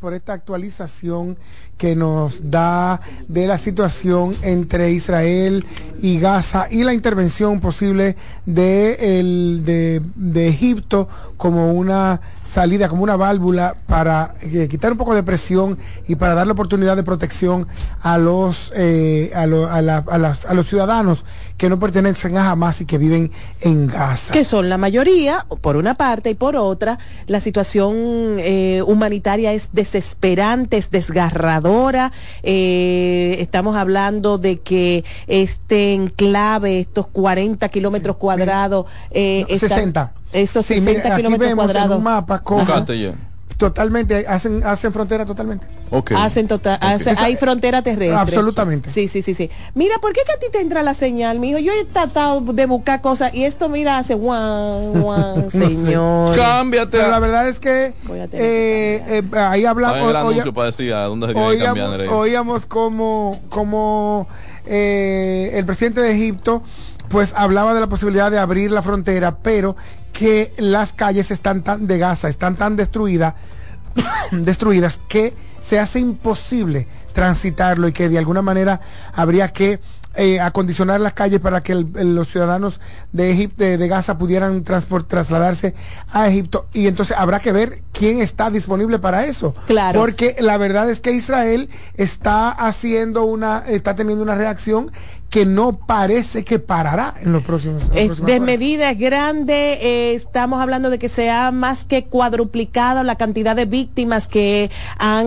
por, 0.00 0.14
esta 0.14 0.32
actualización 0.34 1.36
que 1.78 1.96
nos 1.96 2.50
da 2.50 3.00
de 3.26 3.46
la 3.46 3.58
situación 3.58 4.36
entre 4.42 4.90
Israel 4.92 5.64
y 6.00 6.20
Gaza 6.20 6.66
y 6.70 6.84
la 6.84 6.92
intervención 6.92 7.60
posible 7.60 8.16
de, 8.46 9.18
el- 9.18 9.64
de 9.64 10.48
Egipto 10.48 11.08
como 11.36 11.72
una 11.72 12.20
salida, 12.44 12.88
como 12.88 13.02
una 13.02 13.16
válvula 13.16 13.74
para 13.86 14.34
eh, 14.42 14.68
quitar 14.70 14.92
un 14.92 14.98
poco 14.98 15.14
de 15.14 15.22
presión 15.22 15.78
y 16.06 16.14
para 16.16 16.34
darle 16.34 16.52
oportunidad 16.52 16.94
de 16.96 17.02
protección 17.02 17.66
a 18.00 18.18
los, 18.18 18.70
eh, 18.76 19.30
a, 19.34 19.46
lo- 19.46 19.68
a 19.68 19.80
la- 19.82 20.04
a 20.06 20.18
las- 20.18 20.44
a 20.46 20.54
los 20.54 20.66
ciudadanos 20.68 21.24
que 21.56 21.68
no 21.68 21.78
pertenecen 21.78 22.36
a 22.36 22.50
Hamas 22.50 22.80
y 22.80 22.84
que 22.84 22.98
viven 22.98 23.30
en 23.60 23.86
Gaza. 23.86 24.32
que 24.32 24.44
son 24.44 24.68
la 24.68 24.76
mayoría, 24.78 25.46
por 25.60 25.76
una 25.76 25.94
parte, 25.94 26.30
y 26.30 26.34
por 26.34 26.54
otra, 26.56 26.98
la 27.26 27.40
situación 27.40 28.36
eh, 28.38 28.82
humanitaria 28.86 29.52
es 29.52 29.70
desesperante, 29.72 30.76
es 30.76 30.90
desgarradora. 30.90 32.12
Eh, 32.42 33.36
estamos 33.40 33.76
hablando 33.76 34.36
de 34.38 34.58
que 34.60 35.04
este 35.26 35.94
enclave, 35.94 36.80
estos 36.80 37.06
40 37.06 37.68
kilómetros 37.70 38.16
cuadrados, 38.16 38.86
eh, 39.10 39.44
No, 39.48 39.54
están- 39.54 39.68
60. 39.70 40.12
Esos 40.34 40.66
Sí, 40.66 40.74
60 40.74 40.90
mire, 40.90 41.08
aquí 41.08 41.16
kilómetros 41.22 41.48
vemos 41.48 41.64
en 41.64 41.66
cuadrados. 41.72 41.96
un 41.98 42.04
mapa 42.04 42.42
totalmente, 43.56 44.26
hacen, 44.26 44.62
hacen 44.64 44.92
frontera 44.92 45.24
totalmente. 45.24 45.66
Okay. 45.90 46.16
Hacen 46.20 46.48
total, 46.48 46.76
hace- 46.80 47.12
Esa- 47.12 47.22
hay 47.24 47.36
frontera 47.36 47.82
terrestre. 47.82 48.16
Absolutamente. 48.16 48.90
Sí, 48.90 49.06
sí, 49.06 49.22
sí, 49.22 49.32
sí. 49.32 49.48
Mira, 49.74 49.94
¿por 50.00 50.12
qué 50.12 50.22
que 50.26 50.32
a 50.32 50.38
ti 50.38 50.46
te 50.50 50.60
entra 50.60 50.82
la 50.82 50.92
señal, 50.92 51.38
mijo? 51.38 51.58
Yo 51.58 51.72
he 51.72 51.84
tratado 51.84 52.40
de 52.40 52.66
buscar 52.66 53.00
cosas 53.00 53.32
y 53.32 53.44
esto, 53.44 53.68
mira, 53.68 53.98
hace 53.98 54.14
guan, 54.14 55.00
guan, 55.00 55.50
sé. 55.52 55.60
señor. 55.60 56.34
Cámbiate. 56.34 56.98
Pero 56.98 57.10
la 57.10 57.18
verdad 57.20 57.48
es 57.48 57.60
que 57.60 57.92
eh, 58.32 59.02
eh, 59.08 59.22
ahí 59.38 59.64
hablamos. 59.64 60.12
Oíamos 62.10 62.66
como, 62.66 63.40
como 63.48 64.26
eh, 64.66 65.50
el 65.54 65.64
presidente 65.64 66.00
de 66.00 66.12
Egipto 66.12 66.62
pues 67.08 67.32
hablaba 67.36 67.74
de 67.74 67.80
la 67.80 67.86
posibilidad 67.88 68.30
de 68.30 68.38
abrir 68.38 68.70
la 68.70 68.82
frontera, 68.82 69.38
pero 69.38 69.76
que 70.12 70.52
las 70.58 70.92
calles 70.92 71.30
están 71.30 71.62
tan 71.62 71.86
de 71.86 71.98
Gaza, 71.98 72.28
están 72.28 72.56
tan 72.56 72.76
destruidas, 72.76 73.34
destruidas 74.32 75.00
que 75.08 75.34
se 75.60 75.78
hace 75.78 75.98
imposible 76.00 76.86
transitarlo 77.12 77.88
y 77.88 77.92
que 77.92 78.08
de 78.08 78.18
alguna 78.18 78.42
manera 78.42 78.80
habría 79.12 79.48
que 79.48 79.80
eh, 80.16 80.38
acondicionar 80.38 81.00
las 81.00 81.12
calles 81.12 81.40
para 81.40 81.64
que 81.64 81.72
el- 81.72 81.88
el- 81.96 82.14
los 82.14 82.28
ciudadanos 82.28 82.80
de 83.10 83.32
Egipto, 83.32 83.64
de, 83.64 83.78
de 83.78 83.88
Gaza 83.88 84.16
pudieran 84.16 84.64
transport- 84.64 85.08
trasladarse 85.08 85.74
a 86.12 86.28
Egipto 86.28 86.68
y 86.72 86.86
entonces 86.86 87.16
habrá 87.18 87.40
que 87.40 87.50
ver 87.50 87.82
quién 87.92 88.20
está 88.22 88.48
disponible 88.48 89.00
para 89.00 89.26
eso. 89.26 89.56
Claro. 89.66 89.98
Porque 89.98 90.36
la 90.38 90.56
verdad 90.56 90.88
es 90.88 91.00
que 91.00 91.10
Israel 91.10 91.68
está 91.94 92.50
haciendo 92.50 93.24
una, 93.24 93.64
está 93.66 93.96
teniendo 93.96 94.22
una 94.22 94.36
reacción 94.36 94.92
que 95.34 95.44
no 95.44 95.72
parece 95.72 96.44
que 96.44 96.60
parará 96.60 97.14
en 97.20 97.32
los 97.32 97.42
próximos. 97.42 97.82
las 97.88 97.96
Es 97.96 98.06
próximas 98.06 98.26
de 98.28 98.34
horas. 98.34 98.46
medida 98.46 98.90
es 98.92 98.98
grande, 99.00 99.78
eh, 99.82 100.14
estamos 100.14 100.62
hablando 100.62 100.90
de 100.90 101.00
que 101.00 101.08
se 101.08 101.28
ha 101.28 101.50
más 101.50 101.84
que 101.84 102.04
cuadruplicado 102.04 103.02
la 103.02 103.16
cantidad 103.16 103.56
de 103.56 103.64
víctimas 103.64 104.28
que 104.28 104.70
han, 104.96 105.26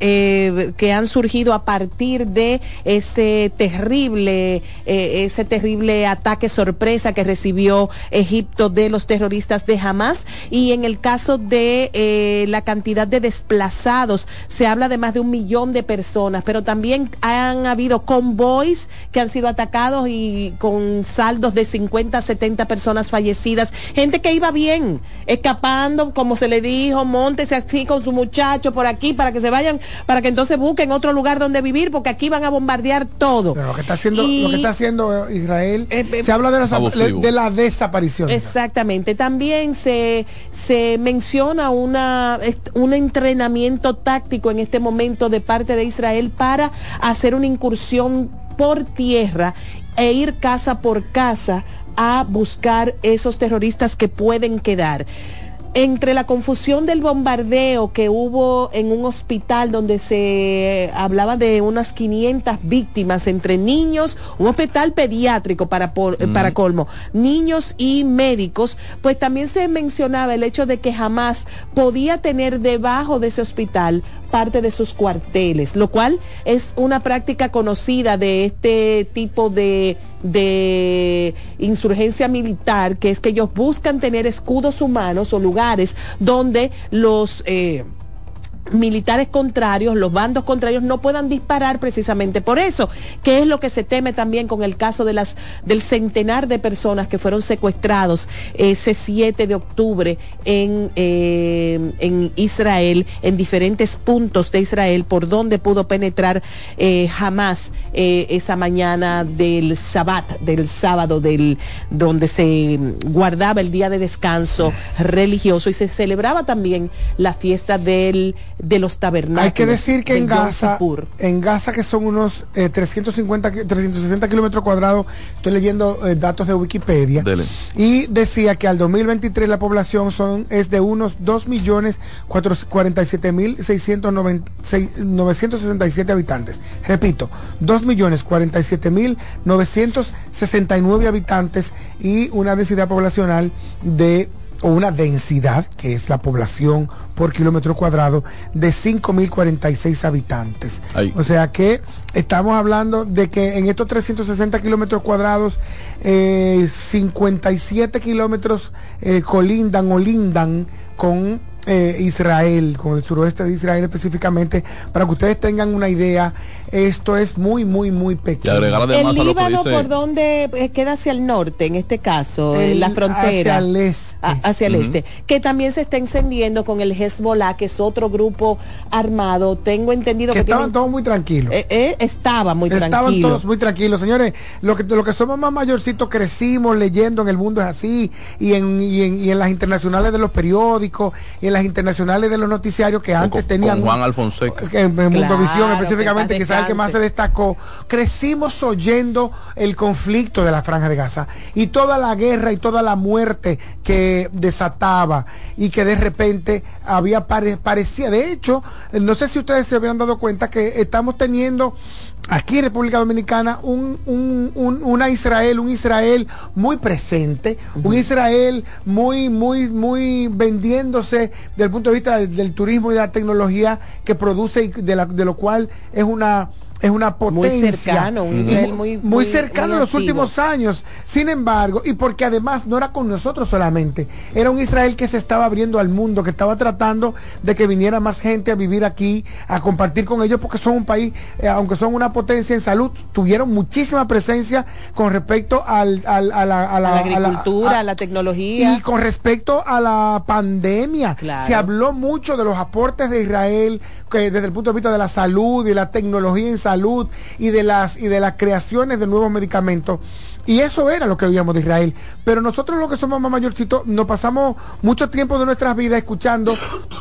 eh, 0.00 0.74
que 0.76 0.92
han 0.92 1.06
surgido 1.06 1.54
a 1.54 1.64
partir 1.64 2.26
de 2.26 2.60
ese 2.84 3.50
terrible, 3.56 4.56
eh, 4.84 5.24
ese 5.24 5.46
terrible 5.46 6.06
ataque 6.06 6.50
sorpresa 6.50 7.14
que 7.14 7.24
recibió 7.24 7.88
Egipto 8.10 8.68
de 8.68 8.90
los 8.90 9.06
terroristas 9.06 9.64
de 9.64 9.78
Hamas. 9.78 10.26
Y 10.50 10.72
en 10.72 10.84
el 10.84 11.00
caso 11.00 11.38
de 11.38 12.44
la 12.48 12.60
cantidad 12.64 13.06
de 13.06 13.20
desplazados, 13.20 14.28
se 14.46 14.66
habla 14.66 14.90
de 14.90 14.98
más 14.98 15.14
de 15.14 15.20
un 15.20 15.30
millón 15.30 15.72
de 15.72 15.82
personas, 15.82 16.42
pero 16.44 16.64
también 16.64 17.10
han 17.22 17.64
habido 17.64 18.04
convoys 18.04 18.90
que 19.10 19.20
han 19.20 19.30
sido 19.30 19.37
atacados 19.46 20.08
y 20.08 20.54
con 20.58 21.04
saldos 21.04 21.54
de 21.54 21.64
50 21.64 22.18
a 22.18 22.22
70 22.22 22.66
personas 22.66 23.10
fallecidas, 23.10 23.72
gente 23.94 24.20
que 24.20 24.32
iba 24.32 24.50
bien, 24.50 25.00
escapando, 25.26 26.12
como 26.14 26.34
se 26.34 26.48
le 26.48 26.60
dijo, 26.60 27.04
montese 27.04 27.54
así 27.54 27.86
con 27.86 28.02
su 28.02 28.12
muchacho 28.12 28.72
por 28.72 28.86
aquí 28.86 29.12
para 29.12 29.30
que 29.32 29.40
se 29.40 29.50
vayan, 29.50 29.78
para 30.06 30.22
que 30.22 30.28
entonces 30.28 30.58
busquen 30.58 30.90
otro 30.90 31.12
lugar 31.12 31.38
donde 31.38 31.60
vivir, 31.62 31.90
porque 31.90 32.08
aquí 32.10 32.28
van 32.28 32.44
a 32.44 32.50
bombardear 32.50 33.06
todo. 33.06 33.54
Pero 33.54 33.68
lo 33.68 33.74
que 33.74 33.82
está 33.82 33.94
haciendo, 33.94 34.22
Y- 34.24 34.42
lo 34.42 34.48
que 34.50 34.56
está 34.56 34.70
haciendo 34.70 35.30
Israel, 35.30 35.86
eh, 35.90 36.22
se 36.24 36.32
habla 36.32 36.50
de, 36.50 37.12
de 37.20 37.32
la 37.32 37.50
desaparición. 37.50 38.30
Exactamente. 38.30 39.14
También 39.14 39.74
se, 39.74 40.26
se 40.50 40.96
menciona 40.98 41.70
una, 41.70 42.38
un 42.74 42.94
entrenamiento 42.94 43.94
táctico 43.94 44.50
en 44.50 44.58
este 44.58 44.80
momento 44.80 45.28
de 45.28 45.40
parte 45.40 45.76
de 45.76 45.84
Israel 45.84 46.30
para 46.30 46.70
hacer 47.00 47.34
una 47.34 47.46
incursión 47.46 48.30
por 48.58 48.84
tierra 48.84 49.54
e 49.96 50.12
ir 50.12 50.34
casa 50.34 50.82
por 50.82 51.04
casa 51.04 51.64
a 51.96 52.24
buscar 52.28 52.94
esos 53.02 53.38
terroristas 53.38 53.96
que 53.96 54.08
pueden 54.08 54.60
quedar. 54.60 55.06
Entre 55.74 56.12
la 56.14 56.24
confusión 56.24 56.86
del 56.86 57.00
bombardeo 57.00 57.92
que 57.92 58.08
hubo 58.08 58.70
en 58.72 58.90
un 58.90 59.04
hospital 59.04 59.70
donde 59.70 59.98
se 60.00 60.90
hablaba 60.94 61.36
de 61.36 61.60
unas 61.60 61.92
500 61.92 62.56
víctimas 62.62 63.26
entre 63.28 63.58
niños, 63.58 64.16
un 64.38 64.48
hospital 64.48 64.92
pediátrico 64.92 65.66
para, 65.66 65.92
por- 65.94 66.18
Mm. 66.26 66.32
para 66.32 66.52
colmo, 66.54 66.88
niños 67.12 67.74
y 67.78 68.02
médicos, 68.04 68.76
pues 69.02 69.18
también 69.18 69.46
se 69.46 69.68
mencionaba 69.68 70.34
el 70.34 70.42
hecho 70.42 70.66
de 70.66 70.78
que 70.78 70.92
jamás 70.92 71.46
podía 71.74 72.18
tener 72.18 72.58
debajo 72.60 73.20
de 73.20 73.28
ese 73.28 73.42
hospital 73.42 74.02
parte 74.32 74.62
de 74.62 74.70
sus 74.70 74.94
cuarteles, 74.94 75.76
lo 75.76 75.88
cual 75.88 76.18
es 76.44 76.72
una 76.76 77.02
práctica 77.02 77.50
conocida 77.50 78.16
de 78.18 78.46
este 78.46 79.08
tipo 79.12 79.48
de, 79.48 79.96
de 80.22 81.34
insurgencia 81.58 82.26
militar, 82.28 82.96
que 82.98 83.10
es 83.10 83.20
que 83.20 83.28
ellos 83.30 83.50
buscan 83.54 84.00
tener 84.00 84.26
escudos 84.26 84.80
humanos 84.82 85.32
o 85.32 85.38
lugares 85.38 85.57
donde 86.18 86.70
los... 86.90 87.42
eh, 87.46 87.84
militares 88.72 89.28
contrarios, 89.28 89.96
los 89.96 90.12
bandos 90.12 90.44
contrarios 90.44 90.82
no 90.82 91.00
puedan 91.00 91.28
disparar 91.28 91.80
precisamente 91.80 92.40
por 92.40 92.58
eso, 92.58 92.88
que 93.22 93.40
es 93.40 93.46
lo 93.46 93.60
que 93.60 93.70
se 93.70 93.84
teme 93.84 94.12
también 94.12 94.48
con 94.48 94.62
el 94.62 94.76
caso 94.76 95.04
de 95.04 95.12
las 95.12 95.36
del 95.64 95.82
centenar 95.82 96.48
de 96.48 96.58
personas 96.58 97.08
que 97.08 97.18
fueron 97.18 97.42
secuestrados 97.42 98.28
ese 98.54 98.94
7 98.94 99.46
de 99.46 99.54
octubre 99.54 100.18
en, 100.44 100.90
eh, 100.96 101.92
en 101.98 102.32
Israel, 102.36 103.06
en 103.22 103.36
diferentes 103.36 103.96
puntos 103.96 104.52
de 104.52 104.60
Israel, 104.60 105.04
por 105.04 105.28
donde 105.28 105.58
pudo 105.58 105.88
penetrar 105.88 106.42
eh, 106.76 107.08
jamás 107.08 107.72
esa 107.92 108.56
mañana 108.56 109.24
del 109.24 109.74
Shabbat, 109.74 110.40
del 110.40 110.68
sábado, 110.68 111.20
del 111.20 111.58
donde 111.90 112.28
se 112.28 112.78
guardaba 113.06 113.60
el 113.60 113.70
día 113.70 113.90
de 113.90 113.98
descanso 113.98 114.72
religioso 114.98 115.70
y 115.70 115.72
se 115.72 115.88
celebraba 115.88 116.44
también 116.44 116.90
la 117.16 117.34
fiesta 117.34 117.78
del 117.78 118.34
de 118.58 118.78
los 118.78 118.98
tabernáculos. 118.98 119.44
Hay 119.44 119.52
que 119.52 119.66
decir 119.66 120.02
que 120.04 120.16
en 120.16 120.26
Gaza, 120.26 120.78
en 121.18 121.40
Gaza 121.40 121.72
que 121.72 121.82
son 121.82 122.06
unos 122.06 122.44
eh, 122.54 122.68
350, 122.68 123.52
ki- 123.52 123.64
360 123.64 124.28
kilómetros 124.28 124.64
cuadrados, 124.64 125.06
estoy 125.36 125.52
leyendo 125.52 126.06
eh, 126.06 126.16
datos 126.16 126.46
de 126.48 126.54
Wikipedia, 126.54 127.22
Dele. 127.22 127.44
y 127.76 128.06
decía 128.08 128.56
que 128.56 128.66
al 128.66 128.76
2023 128.78 129.48
la 129.48 129.58
población 129.58 130.10
son 130.10 130.46
es 130.50 130.70
de 130.70 130.80
unos 130.80 131.16
2 131.20 131.46
millones 131.48 132.00
47 132.26 133.32
mil 133.32 133.56
967 134.98 136.12
habitantes. 136.12 136.58
Repito, 136.86 137.30
2 137.60 137.84
millones 137.84 138.24
47 138.24 138.90
mil 138.90 139.18
969 139.44 141.08
habitantes 141.08 141.72
y 142.00 142.28
una 142.30 142.56
densidad 142.56 142.88
poblacional 142.88 143.52
de 143.82 144.28
o 144.62 144.68
una 144.68 144.90
densidad, 144.90 145.66
que 145.76 145.94
es 145.94 146.08
la 146.08 146.18
población 146.18 146.88
por 147.14 147.32
kilómetro 147.32 147.74
cuadrado, 147.74 148.24
de 148.54 148.68
5.046 148.68 150.04
habitantes. 150.04 150.82
Ahí. 150.94 151.12
O 151.16 151.22
sea 151.22 151.52
que 151.52 151.80
estamos 152.14 152.54
hablando 152.54 153.04
de 153.04 153.30
que 153.30 153.58
en 153.58 153.68
estos 153.68 153.86
360 153.88 154.60
kilómetros 154.60 155.02
cuadrados, 155.02 155.60
eh, 156.02 156.68
57 156.70 158.00
kilómetros 158.00 158.72
eh, 159.00 159.22
colindan 159.22 159.90
o 159.92 159.98
lindan 159.98 160.66
con 160.96 161.40
eh, 161.66 161.96
Israel, 162.00 162.78
con 162.78 162.96
el 162.96 163.04
suroeste 163.04 163.44
de 163.44 163.52
Israel 163.52 163.84
específicamente, 163.84 164.64
para 164.92 165.04
que 165.04 165.12
ustedes 165.12 165.38
tengan 165.38 165.74
una 165.74 165.88
idea, 165.88 166.32
esto 166.72 167.16
es 167.16 167.38
muy, 167.38 167.64
muy, 167.64 167.90
muy 167.90 168.16
pequeño. 168.16 168.54
agregar 168.54 168.82
además 168.82 169.14
el 169.16 169.22
a 169.22 169.24
lo 169.24 169.34
que 169.34 169.40
Líbano 169.42 169.64
dice- 169.64 169.70
por 169.76 169.88
donde 169.88 170.44
eh, 170.52 170.68
queda 170.70 170.92
hacia 170.92 171.12
el 171.12 171.26
norte, 171.26 171.66
en 171.66 171.74
este 171.74 171.98
caso, 171.98 172.58
en 172.60 172.80
la 172.80 172.90
frontera. 172.90 173.56
hacia 173.56 173.58
el 173.58 173.76
este. 173.76 174.08
A- 174.20 174.32
hacia 174.42 174.66
el 174.66 174.74
este, 174.74 175.04
que 175.26 175.38
también 175.38 175.70
se 175.70 175.80
está 175.80 175.96
encendiendo 175.96 176.64
con 176.64 176.80
el 176.80 176.90
Hezbollah, 176.92 177.56
que 177.56 177.66
es 177.66 177.78
otro 177.78 178.10
grupo 178.10 178.58
armado. 178.90 179.56
Tengo 179.56 179.92
entendido 179.92 180.32
que 180.32 180.38
que, 180.38 180.40
estaban 180.40 180.64
tienen- 180.64 180.72
todos 180.72 180.90
muy 180.90 181.02
tranquilos. 181.02 181.52
Eh, 181.54 181.66
eh, 181.70 181.96
estaba 182.00 182.54
muy 182.54 182.68
Estaban 182.68 182.90
tranquilo. 182.90 183.28
todos 183.28 183.44
muy 183.44 183.56
tranquilos, 183.56 184.00
señores. 184.00 184.32
Lo 184.60 184.74
que, 184.76 184.82
lo 184.82 185.04
que 185.04 185.12
somos 185.12 185.38
más 185.38 185.52
mayorcitos 185.52 186.08
crecimos 186.08 186.76
leyendo 186.76 187.22
en 187.22 187.28
el 187.28 187.36
mundo 187.36 187.60
es 187.60 187.66
así, 187.68 188.10
y 188.40 188.54
en, 188.54 188.80
y 188.82 189.02
en, 189.02 189.20
y 189.20 189.30
en 189.30 189.38
las 189.38 189.50
internacionales 189.50 190.10
de 190.12 190.18
los 190.18 190.30
periódicos, 190.30 191.12
y 191.40 191.46
en 191.46 191.52
las 191.52 191.64
internacionales 191.64 192.28
de 192.30 192.38
los 192.38 192.48
noticiarios 192.48 193.02
que 193.02 193.14
antes 193.14 193.42
con, 193.42 193.48
tenían. 193.48 193.78
con 193.78 193.86
Juan 193.88 194.02
Alfonseca. 194.02 194.64
en 194.72 194.94
Mundovisión 194.96 195.70
específicamente, 195.72 196.34
que 196.34 196.40
quizás 196.40 196.57
que 196.66 196.74
más 196.74 196.92
se 196.92 196.98
destacó, 196.98 197.56
crecimos 197.86 198.62
oyendo 198.62 199.32
el 199.56 199.76
conflicto 199.76 200.44
de 200.44 200.50
la 200.50 200.62
Franja 200.62 200.88
de 200.88 200.96
Gaza 200.96 201.28
y 201.54 201.68
toda 201.68 201.98
la 201.98 202.14
guerra 202.14 202.52
y 202.52 202.56
toda 202.56 202.82
la 202.82 202.96
muerte 202.96 203.58
que 203.82 204.28
desataba 204.32 205.26
y 205.56 205.70
que 205.70 205.84
de 205.84 205.94
repente 205.94 206.62
había 206.84 207.26
pare- 207.26 207.56
parecía, 207.56 208.10
de 208.10 208.32
hecho, 208.32 208.62
no 208.92 209.14
sé 209.14 209.28
si 209.28 209.38
ustedes 209.38 209.66
se 209.66 209.76
habían 209.76 209.98
dado 209.98 210.18
cuenta 210.18 210.50
que 210.50 210.80
estamos 210.80 211.16
teniendo 211.18 211.76
aquí 212.28 212.58
en 212.58 212.64
República 212.64 212.98
Dominicana 212.98 213.58
un, 213.62 213.98
un- 214.06 214.50
un- 214.54 214.82
una 214.82 215.08
Israel, 215.08 215.58
un 215.60 215.70
Israel 215.70 216.26
muy 216.54 216.76
presente, 216.76 217.58
un 217.82 217.94
Israel 217.94 218.64
muy, 218.84 219.28
muy, 219.28 219.68
muy 219.68 220.28
vendiéndose 220.28 221.32
desde 221.50 221.64
el 221.64 221.70
punto 221.70 221.90
de 221.90 221.94
vista 221.94 222.18
del, 222.18 222.34
del 222.34 222.52
turismo 222.52 222.90
y 222.90 222.94
de 222.94 223.00
la 223.00 223.12
tecnología 223.12 223.80
que 224.04 224.14
produce 224.14 224.64
y 224.64 224.68
de, 224.68 224.96
la- 224.96 225.06
de 225.06 225.24
lo 225.24 225.34
cual 225.36 225.68
es 225.92 226.04
una 226.04 226.50
es 226.80 226.90
una 226.90 227.16
potencia. 227.16 227.60
Muy 227.60 227.72
cercano, 227.72 228.22
un 228.24 228.40
Israel 228.40 228.72
muy, 228.74 228.96
muy, 228.98 229.10
muy 229.10 229.24
cercano 229.24 229.66
muy 229.68 229.74
en 229.74 229.80
los 229.80 229.94
últimos 229.94 230.38
años. 230.38 230.84
Sin 231.04 231.28
embargo, 231.28 231.82
y 231.84 231.94
porque 231.94 232.24
además 232.24 232.66
no 232.66 232.76
era 232.78 232.92
con 232.92 233.08
nosotros 233.08 233.48
solamente, 233.48 234.06
era 234.34 234.50
un 234.50 234.58
Israel 234.60 234.94
que 234.96 235.08
se 235.08 235.16
estaba 235.18 235.44
abriendo 235.44 235.78
al 235.78 235.88
mundo, 235.88 236.22
que 236.22 236.30
estaba 236.30 236.56
tratando 236.56 237.14
de 237.42 237.54
que 237.54 237.66
viniera 237.66 237.98
más 238.00 238.20
gente 238.20 238.52
a 238.52 238.54
vivir 238.54 238.84
aquí, 238.84 239.24
a 239.48 239.60
compartir 239.60 240.04
con 240.04 240.22
ellos, 240.22 240.38
porque 240.40 240.58
son 240.58 240.76
un 240.76 240.84
país, 240.84 241.12
eh, 241.40 241.48
aunque 241.48 241.74
son 241.74 241.94
una 241.94 242.12
potencia 242.12 242.54
en 242.54 242.60
salud, 242.60 242.90
tuvieron 243.12 243.52
muchísima 243.52 244.06
presencia 244.06 244.64
con 244.94 245.12
respecto 245.12 245.64
al, 245.66 246.02
al- 246.06 246.30
a 246.32 246.44
la, 246.46 246.64
a 246.64 246.78
la- 246.80 246.80
la 246.80 246.98
a 246.98 247.00
la- 247.20 247.28
agricultura, 247.28 247.70
a- 247.72 247.80
a 247.80 247.82
la 247.82 247.96
tecnología. 247.96 248.74
y 248.74 248.80
con 248.80 249.00
respecto 249.00 249.64
a 249.66 249.80
la 249.80 250.22
pandemia, 250.26 251.16
Claro. 251.16 251.46
se 251.46 251.54
habló 251.54 251.92
mucho 251.92 252.36
de 252.36 252.44
los 252.44 252.56
aportes 252.56 253.10
de 253.10 253.22
Israel 253.22 253.80
que 254.10 254.30
desde 254.30 254.46
el 254.46 254.52
punto 254.52 254.70
de 254.70 254.74
vista 254.76 254.92
de 254.92 254.98
la 254.98 255.08
salud 255.08 255.66
y 255.66 255.74
la 255.74 255.90
tecnología 255.90 256.48
en 256.48 256.56
salud 256.58 256.67
y 257.38 257.50
de 257.50 257.62
las 257.62 257.96
y 257.96 258.08
de 258.08 258.20
las 258.20 258.34
creaciones 258.34 259.00
de 259.00 259.06
nuevos 259.06 259.30
medicamentos. 259.30 260.00
Y 260.48 260.60
eso 260.60 260.88
era 260.88 261.04
lo 261.04 261.18
que 261.18 261.26
oíamos 261.26 261.54
de 261.54 261.60
Israel. 261.60 261.94
Pero 262.24 262.40
nosotros 262.40 262.78
los 262.78 262.88
que 262.88 262.96
somos 262.96 263.20
más 263.20 263.30
mayorcitos, 263.30 263.86
nos 263.86 264.06
pasamos 264.06 264.56
mucho 264.80 265.10
tiempo 265.10 265.38
de 265.38 265.44
nuestras 265.44 265.76
vidas 265.76 265.98
escuchando 265.98 266.54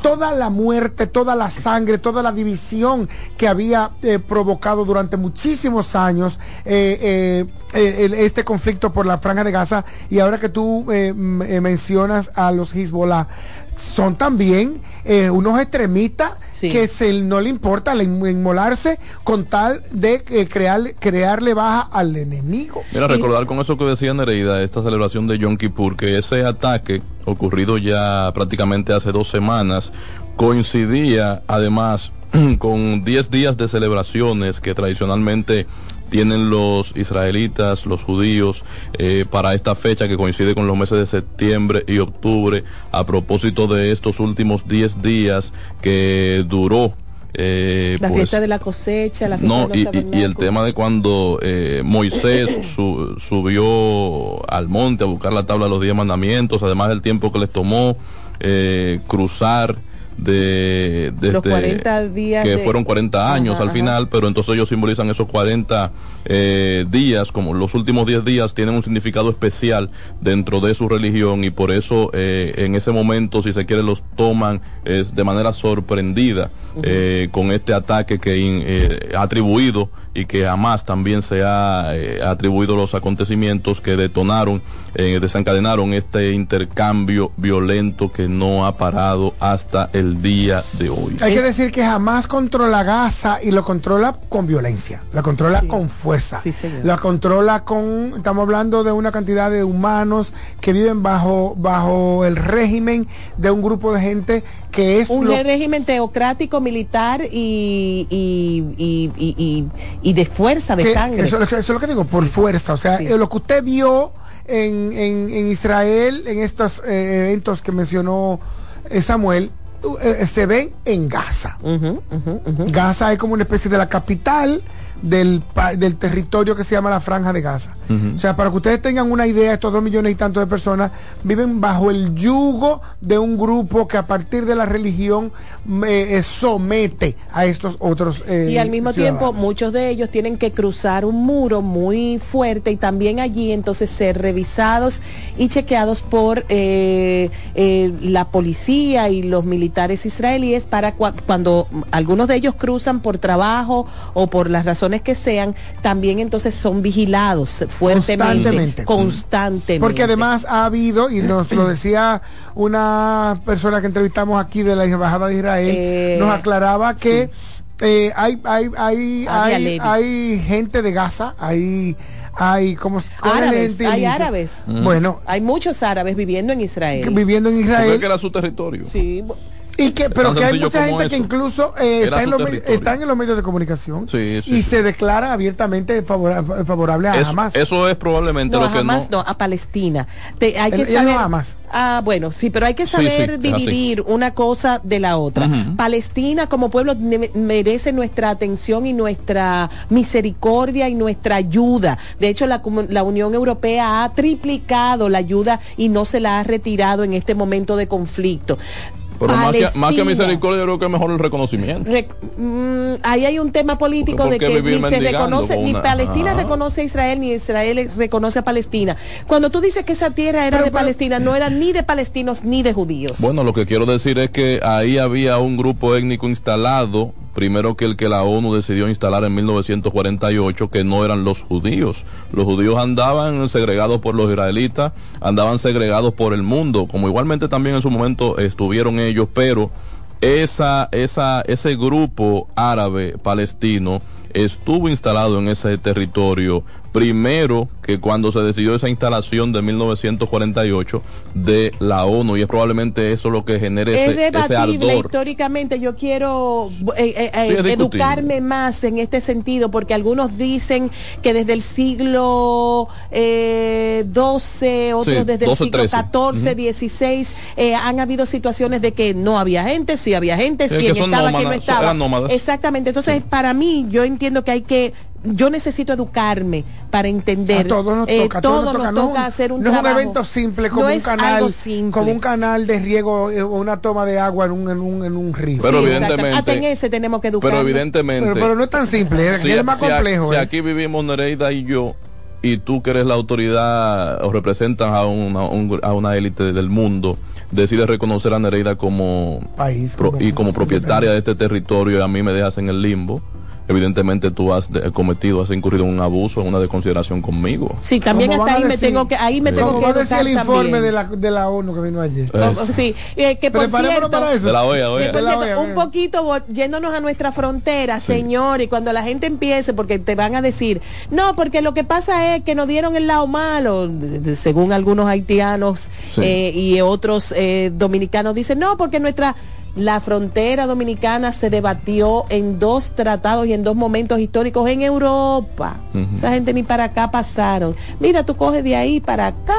toda 0.03 0.33
la 0.33 0.49
muerte, 0.49 1.07
toda 1.07 1.33
la 1.33 1.49
sangre, 1.49 1.97
toda 1.97 2.21
la 2.21 2.33
división 2.33 3.07
que 3.37 3.47
había 3.47 3.91
eh, 4.01 4.19
provocado 4.19 4.83
durante 4.83 5.15
muchísimos 5.15 5.95
años 5.95 6.37
eh, 6.65 6.99
eh, 7.01 7.45
el- 7.73 8.13
este 8.13 8.43
conflicto 8.43 8.91
por 8.93 9.05
la 9.05 9.17
franja 9.17 9.43
de 9.43 9.51
Gaza. 9.51 9.85
Y 10.09 10.19
ahora 10.19 10.39
que 10.39 10.49
tú 10.49 10.91
eh, 10.91 11.07
eh, 11.09 11.61
mencionas 11.61 12.31
a 12.35 12.51
los 12.51 12.73
Hezbollah, 12.75 13.27
son 13.75 14.15
también 14.15 14.81
eh, 15.05 15.29
unos 15.29 15.59
extremistas 15.59 16.31
Sí. 16.51 16.69
que 16.71 16.87
se, 16.87 17.13
no 17.21 17.39
le 17.39 17.49
importa 17.49 17.93
in- 18.01 18.25
inmolarse 18.25 18.97
con 19.23 19.45
tal 19.45 19.83
de 19.91 20.23
eh, 20.31 20.47
crear, 20.51 20.81
crearle 20.99 21.53
baja 21.53 21.81
al 21.91 22.15
enemigo. 22.17 22.81
Mira, 22.91 23.07
recordar 23.07 23.45
con 23.45 23.59
eso 23.59 23.77
que 23.77 23.85
decía 23.85 24.11
Nereida, 24.15 24.63
esta 24.63 24.81
celebración 24.81 25.27
de 25.27 25.37
Yom 25.37 25.55
Kippur, 25.57 25.95
que 25.95 26.17
ese 26.17 26.43
ataque 26.43 27.03
ocurrido 27.25 27.77
ya 27.77 28.31
prácticamente 28.33 28.91
hace 28.91 29.11
dos 29.11 29.29
semanas, 29.29 29.91
coincidía 30.35 31.43
además 31.47 32.11
con 32.57 33.03
10 33.03 33.29
días 33.29 33.57
de 33.57 33.67
celebraciones 33.67 34.59
que 34.59 34.73
tradicionalmente 34.73 35.67
tienen 36.09 36.49
los 36.49 36.95
israelitas, 36.95 37.85
los 37.85 38.03
judíos, 38.03 38.63
eh, 38.97 39.25
para 39.29 39.53
esta 39.53 39.75
fecha 39.75 40.07
que 40.07 40.17
coincide 40.17 40.55
con 40.55 40.67
los 40.67 40.77
meses 40.77 40.97
de 40.99 41.05
septiembre 41.05 41.83
y 41.87 41.99
octubre, 41.99 42.63
a 42.91 43.05
propósito 43.05 43.67
de 43.67 43.91
estos 43.91 44.19
últimos 44.19 44.67
10 44.67 45.01
días 45.01 45.53
que 45.81 46.43
duró. 46.47 46.93
eh, 47.39 47.97
la 47.99 48.07
pues, 48.07 48.21
fiesta 48.21 48.39
de 48.39 48.47
la 48.47 48.57
cosecha, 48.57 49.27
la 49.27 49.37
fiesta 49.37 49.55
no, 49.57 49.67
de 49.67 49.77
y, 49.79 49.83
los 49.83 49.93
y- 49.95 50.17
y 50.17 50.21
el 50.23 50.35
tema 50.35 50.63
de 50.63 50.73
cuando 50.73 51.37
eh, 51.43 51.81
Moisés 51.85 52.59
su- 52.75 53.15
subió 53.19 54.49
al 54.51 54.67
monte 54.69 55.03
a 55.03 55.07
buscar 55.07 55.33
la 55.33 55.45
tabla 55.45 55.65
de 55.65 55.71
los 55.71 55.81
diez 55.81 55.93
mandamientos, 55.93 56.63
además 56.63 56.89
del 56.89 57.01
tiempo 57.01 57.31
que 57.31 57.39
les 57.39 57.51
tomó 57.51 57.95
eh, 58.39 58.99
cruzar 59.07 59.75
de 60.17 61.11
desde 61.19 61.33
Los 61.33 61.43
40 61.43 62.07
días 62.09 62.43
que 62.43 62.57
de- 62.57 62.63
fueron 62.63 62.83
40 62.83 63.33
años 63.33 63.55
Ajá, 63.55 63.63
al 63.63 63.69
ajá. 63.69 63.77
final 63.77 64.09
pero 64.09 64.27
entonces 64.27 64.55
ellos 64.55 64.67
simbolizan 64.69 65.09
esos 65.09 65.27
40 65.27 65.91
eh, 66.25 66.85
días 66.89 67.31
como 67.31 67.53
los 67.53 67.73
últimos 67.75 68.05
10 68.07 68.25
días 68.25 68.53
tienen 68.53 68.75
un 68.75 68.83
significado 68.83 69.29
especial 69.29 69.89
dentro 70.21 70.59
de 70.59 70.73
su 70.75 70.89
religión 70.89 71.43
y 71.43 71.49
por 71.51 71.71
eso 71.71 72.09
eh, 72.13 72.53
en 72.57 72.75
ese 72.75 72.91
momento 72.91 73.41
si 73.41 73.53
se 73.53 73.65
quiere 73.65 73.83
los 73.83 74.03
toman 74.15 74.61
eh, 74.85 75.05
de 75.13 75.23
manera 75.23 75.53
sorprendida 75.53 76.49
eh, 76.83 77.29
con 77.31 77.51
este 77.51 77.73
ataque 77.73 78.19
que 78.19 78.37
in- 78.37 78.61
eh, 78.65 79.11
ha 79.15 79.21
atribuido 79.23 79.89
y 80.17 80.25
que 80.25 80.43
jamás 80.45 80.83
también 80.83 81.21
se 81.21 81.43
ha 81.43 81.91
eh, 81.93 82.21
atribuido 82.25 82.75
los 82.75 82.95
acontecimientos 82.95 83.81
que 83.81 83.95
detonaron, 83.95 84.63
eh, 84.95 85.19
desencadenaron 85.21 85.93
este 85.93 86.31
intercambio 86.31 87.31
violento 87.37 88.11
que 88.11 88.27
no 88.27 88.65
ha 88.65 88.75
parado 88.77 89.35
hasta 89.39 89.89
el 89.93 90.19
día 90.23 90.63
de 90.79 90.89
hoy. 90.89 91.17
Hay 91.21 91.35
que 91.35 91.41
decir 91.43 91.71
que 91.71 91.83
jamás 91.85 92.25
controla 92.25 92.81
Gaza 92.83 93.37
y 93.43 93.51
lo 93.51 93.63
controla 93.63 94.17
con 94.27 94.47
violencia, 94.47 95.01
la 95.13 95.21
controla 95.21 95.61
con 95.67 95.87
fuerza, 95.87 96.41
la 96.83 96.97
controla 96.97 97.63
con, 97.63 98.13
estamos 98.17 98.41
hablando 98.41 98.83
de 98.83 98.91
una 98.93 99.11
cantidad 99.11 99.51
de 99.51 99.63
humanos 99.63 100.33
que 100.61 100.73
viven 100.73 101.03
bajo, 101.03 101.53
bajo 101.55 102.25
el 102.25 102.37
régimen 102.37 103.07
de 103.37 103.51
un 103.51 103.61
grupo 103.61 103.93
de 103.93 104.01
gente 104.01 104.43
que 104.71 104.99
es 104.99 105.09
un 105.11 105.25
lo- 105.25 105.43
régimen 105.43 105.85
teocrático 105.85 106.59
militar 106.59 107.21
y, 107.31 108.07
y, 108.09 108.63
y, 108.77 109.11
y, 110.01 110.06
y- 110.09 110.13
de 110.13 110.25
fuerza 110.25 110.75
de 110.75 110.83
que- 110.83 110.93
sangre 110.93 111.25
Eso, 111.25 111.35
es 111.37 111.41
lo 111.41 111.47
que- 111.47 111.55
eso 111.55 111.71
es 111.73 111.75
lo 111.75 111.79
que 111.79 111.87
digo, 111.87 112.05
por 112.05 112.25
fuerza. 112.27 112.73
O 112.73 112.77
sea, 112.77 112.97
eh, 112.97 113.17
lo 113.17 113.27
que 113.29 113.37
usted 113.37 113.63
vio 113.63 114.11
en, 114.45 114.91
en, 114.93 115.29
en 115.29 115.47
Israel, 115.51 116.23
en 116.27 116.39
estos 116.39 116.81
eh, 116.85 117.25
eventos 117.27 117.61
que 117.61 117.71
mencionó 117.71 118.39
eh, 118.89 119.01
Samuel, 119.01 119.51
eh, 120.01 120.25
se 120.25 120.45
ven 120.45 120.71
en 120.85 121.07
Gaza. 121.09 121.57
Gaza 122.71 123.11
es 123.13 123.19
como 123.19 123.33
una 123.33 123.43
especie 123.43 123.69
de 123.69 123.77
la 123.77 123.87
capital 123.89 124.63
del, 125.01 125.41
pa- 125.53 125.75
del 125.75 125.97
territorio 125.97 126.55
que 126.55 126.63
se 126.63 126.75
llama 126.75 126.89
la 126.89 126.99
Franja 126.99 127.33
de 127.33 127.41
Gaza. 127.41 127.75
O 128.15 128.19
sea, 128.19 128.35
para 128.35 128.49
que 128.49 128.57
ustedes 128.57 128.81
tengan 128.81 129.11
una 129.11 129.25
idea, 129.27 129.53
estos 129.53 129.71
dos 129.71 129.81
millones 129.83 130.11
y 130.11 130.15
tantos 130.15 130.43
de 130.43 130.47
personas 130.47 130.91
viven 131.23 131.61
bajo 131.61 131.89
el 131.91 132.13
yugo 132.15 132.81
de 133.01 133.17
un 133.17 133.37
grupo 133.37 133.87
que 133.87 133.97
a 133.97 134.07
partir 134.07 134.45
de 134.45 134.55
la 134.55 134.65
religión 134.65 135.31
eh, 135.85 136.17
eh, 136.17 136.23
somete 136.23 137.15
a 137.31 137.45
estos 137.45 137.77
otros. 137.79 138.23
eh, 138.27 138.49
Y 138.51 138.57
al 138.57 138.69
mismo 138.69 138.91
ciudadanos. 138.93 139.19
tiempo, 139.19 139.33
muchos 139.39 139.71
de 139.73 139.89
ellos 139.89 140.09
tienen 140.09 140.37
que 140.37 140.51
cruzar 140.51 141.05
un 141.05 141.15
muro 141.25 141.61
muy 141.61 142.19
fuerte 142.19 142.71
y 142.71 142.75
también 142.77 143.19
allí 143.19 143.51
entonces 143.51 143.89
ser 143.89 144.17
revisados 144.21 145.01
y 145.37 145.47
chequeados 145.49 146.01
por 146.01 146.45
eh, 146.49 147.29
eh, 147.55 147.93
la 148.01 148.25
policía 148.29 149.09
y 149.09 149.23
los 149.23 149.45
militares 149.45 150.05
israelíes 150.05 150.65
para 150.65 150.95
cua- 150.97 151.13
cuando 151.25 151.67
algunos 151.91 152.27
de 152.27 152.35
ellos 152.35 152.55
cruzan 152.55 152.99
por 153.01 153.17
trabajo 153.17 153.85
o 154.13 154.27
por 154.27 154.49
las 154.49 154.65
razones 154.65 154.86
que 155.01 155.15
sean, 155.15 155.55
también 155.81 156.19
entonces 156.19 156.53
son 156.55 156.81
vigilados 156.81 157.63
fuertemente, 157.69 158.17
Constantemente. 158.17 158.85
constantemente. 158.85 159.79
Porque 159.79 160.03
además 160.03 160.45
ha 160.49 160.65
habido, 160.65 161.09
y 161.09 161.21
nos 161.21 161.51
lo 161.51 161.67
decía 161.67 162.21
una 162.55 163.39
persona 163.45 163.81
que 163.81 163.87
entrevistamos 163.87 164.43
aquí 164.43 164.63
de 164.63 164.75
la 164.75 164.85
Embajada 164.85 165.27
de 165.27 165.35
Israel, 165.35 165.75
Eh, 165.77 166.17
nos 166.19 166.29
aclaraba 166.31 166.95
que 166.95 167.29
eh, 167.81 168.11
hay, 168.15 168.39
hay, 168.43 168.69
hay, 168.77 169.25
hay, 169.29 169.79
hay 169.81 170.39
gente 170.45 170.81
de 170.81 170.91
Gaza, 170.91 171.35
hay, 171.37 171.95
hay 172.33 172.75
como 172.75 173.03
¿cuál 173.21 173.53
es 173.53 173.79
el 173.79 173.85
árabes, 173.85 173.93
hay 173.93 174.05
árabes. 174.05 174.51
Bueno, 174.65 175.21
Hay 175.25 175.41
muchos 175.41 175.83
árabes 175.83 176.15
viviendo 176.15 176.53
en 176.53 176.61
Israel. 176.61 177.09
viviendo 177.11 177.49
en 177.49 177.59
Israel. 177.59 177.99
que 177.99 178.05
era 178.05 178.17
su 178.17 178.31
territorio. 178.31 178.85
Sí. 178.87 179.23
Y 179.77 179.91
que, 179.91 180.09
pero 180.09 180.33
que 180.33 180.43
hay 180.43 180.59
mucha 180.59 180.85
gente 180.85 181.07
que 181.09 181.17
incluso 181.17 181.73
eh, 181.79 182.01
está 182.05 182.23
en 182.23 182.31
los, 182.31 182.41
están 182.51 183.01
en 183.01 183.07
los 183.07 183.15
medios 183.15 183.37
de 183.37 183.43
comunicación 183.43 184.07
Sí, 184.07 184.41
sí, 184.43 184.51
y 184.51 184.55
sí. 184.57 184.63
se 184.63 184.81
declara 184.83 185.31
abiertamente 185.33 186.01
favora- 186.03 186.43
favorable 186.65 187.09
a 187.09 187.15
Eso, 187.19 187.29
Hamas. 187.31 187.55
eso 187.55 187.87
es 187.87 187.95
probablemente 187.95 188.57
No, 188.57 188.63
lo 188.63 188.71
que 188.71 188.77
jamás 188.79 189.09
no. 189.11 189.17
no, 189.23 189.29
a 189.29 189.37
Palestina. 189.37 190.07
Te- 190.39 190.57
hay 190.59 190.71
que 190.71 190.81
ella 190.81 191.03
no 191.03 191.09
saber. 191.09 191.23
Hamas. 191.25 191.57
Ah, 191.71 192.01
bueno, 192.03 192.31
sí, 192.31 192.49
pero 192.49 192.65
hay 192.65 192.73
que 192.73 192.87
saber 192.87 193.31
así. 193.31 193.37
dividir 193.41 194.01
una 194.07 194.33
cosa 194.33 194.79
de 194.83 194.99
la 194.99 195.17
otra. 195.17 195.49
Palestina 195.75 196.47
como 196.47 196.69
pueblo 196.69 196.95
merece 197.35 197.91
nuestra 197.93 198.29
atención 198.29 198.85
y 198.85 198.93
nuestra 198.93 199.69
misericordia 199.89 200.89
y 200.89 200.95
nuestra 200.95 201.35
ayuda. 201.35 201.97
De 202.19 202.29
hecho, 202.29 202.47
la, 202.47 202.61
la 202.89 203.03
Unión 203.03 203.33
Europea 203.35 204.03
ha 204.03 204.11
triplicado 204.13 205.09
la 205.09 205.17
ayuda 205.19 205.59
y 205.75 205.89
no 205.89 206.05
se 206.05 206.19
la 206.19 206.39
ha 206.39 206.43
retirado 206.43 207.03
en 207.03 207.13
este 207.13 207.35
momento 207.35 207.75
de 207.75 207.87
conflicto. 207.87 208.57
Pero 209.19 209.35
más 209.35 209.51
que, 209.53 209.67
más 209.75 209.93
que 209.95 210.03
misericordia, 210.03 210.59
yo 210.59 210.63
creo 210.65 210.79
que 210.79 210.85
es 210.85 210.91
mejor 210.91 211.11
el 211.11 211.19
reconocimiento. 211.19 211.89
Rec- 211.89 212.13
mm, 212.37 212.99
ahí 213.03 213.25
hay 213.25 213.39
un 213.39 213.51
tema 213.51 213.77
político 213.77 214.23
de 214.25 214.29
¿por 214.31 214.39
qué 214.39 214.61
que 214.61 214.61
ni 214.61 214.81
se 214.83 214.99
reconoce, 214.99 215.55
con 215.55 215.63
ni 215.65 215.71
una- 215.71 215.81
Palestina 215.81 216.31
Ajá. 216.31 216.41
reconoce 216.43 216.81
a 216.81 216.83
Israel, 216.83 217.19
ni 217.19 217.31
Israel 217.33 217.89
reconoce 217.97 218.39
a 218.39 218.43
Palestina. 218.43 218.95
Cuando 219.27 219.49
tú 219.49 219.61
dices 219.61 219.83
que 219.85 219.93
esa 219.93 220.11
tierra 220.11 220.45
era 220.47 220.61
de 220.61 220.71
Palestina, 220.71 221.19
no 221.19 221.35
era 221.35 221.49
ni 221.49 221.71
de 221.73 221.83
palestinos 221.83 222.43
ni 222.43 222.63
de 222.63 222.73
judíos. 222.73 223.19
Bueno, 223.19 223.43
lo 223.43 223.53
que 223.53 223.65
quiero 223.65 223.85
decir 223.85 224.17
es 224.19 224.29
que 224.29 224.59
ahí 224.63 224.97
había 224.97 225.37
un 225.39 225.57
grupo 225.57 225.95
étnico 225.95 226.27
instalado, 226.29 227.13
primero 227.37 227.77
que 227.77 227.85
el 227.85 227.95
que 227.95 228.09
la 228.09 228.23
ONU 228.23 228.55
decidió 228.55 228.89
instalar 228.89 229.23
en 229.23 229.35
1948, 229.35 230.71
que 230.71 230.83
no 230.83 231.05
eran 231.05 231.23
los 231.23 231.43
judíos. 231.43 232.03
Los 232.31 232.45
judíos 232.45 232.79
andaban 232.79 233.47
segregados 233.47 234.01
por 234.01 234.15
los 234.15 234.31
israelitas, 234.31 234.91
andaban 235.21 235.59
segregados 235.59 236.15
por 236.15 236.33
el 236.33 236.41
mundo, 236.41 236.87
como 236.87 237.07
igualmente 237.07 237.47
también 237.47 237.75
en 237.75 237.83
su 237.83 237.91
momento 237.91 238.39
estuvieron 238.39 238.99
ellos, 238.99 239.27
pero 239.31 239.69
esa, 240.19 240.89
esa, 240.91 241.41
ese 241.41 241.75
grupo 241.75 242.47
árabe 242.55 243.19
palestino 243.21 244.01
estuvo 244.33 244.89
instalado 244.89 245.37
en 245.37 245.49
ese 245.49 245.77
territorio 245.77 246.63
primero 246.91 247.69
que 247.81 247.99
cuando 247.99 248.31
se 248.31 248.39
decidió 248.39 248.75
esa 248.75 248.89
instalación 248.89 249.51
de 249.53 249.61
1948 249.61 251.01
de 251.33 251.71
la 251.79 252.05
ONU 252.05 252.37
y 252.37 252.41
es 252.41 252.47
probablemente 252.47 253.11
eso 253.13 253.29
lo 253.29 253.45
que 253.45 253.59
genere 253.59 253.93
es 254.03 254.11
ese, 254.11 254.31
debatible 254.31 254.97
históricamente. 254.97 255.79
Yo 255.79 255.95
quiero 255.95 256.69
eh, 256.97 257.13
eh, 257.15 257.31
eh, 257.33 257.57
Sí, 257.63 257.69
educarme 257.71 258.41
más 258.41 258.83
en 258.83 258.97
este 258.97 259.21
sentido, 259.21 259.69
porque 259.71 259.93
algunos 259.93 260.37
dicen 260.37 260.89
que 261.21 261.33
desde 261.33 261.53
el 261.53 261.61
siglo 261.61 262.87
eh, 263.11 264.05
XII, 264.13 264.93
otros 264.93 265.05
Sí, 265.05 265.23
desde 265.23 265.33
el 265.45 265.49
12, 265.51 265.63
siglo 265.63 265.79
13. 265.87 265.97
XIV, 265.97 266.73
XVI, 266.73 267.27
eh, 267.57 267.75
han 267.75 267.99
habido 267.99 268.25
situaciones 268.25 268.81
de 268.81 268.93
que 268.93 269.13
no 269.13 269.39
había 269.39 269.63
gente, 269.63 269.97
sí 269.97 270.13
había 270.13 270.37
gente, 270.37 270.67
Sí, 270.67 270.87
son 270.89 271.11
estaba, 271.11 271.31
no 271.31 271.37
nómadas, 271.39 271.57
estaba. 271.57 271.93
nómadas. 271.93 272.31
Exactamente. 272.31 272.89
Entonces, 272.89 273.21
para 273.29 273.53
mí, 273.53 273.85
yo 273.89 274.03
entiendo 274.03 274.43
que 274.43 274.51
hay 274.51 274.61
que 274.61 274.93
yo 275.23 275.49
necesito 275.49 275.93
educarme 275.93 276.63
para 276.89 277.07
entender. 277.07 277.65
A 277.65 277.67
todos 277.67 277.95
nos 277.97 278.07
Eh, 278.07 278.21
toca, 278.23 278.37
a 278.37 278.41
todos 278.41 278.61
todos 278.61 278.73
nos 278.73 278.81
toca. 278.83 278.91
nos 278.91 279.03
No, 279.03 279.09
toca 279.09 279.25
hacer 279.25 279.51
un 279.51 279.63
no 279.63 279.73
es 279.73 279.79
un 279.79 279.85
evento 279.87 280.23
simple 280.23 280.69
como 280.69 280.87
No 280.87 280.93
un 280.93 280.99
canal, 281.01 281.51
simple. 281.51 281.91
como 281.91 282.11
un 282.11 282.19
canal 282.19 282.67
de 282.67 282.79
riego 282.79 283.31
eh, 283.31 283.41
o 283.41 283.47
una 283.55 283.77
toma 283.81 284.05
de 284.05 284.19
agua 284.19 284.45
en 284.45 284.51
un 284.51 284.69
en 284.69 284.79
un, 284.79 285.05
en 285.05 285.17
un 285.17 285.33
río. 285.33 285.59
Pero 285.61 285.79
Sí, 285.79 285.85
evidentemente-. 285.85 286.37
Hasta 286.37 286.53
en 286.53 286.63
ese 286.65 286.89
tenemos 286.89 287.19
que 287.21 287.29
educarnos. 287.29 287.59
Pero 287.59 287.67
evidentemente. 287.69 288.29
Pero, 288.33 288.39
pero 288.45 288.55
no 288.55 288.63
es 288.63 288.69
tan 288.69 288.87
simple, 288.87 289.35
es, 289.35 289.41
si, 289.41 289.51
es 289.51 289.63
más 289.65 289.79
si 289.79 289.85
a- 289.85 289.95
complejo. 289.95 290.29
si 290.29 290.35
eh. 290.35 290.39
aquí 290.39 290.61
vivimos 290.61 291.03
Nereida 291.03 291.51
y 291.51 291.63
yo, 291.63 291.95
y 292.43 292.57
tú 292.59 292.83
que 292.83 292.91
eres 292.91 293.05
la 293.07 293.15
autoridad 293.15 294.23
o 294.23 294.31
representas 294.31 294.89
a 294.91 295.05
una, 295.05 295.43
un- 295.45 295.79
a 295.81 295.93
una 295.93 296.15
élite 296.15 296.53
del 296.53 296.69
mundo, 296.69 297.17
decides 297.51 297.87
reconocer 297.87 298.33
a 298.33 298.39
Nereida 298.39 298.75
como, 298.75 299.39
País, 299.57 299.95
pro- 299.97 300.13
y 300.19 300.31
como 300.33 300.53
propietaria 300.53 301.11
de 301.11 301.17
este 301.17 301.33
territorio 301.35 301.97
y 301.99 302.01
a 302.01 302.07
mí 302.07 302.21
me 302.23 302.33
dejas 302.33 302.57
en 302.59 302.69
el 302.69 302.81
limbo, 302.81 303.21
evidentemente 303.67 304.31
tú 304.31 304.53
has 304.53 304.71
de- 304.71 304.91
cometido, 304.91 305.41
has 305.41 305.51
incurrido 305.51 305.83
en 305.85 305.91
un 305.91 305.99
abuso, 305.99 306.41
en 306.41 306.47
una 306.47 306.59
desconsideración 306.59 307.21
conmigo. 307.21 307.75
Sí, 307.83 307.99
también 307.99 308.31
hasta 308.33 308.55
ahí 308.55 308.63
me 308.65 308.77
tengo 308.77 309.07
que 309.07 309.15
ahí 309.15 309.41
me 309.41 309.49
Sí. 309.51 309.55
tengo 309.57 309.69
Como 309.69 309.79
que 309.81 309.85
va 309.85 309.91
a 309.91 309.99
decir 310.03 310.17
el 310.19 310.27
informe 310.29 310.81
de 310.81 310.91
la, 310.91 311.03
de 311.05 311.31
la 311.31 311.49
ONU 311.49 311.73
que 311.75 311.81
vino 311.81 312.01
ayer. 312.01 312.31
Oh, 312.33 312.51
Es- 312.61 312.75
sí, 312.75 312.95
eh, 313.15 313.37
que 313.37 313.51
por 313.51 313.69
cierto, 313.69 314.09
para 314.09 314.33
eso. 314.33 314.45
De 314.47 314.53
la 314.53 314.63
OEA, 314.63 314.89
OEA. 314.91 315.05
que 315.07 315.11
por 315.13 315.21
De 315.21 315.25
la 315.25 315.31
cierto, 315.43 315.61
OEA, 315.61 315.69
un 315.69 315.73
poquito 315.75 316.37
yéndonos 316.47 316.93
a 316.93 316.99
nuestra 316.99 317.31
frontera, 317.31 317.99
señor, 317.99 318.61
y 318.61 318.67
cuando 318.67 318.93
la 318.93 319.03
gente 319.03 319.27
empiece, 319.27 319.73
porque 319.73 319.99
te 319.99 320.15
van 320.15 320.35
a 320.35 320.41
decir, 320.41 320.81
no, 321.11 321.35
porque 321.35 321.61
lo 321.61 321.73
que 321.73 321.83
pasa 321.83 322.35
es 322.35 322.43
que 322.43 322.55
nos 322.55 322.67
dieron 322.67 322.95
el 322.95 323.07
lado 323.07 323.27
malo, 323.27 323.89
según 324.35 324.71
algunos 324.71 325.07
haitianos 325.07 325.89
Sí. 326.15 326.21
eh, 326.23 326.51
y 326.55 326.81
otros 326.81 327.33
eh, 327.35 327.71
dominicanos 327.73 328.33
dicen, 328.35 328.59
no, 328.59 328.77
porque 328.77 328.99
nuestra 328.99 329.35
la 329.77 329.99
frontera 329.99 330.65
dominicana 330.65 331.31
se 331.31 331.49
debatió 331.49 332.25
en 332.29 332.57
dos 332.59 332.91
tratados 332.95 333.45
y 333.47 333.53
en 333.53 333.63
dos 333.63 333.75
momentos 333.75 334.19
históricos 334.19 334.67
en 334.69 334.81
Europa. 334.81 335.77
Esa 336.13 336.31
gente 336.31 336.53
ni 336.53 336.63
para 336.63 336.85
acá 336.85 337.09
pasaron. 337.11 337.75
Mira, 337.99 338.23
tú 338.25 338.35
coges 338.35 338.63
de 338.63 338.75
ahí 338.75 338.99
para 338.99 339.27
acá. 339.27 339.53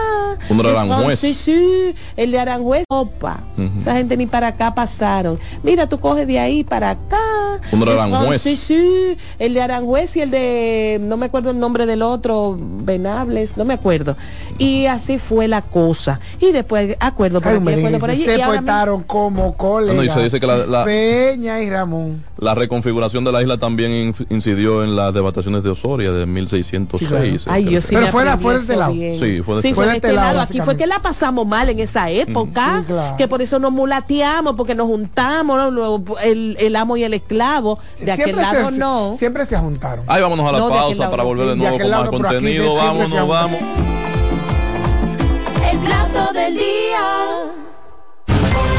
Uno 0.50 0.62
de 0.62 0.70
Es 0.70 0.76
Aranjuez. 0.76 1.18
Sí, 1.18 1.35
sí, 1.35 1.94
el 2.16 2.31
de 2.33 2.38
Aranjuez, 2.38 2.85
Opa. 2.88 3.40
Esa 3.76 3.94
gente 3.94 4.16
ni 4.16 4.26
para 4.26 4.48
acá 4.48 4.74
pasaron. 4.74 5.38
Mira, 5.62 5.88
tú 5.88 5.98
coges 6.00 6.26
de 6.26 6.38
ahí 6.38 6.64
para 6.64 6.90
acá. 6.90 7.61
Uno 7.72 7.85
de 7.87 7.92
Es 7.92 7.98
Aranjuez. 8.00 8.42
Sí, 8.42 8.57
sí, 8.57 9.16
el 9.38 9.54
de 9.54 9.62
Aranjuez 9.62 10.16
y 10.16 10.20
el 10.20 10.31
de, 10.31 11.00
no 11.02 11.16
me 11.16 11.26
acuerdo 11.26 11.50
el 11.50 11.59
nombre 11.61 11.87
del 11.87 12.02
otro, 12.02 12.57
Venables, 12.59 13.57
no 13.57 13.64
me 13.64 13.74
acuerdo. 13.74 14.16
Y 14.59 14.87
así 14.87 15.18
fue 15.18 15.46
la 15.48 15.62
cosa. 15.62 16.20
Y 16.40 16.52
después, 16.52 16.96
acuerdo 17.00 17.40
por 17.40 17.48
Ay, 17.48 17.54
aquí, 17.54 17.59
hombre, 17.59 17.74
acuerdo 17.76 17.98
por 17.98 18.11
allí. 18.11 18.24
se 18.24 18.38
portaron 18.38 19.02
como 19.04 19.57
colegas. 19.57 19.98
Ah, 19.98 20.02
no, 20.07 20.07
y 20.08 20.14
se 20.14 20.22
dice 20.24 20.40
que 20.40 20.46
la- 20.46 20.66
la- 20.66 20.84
Peña 20.84 21.62
y 21.62 21.70
Ramón. 21.70 22.24
La 22.38 22.54
reconfiguración 22.54 23.24
de 23.24 23.32
la 23.32 23.42
isla 23.42 23.58
también 23.58 24.14
incidió 24.30 24.84
en 24.84 24.96
las 24.96 25.12
devastaciones 25.14 25.62
de 25.62 25.70
Osoria 25.70 26.10
de 26.12 26.26
1606. 26.26 27.46
Ay, 27.48 27.64
yo 27.70 27.82
sí 27.82 27.94
Pero 27.94 28.08
fue 28.08 28.24
la- 28.24 28.38
fue 28.38 28.54
de 28.54 28.60
este 28.60 28.76
lado. 28.76 28.92
bien. 28.92 29.18
Sí, 29.20 29.42
fue 29.42 29.56
de 29.56 29.62
Sí, 29.62 29.68
este 29.68 29.74
fue 29.74 29.84
lado. 29.86 29.90
de 29.92 29.96
este 29.96 30.08
Fue 30.08 30.10
de 30.10 30.14
lado, 30.16 30.34
lado. 30.34 30.40
Aquí 30.40 30.60
fue 30.60 30.76
que 30.76 30.86
la 30.86 31.00
pasamos 31.02 31.46
mal 31.46 31.68
en 31.68 31.80
esa 31.80 32.10
época, 32.10 32.78
Sí, 32.80 32.92
claro. 32.92 33.16
que 33.16 33.28
por 33.28 33.42
eso 33.42 33.58
nos 33.58 33.72
mulateamos, 33.72 34.54
porque 34.56 34.74
nos 34.74 34.86
juntamos, 34.86 35.72
¿no? 35.72 36.04
El, 36.22 36.56
el 36.60 36.76
amo 36.76 36.96
y 36.96 37.04
el 37.04 37.14
esclavo. 37.14 37.78
De 38.00 38.12
aquel 38.12 38.24
siempre 38.26 38.42
lado 38.44 38.70
se, 38.70 38.78
no. 38.78 39.14
Siempre 39.18 39.46
se 39.46 39.56
juntaron. 39.56 40.04
Ay, 40.08 40.22
vámonos 40.22 40.48
a 40.48 40.52
la 40.52 40.58
No, 40.58 40.68
pausa 40.68 41.10
para 41.10 41.22
volver 41.22 41.48
de 41.48 41.56
nuevo 41.56 41.78
con 41.78 41.90
más 41.90 42.08
contenido. 42.08 42.74
Vámonos, 42.74 43.28
vamos. 43.28 43.60
El 45.70 45.78
plato 45.80 46.32
del 46.32 46.54
día. 46.54 47.67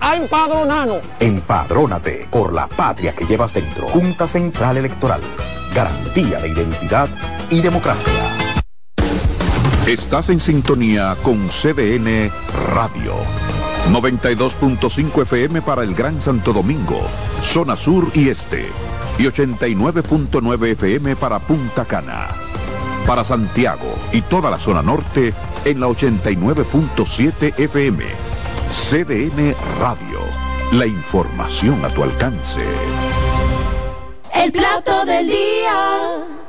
A 0.00 0.16
empadronarnos. 0.16 0.98
Empadrónate 1.20 2.26
por 2.30 2.52
la 2.52 2.68
patria 2.68 3.14
que 3.14 3.26
llevas 3.26 3.54
dentro. 3.54 3.86
Junta 3.88 4.26
Central 4.26 4.76
Electoral. 4.76 5.20
Garantía 5.74 6.40
de 6.40 6.48
identidad 6.48 7.08
y 7.50 7.60
democracia. 7.60 8.12
Estás 9.86 10.30
en 10.30 10.40
sintonía 10.40 11.14
con 11.22 11.48
CDN 11.48 12.30
Radio. 12.74 13.16
92.5 13.90 15.22
FM 15.22 15.60
para 15.60 15.82
el 15.82 15.94
Gran 15.94 16.22
Santo 16.22 16.54
Domingo, 16.54 17.02
zona 17.42 17.76
sur 17.76 18.10
y 18.14 18.30
este. 18.30 18.66
Y 19.18 19.24
89.9 19.24 20.68
FM 20.68 21.16
para 21.16 21.38
Punta 21.38 21.84
Cana. 21.84 22.28
Para 23.06 23.24
Santiago 23.24 23.94
y 24.10 24.22
toda 24.22 24.50
la 24.50 24.58
zona 24.58 24.80
norte 24.80 25.34
en 25.66 25.80
la 25.80 25.88
89.7 25.88 27.58
FM. 27.58 28.33
CDN 28.70 29.54
Radio. 29.78 30.20
La 30.72 30.86
información 30.86 31.84
a 31.84 31.88
tu 31.88 32.02
alcance. 32.02 32.64
El 34.34 34.52
plato 34.52 35.04
del 35.04 35.28
día. 35.28 36.43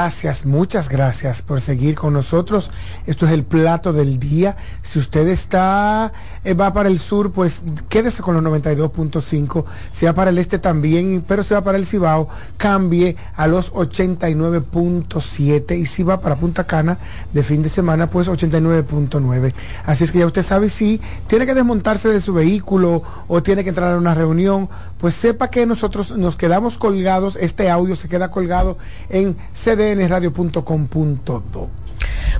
Gracias, 0.00 0.46
muchas 0.46 0.88
gracias 0.88 1.42
por 1.42 1.60
seguir 1.60 1.94
con 1.94 2.14
nosotros. 2.14 2.70
Esto 3.06 3.26
es 3.26 3.32
el 3.32 3.44
plato 3.44 3.92
del 3.92 4.18
día. 4.18 4.56
Si 4.80 4.98
usted 4.98 5.28
está, 5.28 6.10
eh, 6.42 6.54
va 6.54 6.72
para 6.72 6.88
el 6.88 6.98
sur, 6.98 7.32
pues 7.32 7.62
quédese 7.90 8.22
con 8.22 8.32
los 8.32 8.42
92.5. 8.42 9.66
Si 9.92 10.06
va 10.06 10.14
para 10.14 10.30
el 10.30 10.38
este 10.38 10.58
también, 10.58 11.22
pero 11.28 11.42
si 11.42 11.52
va 11.52 11.62
para 11.62 11.76
el 11.76 11.84
Cibao, 11.84 12.30
cambie 12.56 13.14
a 13.36 13.46
los 13.46 13.74
89.7. 13.74 15.78
Y 15.78 15.84
si 15.84 16.02
va 16.02 16.22
para 16.22 16.36
Punta 16.36 16.66
Cana 16.66 16.98
de 17.34 17.42
fin 17.42 17.62
de 17.62 17.68
semana, 17.68 18.08
pues 18.08 18.26
89.9. 18.26 19.52
Así 19.84 20.04
es 20.04 20.12
que 20.12 20.20
ya 20.20 20.26
usted 20.26 20.42
sabe 20.42 20.70
si 20.70 20.98
tiene 21.26 21.44
que 21.44 21.52
desmontarse 21.52 22.08
de 22.08 22.22
su 22.22 22.32
vehículo 22.32 23.02
o 23.28 23.42
tiene 23.42 23.64
que 23.64 23.68
entrar 23.68 23.92
a 23.92 23.98
una 23.98 24.14
reunión, 24.14 24.70
pues 24.98 25.14
sepa 25.14 25.50
que 25.50 25.66
nosotros 25.66 26.16
nos 26.16 26.36
quedamos 26.36 26.78
colgados. 26.78 27.36
Este 27.36 27.68
audio 27.68 27.96
se 27.96 28.08
queda 28.08 28.30
colgado 28.30 28.78
en 29.10 29.36
CD 29.52 29.89
cdnradio.com.do. 29.94 31.79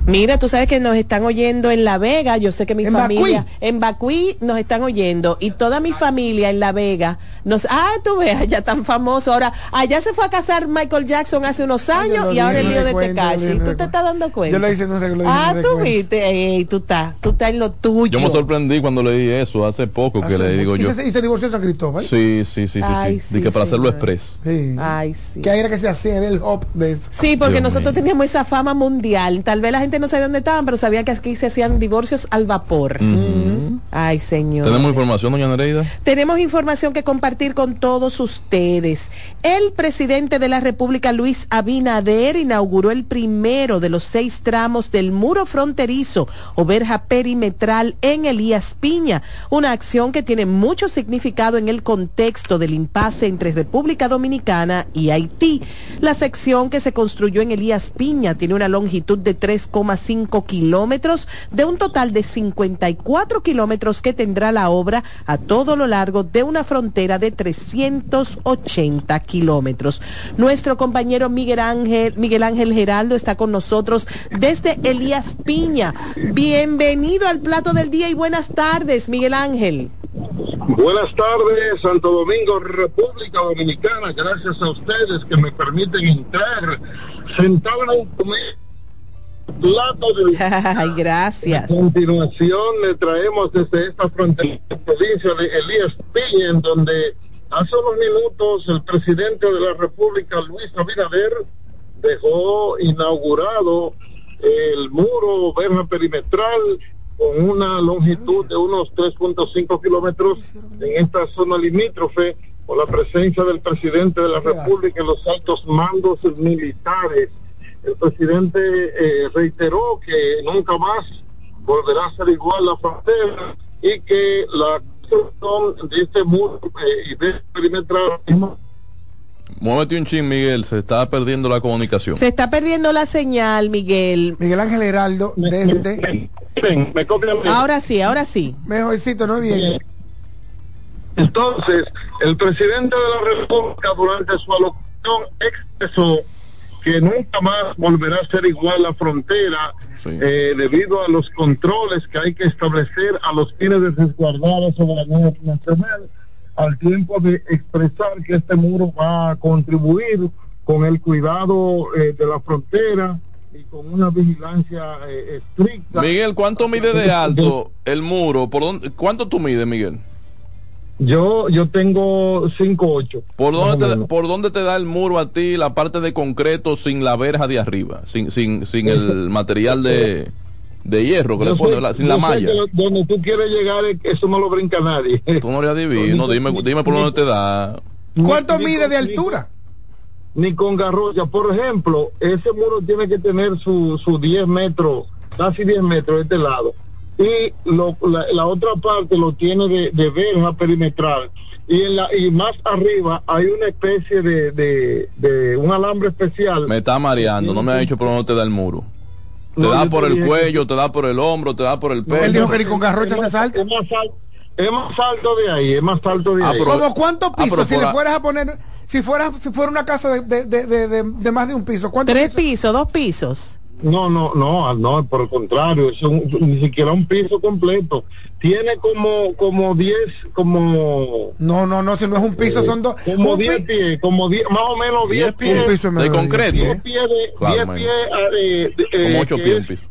Mira, 0.05 0.39
tú 0.39 0.49
sabes 0.49 0.67
que 0.67 0.79
nos 0.79 0.95
están 0.95 1.23
oyendo 1.25 1.69
en 1.69 1.85
La 1.85 1.97
Vega, 1.97 2.37
yo 2.37 2.51
sé 2.51 2.65
que 2.65 2.73
mi 2.75 2.85
¿En 2.85 2.93
familia, 2.93 3.39
Bacuí? 3.41 3.55
en 3.61 3.79
Bacuí 3.79 4.37
nos 4.41 4.57
están 4.57 4.81
oyendo 4.83 5.37
y 5.39 5.51
toda 5.51 5.79
mi 5.79 5.91
familia 5.93 6.49
en 6.49 6.59
La 6.59 6.71
Vega 6.71 7.19
nos, 7.43 7.67
ah, 7.69 7.91
tú 8.03 8.17
ves, 8.17 8.39
allá 8.39 8.61
tan 8.61 8.83
famoso, 8.85 9.31
ahora, 9.33 9.53
allá 9.71 10.01
se 10.01 10.13
fue 10.13 10.25
a 10.25 10.29
casar 10.29 10.67
Michael 10.67 11.05
Jackson 11.05 11.45
hace 11.45 11.63
unos 11.63 11.89
años 11.89 12.33
y 12.33 12.39
ahora 12.39 12.59
en 12.59 12.67
el 12.67 12.73
lío 12.73 12.83
de 12.83 12.93
Tekashi, 12.93 13.45
en 13.45 13.59
¿tú 13.59 13.75
te 13.75 13.83
estás 13.83 14.03
dando 14.03 14.31
cuenta? 14.31 14.53
Yo 14.53 14.59
lo 14.59 14.71
hice 14.71 14.83
en 14.83 14.91
un 14.91 14.97
arreglo, 14.97 15.15
lo 15.17 15.23
hice 15.23 15.31
en 15.31 15.37
Ah, 15.37 15.55
tú 15.61 15.77
viste, 15.81 16.29
Ey, 16.29 16.65
tú 16.65 16.77
estás, 16.77 17.15
tú 17.21 17.31
estás 17.31 17.49
en 17.49 17.59
lo 17.59 17.71
tuyo. 17.71 18.11
Yo 18.11 18.19
me 18.19 18.29
sorprendí 18.29 18.81
cuando 18.81 19.03
leí 19.03 19.29
eso 19.29 19.65
hace 19.65 19.87
poco 19.87 20.21
que 20.21 20.27
Hace 20.35 20.37
le 20.39 20.57
digo 20.57 20.75
yo. 20.75 20.91
Y 20.91 20.93
se, 20.93 21.07
y 21.07 21.11
se 21.11 21.21
divorció 21.21 21.47
de 21.47 21.51
San 21.53 21.61
Cristóbal. 21.61 22.03
Sí, 22.05 22.43
sí, 22.45 22.67
sí, 22.67 22.79
sí, 22.79 22.81
Ay, 22.83 23.19
sí. 23.19 23.27
sí, 23.27 23.33
De 23.35 23.41
que 23.43 23.51
para 23.51 23.65
hacerlo 23.65 23.89
express. 23.89 24.39
Sí. 24.43 24.75
Ay, 24.79 25.13
sí. 25.13 25.41
Que 25.41 25.49
ahí 25.49 25.59
era 25.59 25.69
que 25.69 25.77
se 25.77 25.87
hacía 25.87 26.15
era 26.17 26.27
el 26.27 26.39
hop 26.41 26.65
de 26.73 26.93
eso. 26.93 27.01
Sí, 27.11 27.37
porque 27.37 27.53
Dios 27.53 27.63
nosotros 27.63 27.93
mío. 27.93 28.03
teníamos 28.03 28.25
esa 28.25 28.43
fama 28.45 28.73
mundial. 28.73 29.41
Tal 29.51 29.59
vez 29.59 29.73
la 29.73 29.81
gente 29.81 29.99
no 29.99 30.07
sabía 30.07 30.27
dónde 30.27 30.37
estaban, 30.37 30.63
pero 30.63 30.77
sabía 30.77 31.03
que 31.03 31.11
aquí 31.11 31.35
se 31.35 31.47
hacían 31.47 31.77
divorcios 31.77 32.25
al 32.29 32.45
vapor. 32.45 32.99
Ay, 33.91 34.19
señor. 34.19 34.65
¿Tenemos 34.65 34.87
información, 34.87 35.33
doña 35.33 35.49
Nereida? 35.49 35.83
Tenemos 36.03 36.39
información 36.39 36.93
que 36.93 37.03
compartir 37.03 37.53
con 37.53 37.75
todos 37.75 38.21
ustedes. 38.21 39.11
El 39.43 39.73
presidente 39.73 40.39
de 40.39 40.47
la 40.47 40.61
República, 40.61 41.11
Luis 41.11 41.47
Abinader, 41.49 42.37
inauguró 42.37 42.91
el 42.91 43.03
primero 43.03 43.81
de 43.81 43.89
los 43.89 44.05
seis 44.05 44.39
tramos 44.41 44.89
del 44.89 45.11
muro 45.11 45.45
fronterizo 45.45 46.29
o 46.55 46.63
verja 46.63 47.03
perimetral 47.03 47.97
en 48.01 48.23
Elías 48.23 48.77
Piña, 48.79 49.21
una 49.49 49.73
acción 49.73 50.13
que 50.13 50.23
tiene 50.23 50.45
mucho 50.45 50.87
significado 50.87 51.57
en 51.57 51.67
el 51.67 51.83
contexto 51.83 52.57
del 52.57 52.73
impasse 52.73 53.27
entre 53.27 53.51
República 53.51 54.07
Dominicana 54.07 54.87
y 54.93 55.09
Haití. 55.09 55.61
La 55.99 56.13
sección 56.13 56.69
que 56.69 56.79
se 56.79 56.93
construyó 56.93 57.41
en 57.41 57.51
Elías 57.51 57.91
Piña 57.91 58.35
tiene 58.35 58.53
una 58.53 58.69
longitud 58.69 59.17
de 59.17 59.40
3,5 59.41 60.45
kilómetros 60.45 61.27
de 61.51 61.65
un 61.65 61.77
total 61.77 62.13
de 62.13 62.23
54 62.23 63.43
kilómetros 63.43 64.01
que 64.01 64.13
tendrá 64.13 64.51
la 64.51 64.69
obra 64.69 65.03
a 65.25 65.37
todo 65.37 65.75
lo 65.75 65.87
largo 65.87 66.23
de 66.23 66.43
una 66.43 66.63
frontera 66.63 67.19
de 67.19 67.31
380 67.31 69.19
kilómetros. 69.21 70.01
Nuestro 70.37 70.77
compañero 70.77 71.29
Miguel 71.29 71.59
Ángel, 71.59 72.13
Miguel 72.15 72.43
Ángel 72.43 72.73
Geraldo 72.73 73.15
está 73.15 73.35
con 73.35 73.51
nosotros 73.51 74.07
desde 74.29 74.79
Elías 74.83 75.35
Piña. 75.43 75.93
Bienvenido 76.15 77.27
al 77.27 77.39
plato 77.39 77.73
del 77.73 77.89
día 77.89 78.09
y 78.09 78.13
buenas 78.13 78.49
tardes, 78.49 79.09
Miguel 79.09 79.33
Ángel. 79.33 79.91
Buenas 80.67 81.13
tardes, 81.15 81.81
Santo 81.81 82.11
Domingo, 82.11 82.59
República 82.59 83.39
Dominicana. 83.39 84.11
Gracias 84.11 84.61
a 84.61 84.69
ustedes 84.69 85.25
que 85.25 85.37
me 85.37 85.51
permiten 85.51 86.05
entrar 86.05 86.79
sentado 87.35 87.83
en 87.83 88.01
un 88.01 88.07
plato 89.53 90.13
de 90.13 90.37
Ay, 90.39 90.89
gracias. 90.95 91.63
A 91.65 91.67
continuación 91.67 92.81
le 92.81 92.95
traemos 92.95 93.51
desde 93.51 93.87
esta 93.87 94.09
frontera 94.09 94.59
provincia 94.85 95.33
de 95.33 95.45
Elías 95.45 95.95
Piña, 96.13 96.49
en 96.49 96.61
donde 96.61 97.15
hace 97.49 97.75
unos 97.75 97.99
minutos 97.99 98.65
el 98.67 98.83
presidente 98.83 99.51
de 99.51 99.59
la 99.59 99.73
República, 99.73 100.41
Luis 100.41 100.71
Abinader, 100.75 101.45
dejó 102.01 102.79
inaugurado 102.79 103.93
el 104.41 104.89
muro 104.89 105.53
verja 105.53 105.85
perimetral 105.85 106.79
con 107.17 107.49
una 107.49 107.79
longitud 107.79 108.45
de 108.47 108.55
unos 108.55 108.91
3.5 108.95 109.81
kilómetros 109.81 110.39
en 110.79 111.05
esta 111.05 111.27
zona 111.27 111.57
limítrofe 111.57 112.35
con 112.65 112.77
la 112.77 112.85
presencia 112.85 113.43
del 113.43 113.59
presidente 113.59 114.21
de 114.21 114.29
la 114.29 114.39
República 114.39 115.03
y 115.03 115.05
los 115.05 115.25
altos 115.27 115.65
mandos 115.67 116.19
militares. 116.37 117.29
El 117.83 117.95
presidente 117.95 118.59
eh, 118.59 119.29
reiteró 119.33 119.99
que 120.05 120.41
nunca 120.43 120.77
más 120.77 121.05
volverá 121.59 122.05
a 122.05 122.15
ser 122.15 122.29
igual 122.29 122.65
la 122.65 122.77
frontera 122.77 123.55
y 123.81 123.99
que 124.01 124.45
la 124.53 124.81
construcción 125.09 125.89
de 125.89 126.01
este 126.01 126.23
muro 126.23 126.59
eh, 126.63 127.11
y 127.11 127.15
de 127.15 127.33
perimetral 127.53 128.21
Muévete 129.59 129.97
un 129.97 130.05
chin, 130.05 130.27
Miguel. 130.27 130.63
Se 130.65 130.79
está 130.79 131.09
perdiendo 131.09 131.49
la 131.49 131.59
comunicación. 131.61 132.15
Se 132.17 132.27
está 132.27 132.49
perdiendo 132.49 132.91
la 132.93 133.05
señal, 133.05 133.69
Miguel. 133.69 134.35
Miguel 134.39 134.59
Ángel 134.59 134.81
Heraldo, 134.81 135.33
desde. 135.35 136.29
me 136.95 137.05
copian 137.05 137.37
Ahora 137.47 137.79
sí, 137.79 138.01
ahora 138.01 138.25
sí. 138.25 138.55
Mejorcito, 138.65 139.27
no 139.27 139.39
bien. 139.39 139.79
Entonces, 141.15 141.83
el 142.21 142.37
presidente 142.37 142.95
de 142.95 143.35
la 143.35 143.41
República 143.41 143.89
durante 143.95 144.37
su 144.39 144.53
alocución 144.53 145.23
expresó 145.39 146.21
que 146.83 146.99
nunca 146.99 147.41
más 147.41 147.75
volverá 147.77 148.17
a 148.17 148.25
ser 148.27 148.45
igual 148.45 148.83
la 148.83 148.93
frontera 148.93 149.73
eh, 150.05 150.53
debido 150.57 151.03
a 151.03 151.07
los 151.07 151.29
controles 151.29 152.07
que 152.11 152.17
hay 152.17 152.33
que 152.33 152.45
establecer 152.45 153.19
a 153.23 153.33
los 153.33 153.53
fines 153.55 153.81
de 153.81 153.91
resguardar 153.91 154.61
la 154.61 154.73
soberanía 154.73 155.33
nacional, 155.41 156.09
al 156.55 156.77
tiempo 156.79 157.19
de 157.19 157.35
expresar 157.49 158.23
que 158.25 158.35
este 158.35 158.55
muro 158.55 158.93
va 158.93 159.31
a 159.31 159.35
contribuir 159.35 160.29
con 160.63 160.85
el 160.85 160.99
cuidado 161.01 161.87
eh, 161.95 162.13
de 162.17 162.25
la 162.25 162.39
frontera 162.39 163.19
y 163.53 163.63
con 163.63 163.91
una 163.93 164.09
vigilancia 164.09 164.99
eh, 165.07 165.41
estricta. 165.41 166.01
Miguel, 166.01 166.33
¿cuánto 166.33 166.67
mide 166.67 166.93
de 166.93 167.11
alto 167.11 167.71
el 167.85 168.01
muro? 168.01 168.49
¿Por 168.49 168.63
dónde, 168.63 168.89
¿Cuánto 168.91 169.27
tú 169.27 169.39
mides, 169.39 169.67
Miguel? 169.67 169.99
Yo, 171.03 171.49
yo 171.49 171.67
tengo 171.69 172.47
5'8". 172.49 173.23
¿Por 173.35 173.53
dónde, 173.53 173.87
te. 173.87 173.97
¿Por 174.05 174.27
dónde 174.27 174.51
te 174.51 174.61
da 174.61 174.75
el 174.75 174.85
muro 174.85 175.17
a 175.17 175.31
ti 175.31 175.57
la 175.57 175.73
parte 175.73 175.99
de 175.99 176.13
concreto 176.13 176.77
sin 176.77 177.03
la 177.03 177.15
verja 177.15 177.47
de 177.47 177.57
arriba? 177.57 178.01
Sin, 178.05 178.29
sin, 178.29 178.67
sin 178.67 178.87
el 178.87 179.29
material 179.31 179.81
de, 179.81 180.31
de 180.83 181.03
hierro 181.05 181.39
que 181.39 181.45
Yo 181.45 181.55
le 181.55 181.57
sé- 181.57 181.69
¿verdad? 181.71 181.95
sin 181.95 182.07
la 182.07 182.17
malla. 182.17 182.53
lo- 182.53 182.67
donde 182.71 183.03
tú 183.05 183.19
quieres 183.19 183.49
llegar, 183.49 183.83
eso 184.03 184.27
no 184.27 184.37
lo 184.39 184.47
brinca 184.49 184.79
nadie. 184.79 185.19
Tú 185.41 185.49
no 185.49 185.57
eres 185.59 185.71
adivino, 185.71 186.27
dime, 186.27 186.51
dime 186.63 186.83
por 186.83 186.93
dónde 186.93 187.11
te 187.13 187.25
da. 187.25 187.81
¿Cuánto 188.23 188.59
Ni- 188.59 188.65
mide 188.65 188.83
de 188.83 188.89
ni 188.89 188.95
altura? 188.95 189.49
Ni 190.35 190.53
con 190.53 190.75
garrocha. 190.75 191.25
Por 191.25 191.57
ejemplo, 191.57 192.11
ese 192.19 192.51
muro 192.53 192.79
tiene 192.85 193.07
que 193.09 193.17
tener 193.17 193.57
sus 193.59 193.99
su 194.01 194.19
10 194.19 194.45
metros, 194.47 195.05
casi 195.35 195.63
10 195.65 195.81
metros 195.81 196.17
de 196.17 196.23
este 196.23 196.37
lado. 196.37 196.73
Y 197.23 197.53
lo- 197.65 197.97
la, 198.09 198.25
la 198.33 198.45
otra 198.45 198.69
parte 198.81 199.17
lo 199.17 199.33
tiene 199.33 199.67
de, 199.67 199.91
de 199.91 200.09
verja 200.09 200.53
perimetral. 200.53 201.29
Y, 201.67 201.83
en 201.83 201.95
la, 201.95 202.13
y 202.15 202.29
más 202.31 202.51
arriba 202.65 203.23
hay 203.27 203.45
una 203.45 203.67
especie 203.67 204.21
de, 204.21 204.51
de, 204.51 205.09
de 205.15 205.55
un 205.57 205.71
alambre 205.71 206.09
especial. 206.09 206.67
Me 206.67 206.77
está 206.77 206.97
mareando, 206.99 207.53
no 207.53 207.63
me 207.63 207.71
ha 207.71 207.77
dicho 207.77 207.95
por 207.97 208.07
dónde 208.07 208.23
te 208.25 208.35
da 208.35 208.43
el 208.43 208.49
muro. 208.49 208.83
Te 209.55 209.61
No, 209.61 209.69
da 209.71 209.85
por 209.89 210.05
el 210.05 210.25
cuello, 210.25 210.65
te 210.65 210.75
da 210.75 210.91
por 210.91 211.05
el 211.05 211.19
hombro, 211.19 211.55
te 211.55 211.63
da 211.63 211.79
por 211.79 211.91
el 211.91 212.03
pecho. 212.05 212.23
Él 212.25 212.33
dijo 212.33 212.49
que 212.49 212.57
ni 212.57 212.65
con 212.65 212.79
garrocha 212.79 213.15
se 213.17 213.29
salta. 213.29 213.61
Es 213.61 213.67
más, 213.67 213.81
al- 213.91 214.11
es 214.57 214.71
más 214.71 214.99
alto 214.99 215.35
de 215.35 215.51
ahí, 215.51 215.73
es 215.73 215.81
más 215.81 215.99
alto 216.03 216.35
de 216.35 216.43
Ah, 216.43 216.49
ahí. 216.51 216.59
pero- 216.59 216.71
¿Cómo 216.71 216.93
cuántos 216.93 217.31
Ah, 217.37 217.43
pisos? 217.43 217.67
si 217.67 217.77
le 217.77 217.87
fueras 217.87 218.15
a 218.15 218.21
poner, 218.21 218.57
si 218.85 219.01
fuera, 219.01 219.31
si 219.33 219.49
fuera 219.51 219.71
una 219.71 219.85
casa 219.85 220.09
de, 220.09 220.21
de, 220.21 220.45
de, 220.45 220.67
de, 220.67 220.87
de- 220.87 221.03
de 221.03 221.31
más 221.31 221.47
de 221.47 221.53
un 221.55 221.63
piso, 221.63 221.89
¿cuántos 221.91 222.13
Tres 222.13 222.33
pisos? 222.33 222.41
pisos, 222.41 222.73
dos 222.73 222.91
pisos. 222.91 223.57
No, 223.81 224.09
no, 224.09 224.33
no, 224.35 224.73
no, 224.75 225.05
por 225.07 225.21
el 225.21 225.29
contrario, 225.29 225.89
es 225.89 226.01
un- 226.03 226.23
ni 226.39 226.59
siquiera 226.61 226.91
un 226.91 227.05
piso 227.05 227.39
completo. 227.39 228.03
Tiene 228.39 228.75
como 228.77 229.33
como 229.35 229.75
10, 229.75 229.95
como 230.33 231.31
No, 231.39 231.65
no, 231.67 231.81
no, 231.83 231.95
si 231.97 232.07
no 232.07 232.17
es 232.17 232.23
un 232.23 232.35
piso, 232.35 232.63
son 232.63 232.81
dos. 232.81 232.95
como 233.05 233.33
un 233.33 233.39
10 233.39 233.61
pi- 233.61 233.65
pies, 233.67 233.99
como 234.01 234.29
10, 234.29 234.43
más 234.49 234.61
o 234.67 234.77
menos 234.77 235.09
10 235.09 235.25
Diez 235.25 235.33
pies. 235.35 235.59
Un 235.61 235.71
piso 235.71 235.91
de 235.91 236.09
concreto. 236.09 236.51
10 236.53 236.65
10 236.67 236.81
pies 236.81 237.09
de 237.09 237.33
Claro, 237.37 237.53
10 237.55 237.67
man. 237.67 237.75
pies 237.77 237.89
eh, 238.39 238.73
de- 238.77 238.83
eh, 238.93 239.03
Como 239.11 239.21
ocho 239.21 239.35
que 239.37 239.43
pies 239.43 239.59
un 239.59 239.65
piso. 239.67 239.83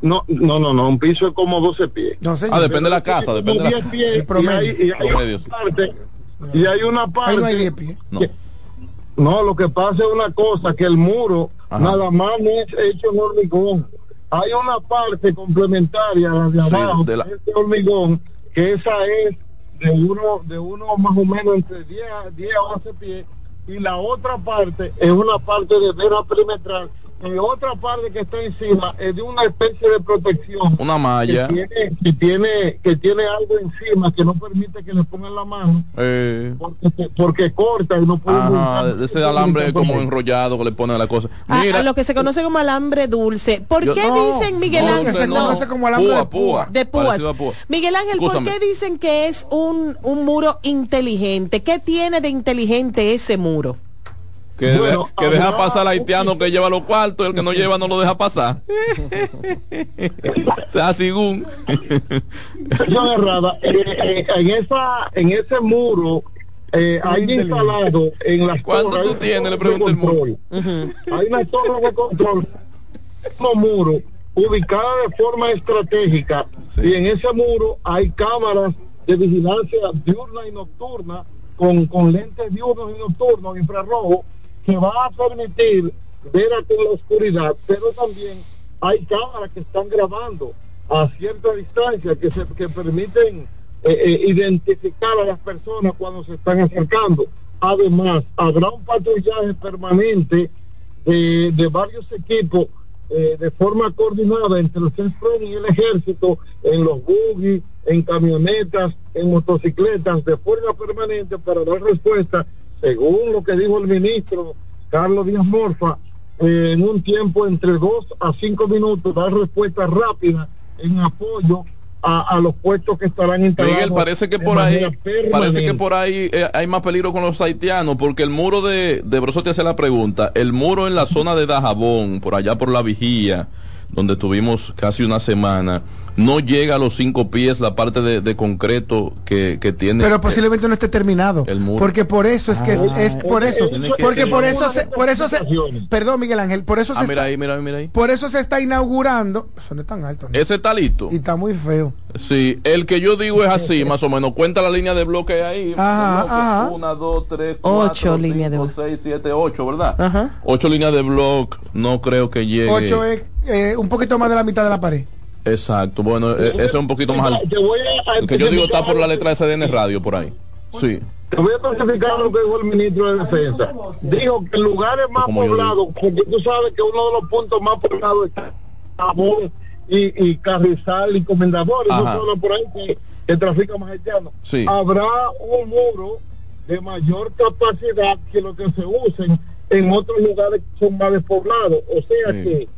No, 0.00 0.24
no, 0.28 0.58
no, 0.60 0.72
no, 0.72 0.88
un 0.88 0.98
piso 0.98 1.26
es 1.28 1.32
como 1.34 1.60
12 1.60 1.88
pies. 1.88 2.16
No, 2.20 2.36
señor. 2.36 2.54
Ah, 2.56 2.60
depende 2.60 2.84
de 2.88 2.90
la 2.96 3.02
casa, 3.02 3.34
depende 3.34 3.64
de 3.64 3.64
la 3.64 3.70
10 3.70 3.80
casa. 3.84 3.90
pies, 3.90 4.08
El 4.08 4.44
y 4.44 4.48
hay, 4.48 4.66
y 4.66 4.90
hay 4.92 5.08
Promedio, 5.08 5.36
una 5.38 5.48
parte 5.48 5.94
y 6.54 6.66
hay 6.66 6.82
una 6.82 7.06
parte 7.08 7.30
Ahí 7.32 7.36
no 7.38 7.44
hay 7.46 7.56
10 7.56 7.72
pies. 7.72 7.96
No. 8.10 8.20
No, 9.16 9.42
lo 9.42 9.56
que 9.56 9.68
pasa 9.68 9.96
es 10.04 10.12
una 10.12 10.30
cosa, 10.32 10.74
que 10.76 10.84
el 10.84 10.96
muro 10.96 11.50
Ajá. 11.68 11.78
nada 11.84 12.10
más 12.10 12.38
es 12.40 12.66
hecho 12.78 13.12
en 13.12 13.20
hormigón. 13.20 13.88
Hay 14.30 14.52
una 14.52 14.78
parte 14.80 15.34
complementaria 15.34 16.30
la 16.32 16.48
de 16.48 16.62
Sí, 16.62 16.74
abajo, 16.74 17.04
de 17.04 17.16
la- 17.16 17.24
de 17.24 17.52
hormigón, 17.54 18.20
que 18.54 18.72
esa 18.74 19.04
es 19.06 19.36
de 19.78 19.90
uno, 19.90 20.40
de 20.44 20.58
uno 20.58 20.96
más 20.96 21.16
o 21.16 21.24
menos 21.24 21.54
entre 21.56 21.84
10 21.84 22.04
a, 22.10 22.30
10 22.30 22.54
a 22.54 22.62
11 22.62 22.94
pies, 22.94 23.26
y 23.66 23.78
la 23.78 23.96
otra 23.96 24.38
parte 24.38 24.92
es 24.96 25.10
una 25.10 25.38
parte 25.38 25.78
de 25.78 25.92
vera 25.92 26.22
perimetral, 26.28 26.90
y 27.24 27.38
otra 27.38 27.74
parte 27.74 28.10
que 28.12 28.20
está 28.20 28.42
encima 28.42 28.94
es 28.98 29.16
de 29.16 29.22
una 29.22 29.42
especie 29.44 29.88
de 29.88 30.00
protección 30.00 30.76
Una 30.78 30.98
malla. 30.98 31.48
que 31.48 31.54
tiene, 31.66 31.96
que 32.02 32.12
tiene, 32.12 32.80
que 32.82 32.96
tiene 32.96 33.22
algo 33.24 33.54
encima 33.58 34.12
que 34.12 34.24
no 34.24 34.34
permite 34.34 34.84
que 34.84 34.92
le 34.92 35.02
pongan 35.04 35.34
la 35.34 35.44
mano 35.44 35.82
Eh, 35.96 36.54
porque, 36.58 37.08
porque 37.16 37.52
corta 37.52 37.96
y 37.98 38.04
no 38.06 38.18
puede 38.18 38.36
ajá, 38.38 38.94
ese 39.02 39.24
alambre 39.24 39.72
como 39.72 39.94
enrollado 40.00 40.58
que 40.58 40.64
le 40.64 40.72
ponen 40.72 40.96
a 40.96 40.98
la 40.98 41.06
cosa. 41.06 41.28
A, 41.48 41.62
Mira, 41.62 41.80
a 41.80 41.82
lo 41.82 41.94
que 41.94 42.04
se 42.04 42.14
conoce 42.14 42.42
como 42.42 42.58
alambre 42.58 43.06
dulce. 43.08 43.62
¿Por 43.66 43.84
Yo- 43.84 43.94
qué 43.94 44.06
No, 44.06 44.38
dicen, 44.38 44.58
Miguel 44.58 44.84
no, 44.84 44.92
Ángel? 44.94 45.06
que 45.12 45.18
se 45.20 45.26
no, 45.26 45.34
conoce 45.36 45.66
como 45.68 45.86
alambre 45.86 46.14
de 46.16 46.24
púa. 46.26 46.68
de 46.70 46.84
púas. 46.84 47.22
a 47.24 47.32
púa. 47.34 47.54
Miguel 47.68 47.96
Ángel, 47.96 48.18
¿por 48.18 48.28
Escúchame. 48.28 48.50
qué 48.58 48.66
dicen 48.66 48.98
que 48.98 49.28
es 49.28 49.46
un, 49.50 49.96
un 50.02 50.24
muro 50.24 50.58
inteligente? 50.62 51.62
¿Qué 51.62 51.78
tiene 51.78 52.20
de 52.20 52.28
inteligente 52.28 53.14
ese 53.14 53.36
muro? 53.38 53.76
Que, 54.58 54.66
de- 54.66 54.78
Bueno, 54.78 55.08
que 55.18 55.28
deja 55.28 55.56
pasar 55.56 55.82
al 55.82 55.88
haitiano 55.88 56.38
que 56.38 56.50
lleva 56.50 56.70
los 56.70 56.82
cuartos, 56.84 57.26
el 57.26 57.34
que 57.34 57.42
no 57.42 57.52
lleva 57.52 57.76
no 57.78 57.88
lo 57.88 57.98
deja 58.00 58.16
pasar. 58.16 58.62
o 60.68 60.70
sea, 60.70 60.94
según. 60.94 61.46
Yo 62.88 63.12
errada, 63.12 63.58
eh, 63.62 63.84
eh, 63.86 64.26
en 64.36 64.50
esa, 64.50 65.10
en 65.14 65.32
ese 65.32 65.60
muro 65.60 66.22
eh, 66.72 67.00
hay 67.02 67.22
instalado 67.30 68.10
en 68.24 68.46
las 68.46 68.62
¿Cuánto 68.62 68.90
torres, 68.90 69.04
tú 69.04 69.10
hay 69.10 69.10
una 69.10 69.18
tienes? 69.20 69.50
Le 69.50 69.58
pregunta 69.58 69.90
el 69.90 69.96
muro. 69.96 70.36
control. 70.50 70.94
Hay 71.12 71.26
una 71.28 71.44
torre 71.44 71.80
de 71.80 71.92
control, 71.94 72.48
un 73.52 73.60
muro 73.60 74.00
ubicada 74.34 74.82
de 75.08 75.16
forma 75.16 75.50
estratégica 75.52 76.46
Sí. 76.66 76.82
y 76.84 76.94
en 76.94 77.06
ese 77.06 77.32
muro 77.32 77.78
hay 77.84 78.10
cámaras 78.10 78.74
de 79.06 79.16
vigilancia 79.16 79.78
diurna 80.04 80.46
y 80.46 80.52
nocturna 80.52 81.24
con, 81.56 81.86
con 81.86 82.12
lentes 82.12 82.52
diurnos 82.52 82.90
y 82.94 82.98
nocturnos 82.98 83.56
infrarrojos 83.56 84.18
que 84.66 84.76
va 84.76 85.06
a 85.06 85.10
permitir 85.10 85.94
ver 86.32 86.52
hasta 86.52 86.74
en 86.74 86.84
la 86.84 86.90
oscuridad, 86.90 87.56
pero 87.68 87.92
también 87.92 88.42
hay 88.80 89.04
cámaras 89.06 89.50
que 89.54 89.60
están 89.60 89.88
grabando 89.88 90.52
a 90.88 91.08
cierta 91.18 91.54
distancia 91.54 92.16
que 92.16 92.30
se 92.32 92.44
que 92.46 92.68
permiten 92.68 93.46
eh, 93.84 93.92
eh, 93.92 94.20
identificar 94.26 95.16
a 95.22 95.24
las 95.24 95.38
personas 95.38 95.92
cuando 95.96 96.24
se 96.24 96.34
están 96.34 96.60
acercando. 96.60 97.26
Además, 97.60 98.24
habrá 98.36 98.70
un 98.70 98.84
patrullaje 98.84 99.54
permanente 99.54 100.50
de, 101.04 101.52
de 101.52 101.66
varios 101.68 102.10
equipos 102.10 102.66
eh, 103.08 103.36
de 103.38 103.52
forma 103.52 103.92
coordinada 103.92 104.58
entre 104.58 104.82
el 104.82 104.90
CESPRON 104.90 105.44
y 105.44 105.54
el 105.54 105.64
ejército 105.66 106.40
en 106.64 106.82
los 106.82 107.04
buggy, 107.04 107.62
en 107.86 108.02
camionetas, 108.02 108.94
en 109.14 109.30
motocicletas, 109.30 110.24
de 110.24 110.36
forma 110.36 110.74
permanente 110.74 111.38
para 111.38 111.64
dar 111.64 111.80
respuesta, 111.82 112.44
según 112.80 113.32
lo 113.32 113.42
que 113.42 113.52
dijo 113.56 113.78
el 113.78 113.86
ministro 113.86 114.54
Carlos 114.90 115.26
Díaz 115.26 115.44
Morfa, 115.44 115.98
eh, 116.38 116.72
en 116.74 116.82
un 116.82 117.02
tiempo 117.02 117.46
entre 117.46 117.72
dos 117.72 118.06
a 118.20 118.32
cinco 118.38 118.68
minutos, 118.68 119.14
dar 119.14 119.32
respuesta 119.32 119.86
rápida 119.86 120.48
en 120.78 121.00
apoyo 121.00 121.64
a, 122.02 122.36
a 122.36 122.40
los 122.40 122.54
puestos 122.54 122.98
que 122.98 123.06
estarán 123.06 123.44
instalados. 123.44 123.78
Miguel, 123.78 123.92
parece 123.92 124.28
que 124.28 124.38
por 124.38 124.58
ahí, 124.58 124.86
parece 125.32 125.64
que 125.64 125.74
por 125.74 125.94
ahí 125.94 126.28
eh, 126.32 126.48
hay 126.52 126.66
más 126.66 126.82
peligro 126.82 127.12
con 127.12 127.22
los 127.22 127.40
haitianos, 127.40 127.96
porque 127.96 128.22
el 128.22 128.30
muro 128.30 128.60
de, 128.62 129.02
de 129.02 129.20
Broso 129.20 129.42
te 129.42 129.50
hace 129.50 129.64
la 129.64 129.74
pregunta, 129.74 130.30
el 130.34 130.52
muro 130.52 130.86
en 130.86 130.94
la 130.94 131.06
zona 131.06 131.34
de 131.34 131.46
Dajabón, 131.46 132.20
por 132.20 132.34
allá 132.34 132.56
por 132.58 132.70
la 132.70 132.82
vigía, 132.82 133.48
donde 133.90 134.12
estuvimos 134.12 134.72
casi 134.76 135.02
una 135.02 135.18
semana, 135.18 135.82
no 136.16 136.40
llega 136.40 136.76
a 136.76 136.78
los 136.78 136.94
cinco 136.96 137.30
pies 137.30 137.60
la 137.60 137.74
parte 137.74 138.00
de, 138.00 138.20
de 138.20 138.36
concreto 138.36 139.12
que, 139.24 139.58
que 139.60 139.72
tiene. 139.72 140.02
Pero 140.02 140.20
posiblemente 140.20 140.66
no 140.68 140.74
esté 140.74 140.88
terminado. 140.88 141.44
El 141.46 141.60
muro. 141.60 141.78
Porque 141.78 142.04
por 142.04 142.26
eso 142.26 142.52
es 142.52 142.58
que 142.58 142.72
es, 142.74 142.80
Ah, 142.90 143.02
es 143.02 143.16
por 143.16 143.44
eso. 143.44 143.68
Porque 144.00 144.26
por 144.26 144.44
eso 144.44 144.70
se, 144.72 144.86
por 144.86 145.08
eso 145.08 145.28
se, 145.28 145.38
perdón 145.88 146.20
Miguel 146.20 146.38
Ángel, 146.40 146.64
por 146.64 146.78
eso 146.78 146.94
Ah, 146.96 147.02
se 147.02 147.08
mira 147.08 147.22
está, 147.22 147.24
ahí, 147.24 147.36
mira 147.36 147.54
ahí, 147.56 147.62
mira 147.62 147.78
ahí. 147.78 147.88
por 147.88 148.10
eso 148.10 148.30
se 148.30 148.40
está 148.40 148.60
inaugurando. 148.60 149.48
Eso 149.58 149.74
no 149.74 149.80
es 149.82 149.86
tan 149.86 150.04
alto. 150.04 150.28
¿no? 150.30 150.38
Ese 150.38 150.54
está 150.56 150.72
listo. 150.74 151.08
Y 151.12 151.16
está 151.16 151.36
muy 151.36 151.54
feo. 151.54 151.92
Sí, 152.14 152.60
el 152.64 152.86
que 152.86 153.00
yo 153.00 153.16
digo 153.16 153.42
es 153.44 153.50
así, 153.50 153.84
más 153.86 154.02
o 154.02 154.08
menos. 154.08 154.32
Cuenta 154.34 154.62
la 154.62 154.70
línea 154.70 154.94
de 154.94 155.04
bloque 155.04 155.42
ahí. 155.42 155.74
Ajá, 155.76 156.14
Bloque, 156.22 156.32
ajá. 156.34 156.70
Una, 156.70 156.94
dos, 156.94 157.28
tres, 157.28 157.56
Ocho 157.62 157.76
cuatro, 157.86 158.18
líneas 158.18 158.50
de 158.50 158.56
bloque. 158.58 158.72
seis, 158.74 159.00
siete, 159.02 159.32
ocho, 159.32 159.66
¿verdad? 159.66 159.94
Ajá. 160.00 160.40
Ocho 160.44 160.68
líneas 160.68 160.92
de 160.92 161.02
bloque, 161.02 161.58
no 161.74 162.00
creo 162.00 162.30
que 162.30 162.46
llegue. 162.46 162.70
Ocho 162.70 163.04
es 163.04 163.22
eh, 163.46 163.74
un 163.76 163.88
poquito 163.88 164.18
más 164.18 164.28
de 164.30 164.34
la 164.36 164.44
mitad 164.44 164.64
de 164.64 164.70
la 164.70 164.80
pared. 164.80 165.04
Exacto, 165.46 166.02
bueno, 166.02 166.32
e- 166.36 166.48
ese 166.48 166.64
es 166.64 166.74
un 166.74 166.86
poquito 166.86 167.14
más 167.14 167.32
alto. 167.32 167.48
Te 167.48 167.58
voy 167.58 167.78
a 167.80 168.18
El 168.18 168.26
que 168.26 168.38
yo 168.38 168.48
digo 168.50 168.64
está 168.64 168.84
por 168.84 168.96
la 168.96 169.06
letra 169.06 169.30
de 169.30 169.36
CDN 169.36 169.68
Radio, 169.70 170.02
por 170.02 170.14
ahí. 170.16 170.32
Sí. 170.80 171.00
Te 171.30 171.36
voy 171.36 171.52
a 171.52 171.56
especificar 171.56 172.18
lo 172.18 172.30
que 172.32 172.40
dijo 172.40 172.58
el 172.60 172.64
ministro 172.64 173.12
de 173.16 173.24
Defensa. 173.24 173.72
Dijo 174.02 174.44
que 174.44 174.56
en 174.56 174.62
lugares 174.62 175.06
más 175.10 175.24
poblados, 175.24 175.88
porque 176.00 176.22
tú 176.30 176.38
sabes 176.40 176.72
que 176.74 176.82
uno 176.82 177.06
de 177.06 177.12
los 177.20 177.30
puntos 177.30 177.60
más 177.62 177.78
poblados 177.80 178.26
está 178.28 178.52
Jabón 178.98 179.50
y, 179.88 180.28
y 180.30 180.36
Carrizal 180.36 181.16
y 181.16 181.22
Comendador, 181.24 181.86
eso 181.86 181.96
zona 181.96 182.40
por 182.40 182.52
ahí 182.52 182.64
que, 182.74 182.98
que 183.26 183.36
trafica 183.36 183.76
más 183.76 183.90
haitiano. 183.90 184.32
Sí. 184.42 184.64
Habrá 184.68 185.04
un 185.40 185.68
muro 185.68 186.18
de 186.68 186.80
mayor 186.80 187.32
capacidad 187.36 188.18
que 188.32 188.40
lo 188.40 188.54
que 188.56 188.64
se 188.72 188.84
usen 188.84 189.38
en 189.70 189.92
otros 189.92 190.20
lugares 190.20 190.60
que 190.60 190.86
son 190.86 190.96
más 190.98 191.12
despoblados. 191.12 191.80
O 191.88 192.00
sea 192.06 192.32
Sí. 192.32 192.42
que 192.44 192.68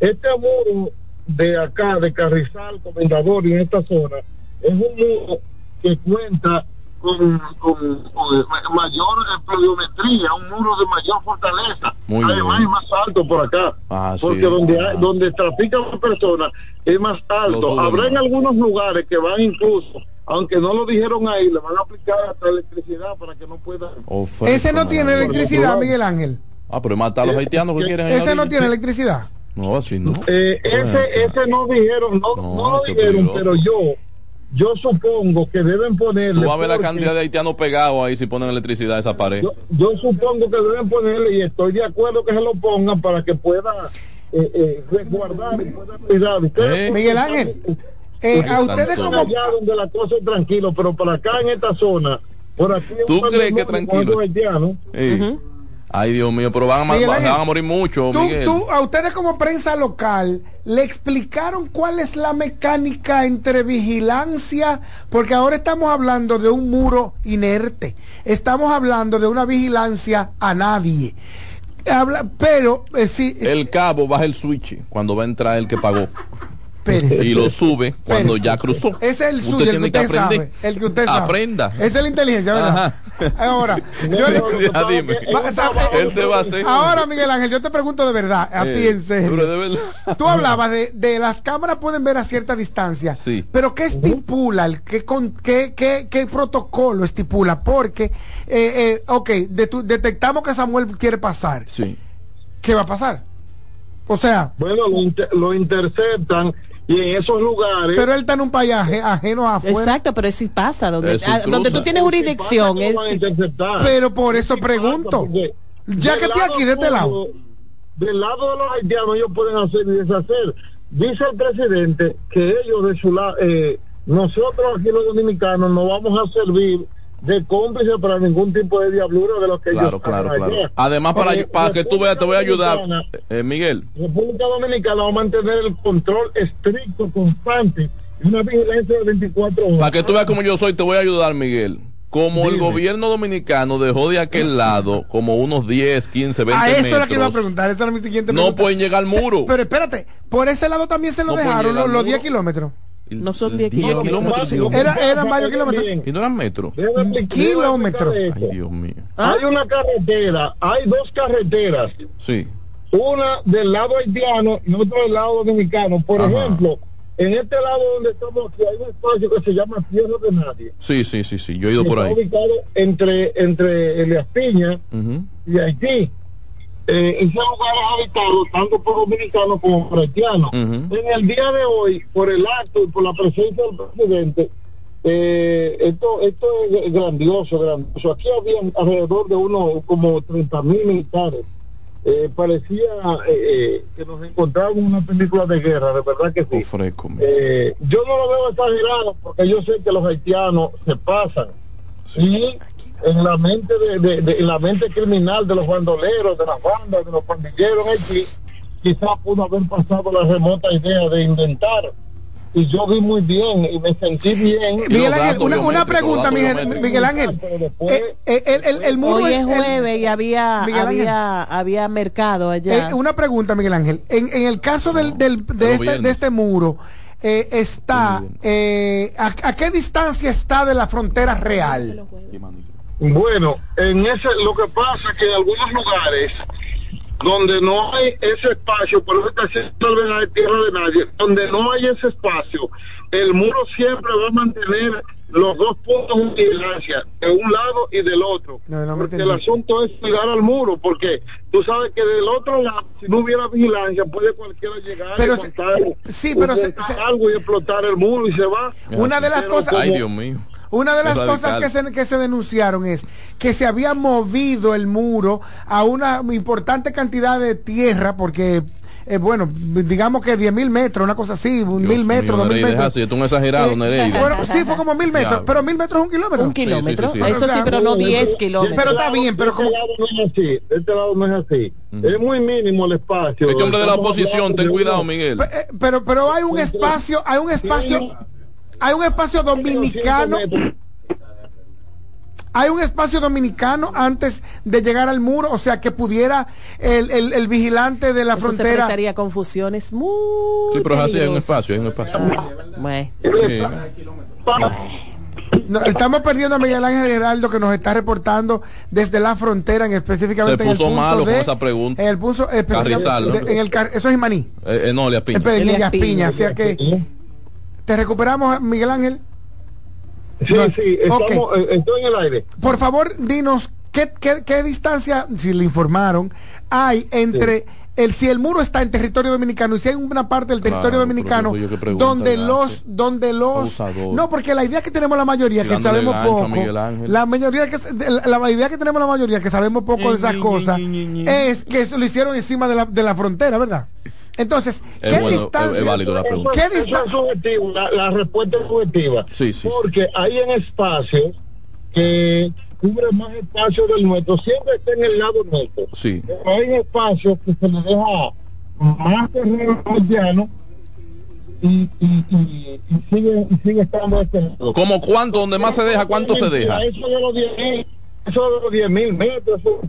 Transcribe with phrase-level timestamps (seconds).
[0.00, 0.90] este muro
[1.36, 4.16] de acá, de Carrizal, Comendador y en esta zona,
[4.62, 5.38] es un muro
[5.82, 6.66] que cuenta
[7.00, 9.08] con, con- con ma- mayor
[9.46, 11.94] pluviometría, un muro de mayor fortaleza.
[12.06, 12.62] Muy Además bien.
[12.64, 14.26] es más alto por acá, Ah, sí.
[14.26, 14.98] porque donde, hay- Ah.
[15.00, 16.50] donde trafican las personas
[16.84, 17.80] es más alto.
[17.80, 21.80] Habrá en algunos lugares que van incluso, aunque no lo dijeron ahí, le van a
[21.82, 23.90] aplicar hasta electricidad para que no puedan...
[24.06, 26.38] Oferta, Ese no tiene electricidad, Miguel Ángel.
[26.68, 28.08] Ah, pero mata a los haitianos que quieren.
[28.08, 29.28] Ese no tiene electricidad.
[29.54, 30.14] No, así no.
[30.26, 33.34] Eh, ese, ese no dijeron, no, No, no lo dijeron, peligroso.
[33.38, 33.94] pero yo,
[34.54, 36.40] yo supongo que deben ponerle...
[36.42, 39.16] Tú vas a ver la cantidad de haitianos pegados ahí si ponen electricidad a esa
[39.16, 39.42] pared.
[39.42, 43.24] yo, yo supongo que deben ponerle y estoy de acuerdo que se lo pongan para
[43.24, 43.90] que pueda
[44.32, 46.44] eh, eh, resguardar y pueda cuidar.
[46.44, 46.90] Ustedes Eh.
[46.92, 47.56] Miguel Ángel,
[48.22, 51.74] Eh, a ustedes como allá donde la cosa es tranquilo, pero para acá en esta
[51.74, 52.20] zona,
[52.56, 53.98] por aquí ¿Tú un crees que tranquilo?
[54.02, 55.14] con otro haitiano, Sí.
[55.14, 55.40] Ujú.
[55.92, 58.44] Ay, Dios mío, pero van a, ma- Miguel van Ángel, a morir mucho, Tú, Miguel.
[58.44, 64.80] tú- a ustedes como prensa local, ¿le explicaron cuál es la mecánica entre vigilancia?
[65.08, 67.96] Porque ahora estamos hablando de un muro inerte.
[68.24, 71.16] Estamos hablando de una vigilancia a nadie.
[71.90, 75.76] Habla, pero, eh, sí, El cabo baja el switch cuando va a entrar el que
[75.78, 76.08] pagó.
[76.86, 78.96] Y lo sube cuando ya cruzó.
[79.00, 80.18] Ese es el Usted suyo, el que usted aprender.
[80.38, 80.52] sabe.
[80.62, 81.20] El que usted sabe.
[81.24, 81.66] Aprenda.
[81.78, 82.94] Esa es la inteligencia, ¿verdad?
[83.38, 83.76] Ahora,
[84.10, 85.18] yo le- Ya dime.
[85.34, 86.64] Va- sabe- Él se va a hacer.
[86.66, 89.30] Ahora, Miguel Ángel, yo te pregunto de verdad, a Eh, ti en serio.
[89.30, 90.16] pero de verdad.
[90.16, 93.44] Tú hablabas de, de las cámaras pueden ver a cierta distancia, Sí.
[93.52, 94.64] pero ¿qué estipula?
[94.64, 97.60] el- ¿Qué, con, qué, qué, qué protocolo estipula?
[97.60, 98.12] Porque, eh,
[98.48, 101.64] eh, ok, de tu- detectamos que Samuel quiere pasar.
[101.68, 101.98] Sí.
[102.62, 103.22] ¿Qué va a pasar?
[104.06, 106.52] O sea, Bueno, lo, inter- lo interceptan
[106.90, 107.94] y en esos lugares.
[107.96, 109.78] pero él está en un país aje- ajeno afuera.
[109.78, 111.40] Exacto, pero si pasa, donde, cruza.
[111.46, 112.76] donde tú tienes jurisdicción.
[112.76, 113.22] ¿Cómo es-
[113.58, 113.80] a?
[113.84, 115.28] Pero por eso pregunto.
[115.86, 117.28] Ya que estoy aquí, de este lado.
[117.96, 120.54] Del lado de los haitianos ellos pueden hacer y deshacer.
[120.90, 126.18] Dice el presidente que ellos de su lado, eh, nosotros aquí los dominicanos no vamos
[126.18, 126.86] a servir
[127.22, 130.54] de cómplice para ningún tipo de diablura de los que Claro, ellos claro, claro.
[130.54, 130.72] allá.
[130.76, 132.78] Además, para, Porque para que tú veas, te voy a ayudar.
[133.28, 133.84] Eh, Miguel.
[133.96, 137.90] República Dominicana va a mantener el control estricto, constante,
[138.22, 139.78] y una vigilancia de 24 horas.
[139.78, 141.80] Para que tú veas como yo soy, te voy a ayudar, Miguel.
[142.08, 146.82] Como el gobierno dominicano dejó de aquel lado como unos 10, 15, 20 A eso
[146.82, 146.92] metros.
[146.94, 147.70] es lo que iba a preguntar.
[147.70, 148.62] Esa era mi siguiente No pregunta.
[148.62, 149.44] pueden llegar al Se- muro.
[149.46, 152.02] pero espérate, por ese lado también se lo No dejaron los, los muro.
[152.02, 152.72] 10 kilómetros.
[153.10, 154.52] No son 10 10 kilómetros.
[154.72, 155.84] Era, eran varios kilómetros.
[156.06, 156.72] Y no eran metros.
[157.28, 158.14] Kilómetros.
[158.16, 158.94] Ay, Dios mío.
[159.16, 162.46] Hay una carretera, hay dos carreteras, Sí.
[162.92, 166.00] una del lado haitiano y otra del lado dominicano.
[166.00, 166.30] Por Ajá.
[166.30, 166.78] ejemplo,
[167.18, 170.72] en este lado donde estamos aquí hay un espacio que se llama Tierra de Nadie.
[170.78, 171.58] Sí, sí, sí, sí.
[171.58, 172.14] Yo he ido por está ahí.
[172.14, 174.80] ubicado entre, entre Elias Piña
[175.46, 176.10] y Haití.
[176.92, 180.50] Eh, ese lugar es habitado tanto por dominicanos como por haitianos.
[180.52, 184.50] En el día de hoy, por el acto y por la presencia del presidente,
[185.04, 188.12] eh, esto, esto es grandioso, grandioso.
[188.12, 191.44] Aquí había alrededor de unos como 30 mil militares.
[192.04, 192.88] Eh, parecía
[193.28, 196.64] eh, eh, que nos encontrábamos en una película de guerra, de verdad que sí.
[197.20, 201.48] Eh, yo no lo veo exagerado porque yo sé que los haitianos se pasan
[202.16, 202.58] y
[203.04, 206.62] en la mente de, de- de- en la mente criminal de los bandoleros, de las
[206.62, 208.26] bandas, de los pandilleros Haití,
[208.82, 211.92] quizás pudo haber pasado la remota idea de inventar.
[212.52, 214.80] Y yo vi muy bien y me sentí bien.
[214.88, 217.38] Miguel Ángel, una, una pregunta, Miguel, Miguel Ángel.
[217.78, 220.98] Eh, eh, el, el- el muro Hoy es el- jueves y había, Miguel Ángel.
[221.08, 222.88] había, había mercado allá.
[222.90, 224.02] Eh, una pregunta, Miguel Ángel.
[224.08, 226.02] En, en el caso del, del- de, este, bien.
[226.02, 226.76] de este muro,
[227.22, 232.04] eh, está, eh, a, a qué distancia está de la frontera real?
[233.00, 236.36] Bueno, en ese, lo que pasa es que en algunos lugares
[237.24, 241.50] donde no hay ese espacio, por eso está haciendo la de tierra de nadie, donde
[241.50, 242.70] no hay ese espacio,
[243.10, 248.02] el muro siempre va a mantener los dos puntos de vigilancia, de un lado y
[248.02, 248.60] del otro.
[248.66, 252.24] No, no me porque el asunto es cuidar al muro, porque tú sabes que del
[252.28, 255.78] otro lado, si no hubiera vigilancia, puede cualquiera llegar Pero y se- montar,
[256.08, 256.74] sí, pero se-
[257.06, 258.74] algo y explotar el muro y se va.
[258.90, 260.38] Una de las Pero cosas- como- Ay, Dios mío.
[260.70, 263.04] Una de las cosas que se, que se denunciaron es
[263.38, 268.62] que se había movido el muro a una importante cantidad de tierra, porque,
[269.06, 272.44] eh, bueno, digamos que 10 mil metros, una cosa así, un Dios mil metros, mío,
[272.46, 272.84] dos mil metros.
[272.84, 274.20] así, tú un exagerado, Eh, Nereida.
[274.20, 275.44] Bueno, sí, fue como mil metros, Ya.
[275.44, 276.46] pero mil metros es un kilómetro.
[276.46, 277.12] Un kilómetro.
[277.12, 277.30] sí, sí, sí.
[277.32, 278.76] Eso sí, pero no 10 kilómetros.
[278.78, 279.68] Pero está bien, pero de como...
[279.70, 281.72] este lado no es así, de este lado no es así.
[282.14, 283.50] Es muy mínimo el espacio.
[283.50, 285.36] Este hombre de la oposición, ten cuidado, Miguel.
[285.36, 288.16] Pe- eh, Pero, pero hay un espacio, hay un espacio,
[288.80, 290.38] hay un espacio dominicano,
[292.52, 296.48] hay un espacio dominicano antes de llegar al muro, o sea que pudiera
[296.80, 298.74] el, el, el vigilante de la Eso se frontera.
[298.86, 300.10] prestaría confusiones muy
[300.74, 302.18] Sí, pero es así, hay un espacio, hay un espacio.
[302.78, 303.10] Bueno.
[303.22, 303.60] Sí.
[305.68, 309.92] No, estamos perdiendo a Miguel Ángel Geraldo que nos está reportando desde la frontera, en
[309.92, 312.02] específicamente Se en el puso punto malo con de- esa pregunta.
[312.02, 313.34] En el punto específicamente Carrizal, ¿no?
[313.46, 315.36] de- en el car- eso es Imaní, Eh, eh, no, le apiña.
[315.38, 316.02] en Pedernillas Elías Piña.
[316.04, 316.76] Piña, o sea que
[317.90, 319.20] te recuperamos Miguel Ángel.
[320.46, 322.46] Sí, No, sí, estamos, eh, estoy en el aire.
[322.60, 326.32] Por favor, dinos qué, qué, qué distancia, si le informaron,
[326.70, 327.66] hay entre
[327.96, 330.90] el si el muro está en territorio dominicano y si hay una parte del territorio
[330.90, 334.14] Claro, dominicano pregunta donde los donde los Abusador.
[334.14, 336.48] no porque la idea que tenemos la mayoría que sabemos poco
[337.08, 337.76] la mayoría que
[338.24, 340.78] la, la idea que tenemos la mayoría que sabemos poco de esas cosas
[341.26, 343.88] es que eso lo hicieron encima de la, de la frontera verdad
[344.42, 346.50] entonces Es qué bueno, distancia es- es válido la pregunta.
[346.54, 349.26] qué distancia subjetivo, la, la respuesta es subjetiva.
[349.32, 349.68] Sí, sí, sí.
[349.68, 351.32] Porque hay en espacios
[351.92, 355.86] que cubre más espacio del nuestro, siempre está en el lado nuestro.
[355.92, 356.22] Sí.
[356.26, 358.32] Pero hay espacios que se le deja
[358.78, 360.48] más terreno llano
[361.62, 364.72] y, y, y, y sigue, y sigue estando este lado.
[364.72, 365.40] ¿Como cuánto?
[365.40, 366.06] ¿Donde más se deja?
[366.06, 366.82] ¿Cuánto se deja?
[366.82, 367.86] Eso los 10 mil,
[368.26, 369.80] eso de los 10 mil metros, eso.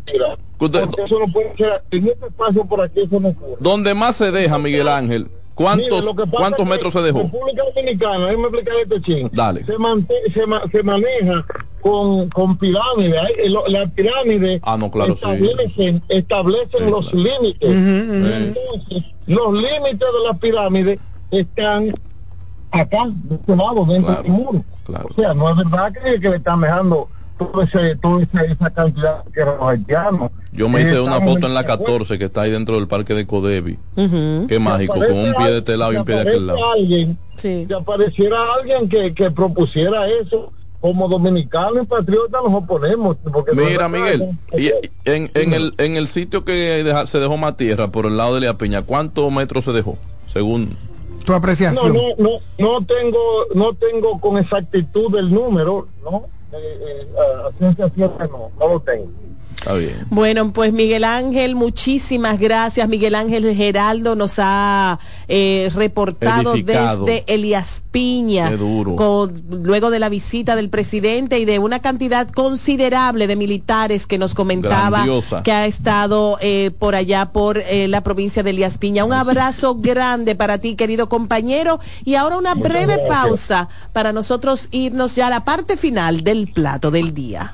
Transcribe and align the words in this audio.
Usted- 0.59 0.86
no 1.09 1.27
puede 1.34 1.55
ser, 1.57 1.84
en 1.91 2.07
este 2.07 2.27
espacio 2.27 2.65
por 2.65 2.82
aquí 2.82 3.01
eso 3.01 3.19
no 3.19 3.29
ocurre. 3.29 3.55
¿Donde 3.59 3.93
más 3.93 4.15
se 4.15 4.32
deja, 4.32 4.57
Miguel 4.57 4.88
Ángel? 4.88 5.29
¿Cuántos, 5.55 6.07
¿cuántos 6.32 6.65
metros 6.65 6.93
se 6.93 7.01
dejó? 7.01 7.19
República 7.23 7.63
Dominicana, 7.75 8.25
déjeme 8.27 8.43
explicar 8.43 8.73
este 8.84 9.01
ching. 9.01 9.29
Dale. 9.34 9.65
Se, 9.65 9.77
mante- 9.77 10.34
se, 10.34 10.45
ma- 10.47 10.63
se 10.71 10.82
maneja 10.84 11.45
con, 11.82 12.29
con 12.29 12.57
pirámides 12.57 13.19
Ah, 14.63 14.77
no, 14.77 14.89
claro, 14.91 15.15
sí. 15.15 15.23
establecen, 15.23 16.03
establecen 16.09 16.89
los 16.89 17.13
límites. 17.13 17.69
Entonces, 17.69 19.03
los 19.27 19.53
límites 19.53 19.99
de 19.99 20.27
las 20.27 20.39
pirámides 20.39 20.99
están 21.32 21.93
acá, 22.71 23.09
de 23.11 23.36
este 23.36 23.55
lado, 23.55 23.86
dentro 23.86 24.13
del 24.15 24.32
muro. 24.32 24.63
O 24.88 25.13
sea, 25.15 25.34
no 25.34 25.49
es 25.49 25.55
verdad 25.57 25.91
que, 25.93 26.19
que 26.19 26.29
le 26.29 26.36
están 26.38 26.61
dejando 26.61 27.09
todo 27.51 27.61
ese, 27.63 27.95
toda 27.95 28.23
esa, 28.23 28.41
esa 28.43 28.69
cantidad 28.69 29.23
de 29.25 29.31
tierra 29.31 29.51
a 29.53 29.55
los 29.55 29.65
haitianos. 29.69 30.31
Yo 30.51 30.69
me 30.69 30.81
hice 30.81 30.95
Eh, 30.95 30.99
una 31.01 31.21
foto 31.21 31.47
en 31.47 31.53
la 31.53 31.61
de 31.61 31.67
14 31.67 32.17
que 32.19 32.25
está 32.25 32.41
ahí 32.41 32.51
dentro 32.51 32.75
del 32.75 32.87
parque 32.87 33.13
de 33.13 33.25
Codevi. 33.25 33.77
Qué 34.47 34.59
mágico, 34.59 34.95
con 34.95 35.17
un 35.17 35.33
pie 35.33 35.51
de 35.51 35.57
este 35.59 35.77
lado 35.77 35.93
y 35.93 35.95
un 35.97 36.05
pie 36.05 36.15
de 36.15 36.21
aquel 36.21 36.47
lado. 36.47 36.59
Si 37.37 37.67
apareciera 37.73 38.37
alguien 38.59 38.87
que, 38.87 39.13
que 39.13 39.31
propusiera 39.31 40.07
eso, 40.07 40.51
como 40.79 41.07
dominicano 41.07 41.81
y 41.81 41.85
patriota 41.85 42.39
nos 42.43 42.53
oponemos. 42.63 43.17
Porque 43.31 43.55
no 43.55 43.63
Mira, 43.63 43.87
Miguel, 43.89 44.19
¿no? 44.51 44.57
y, 44.59 44.71
en, 45.05 45.31
en 45.33 45.53
el, 45.53 45.73
en 45.77 45.95
el 45.95 46.07
sitio 46.07 46.43
que 46.43 46.83
deja- 46.83 47.07
se 47.07 47.19
dejó 47.19 47.37
más 47.37 47.55
tierra, 47.57 47.91
por 47.91 48.05
el 48.05 48.17
lado 48.17 48.35
de 48.35 48.45
la 48.47 48.57
Peña, 48.57 48.81
¿cuántos 48.83 49.31
metros 49.31 49.65
se 49.65 49.71
dejó? 49.71 49.97
Según... 50.27 50.75
Tu 51.25 51.31
No, 51.31 51.37
apreciación. 51.37 51.93
no, 51.93 52.01
no, 52.17 52.29
no 52.57 52.85
tengo, 52.85 53.19
no 53.53 53.73
tengo 53.73 54.19
con 54.19 54.37
exactitud 54.39 55.15
el 55.17 55.31
número, 55.31 55.87
¿no? 56.03 56.25
Eh, 56.54 56.58
eh, 56.82 57.08
a- 57.18 57.47
a 57.47 57.52
ciencia 57.54 57.89
cierta 57.89 58.28
no, 58.28 58.52
no 58.60 58.68
lo 58.68 58.80
tengo. 58.82 59.10
Está 59.62 59.76
bien. 59.76 60.07
Bueno, 60.09 60.51
pues 60.53 60.74
Miguel 60.74 61.03
Ángel, 61.03 61.53
muchísimas 61.53 62.39
gracias. 62.39 62.89
Miguel 62.89 63.14
Ángel 63.14 63.53
Geraldo 63.55 64.16
nos 64.16 64.36
ha 64.39 64.97
eh, 65.28 65.70
reportado 65.76 66.55
Edificado. 66.55 67.05
desde 67.05 67.24
Elias 67.32 67.84
Piña, 67.91 68.49
Qué 68.49 68.57
duro. 68.57 68.95
con- 68.95 69.43
luego 69.62 69.91
de 69.91 69.99
la 69.99 70.09
visita 70.09 70.55
del 70.55 70.70
presidente 70.70 71.38
y 71.38 71.45
de 71.45 71.59
una 71.59 71.78
cantidad 71.78 72.28
considerable 72.32 73.28
de 73.28 73.36
militares 73.36 74.07
que 74.07 74.18
nos 74.18 74.34
comentaba 74.34 74.89
Grandiosa. 75.03 75.43
que 75.43 75.51
ha 75.51 75.68
estado 75.68 76.39
eh, 76.41 76.72
por 76.80 76.95
allá, 76.95 77.28
por 77.32 77.59
eh, 77.59 77.88
la 77.88 78.01
provincia 78.01 78.41
de 78.41 78.49
Elias 78.49 78.80
Piña. 78.80 79.05
Un 79.05 79.14
abrazo 79.14 79.76
grande 79.76 80.34
para 80.34 80.57
ti, 80.57 80.74
querido 80.76 81.07
compañero. 81.07 81.80
Y 82.03 82.16
ahora 82.16 82.38
una 82.39 82.55
Muchas 82.55 82.72
breve 82.72 82.95
gracias. 82.97 83.09
pausa 83.22 83.70
para 83.93 84.12
nosotros 84.12 84.70
irnos 84.72 85.14
ya 85.16 85.28
a 85.28 85.30
la 85.30 85.45
parte 85.45 85.78
final 85.78 86.24
del 86.24 86.51
plato 86.51 86.89
del 86.89 87.14
día. 87.14 87.53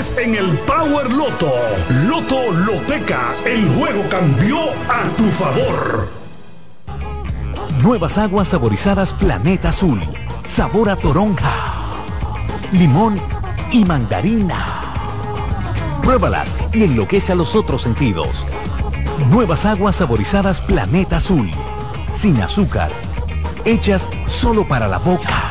en 0.17 0.33
el 0.33 0.57
Power 0.59 1.11
Loto. 1.11 1.53
Loto 2.07 2.51
Loteca, 2.51 3.35
el 3.45 3.67
juego 3.69 4.03
cambió 4.09 4.57
a 4.89 5.07
tu 5.15 5.25
favor. 5.25 6.09
Nuevas 7.83 8.17
aguas 8.17 8.47
saborizadas 8.47 9.13
Planeta 9.13 9.69
Azul. 9.69 10.01
Sabor 10.43 10.89
a 10.89 10.95
toronja, 10.95 11.51
limón 12.71 13.21
y 13.71 13.85
mandarina. 13.85 14.57
Pruébalas 16.01 16.57
y 16.73 16.83
enloquece 16.83 17.33
a 17.33 17.35
los 17.35 17.55
otros 17.55 17.83
sentidos. 17.83 18.47
Nuevas 19.29 19.65
aguas 19.67 19.97
saborizadas 19.97 20.61
Planeta 20.61 21.17
Azul. 21.17 21.51
Sin 22.11 22.41
azúcar. 22.41 22.89
Hechas 23.65 24.09
solo 24.25 24.67
para 24.67 24.87
la 24.87 24.97
boca. 24.97 25.50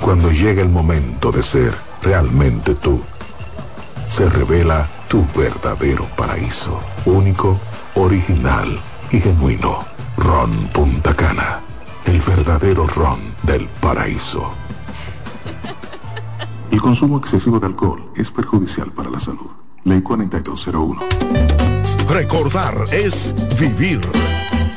Cuando 0.00 0.30
llega 0.30 0.62
el 0.62 0.68
momento 0.68 1.30
de 1.30 1.42
ser 1.42 1.74
realmente 2.02 2.74
tú, 2.74 3.00
se 4.08 4.28
revela 4.28 4.88
tu 5.08 5.24
verdadero 5.36 6.04
paraíso, 6.16 6.80
único, 7.04 7.60
original 7.94 8.80
y 9.10 9.20
genuino. 9.20 9.84
Ron 10.16 10.50
Punta 10.72 11.14
Cana, 11.14 11.60
el 12.06 12.20
verdadero 12.20 12.86
ron 12.86 13.20
del 13.42 13.66
paraíso. 13.80 14.50
El 16.70 16.80
consumo 16.80 17.18
excesivo 17.18 17.58
de 17.58 17.66
alcohol 17.66 18.10
es 18.16 18.30
perjudicial 18.30 18.92
para 18.92 19.10
la 19.10 19.20
salud. 19.20 19.50
Ley 19.84 20.02
4201. 20.02 21.00
Recordar 22.08 22.74
es 22.92 23.34
vivir. 23.58 24.00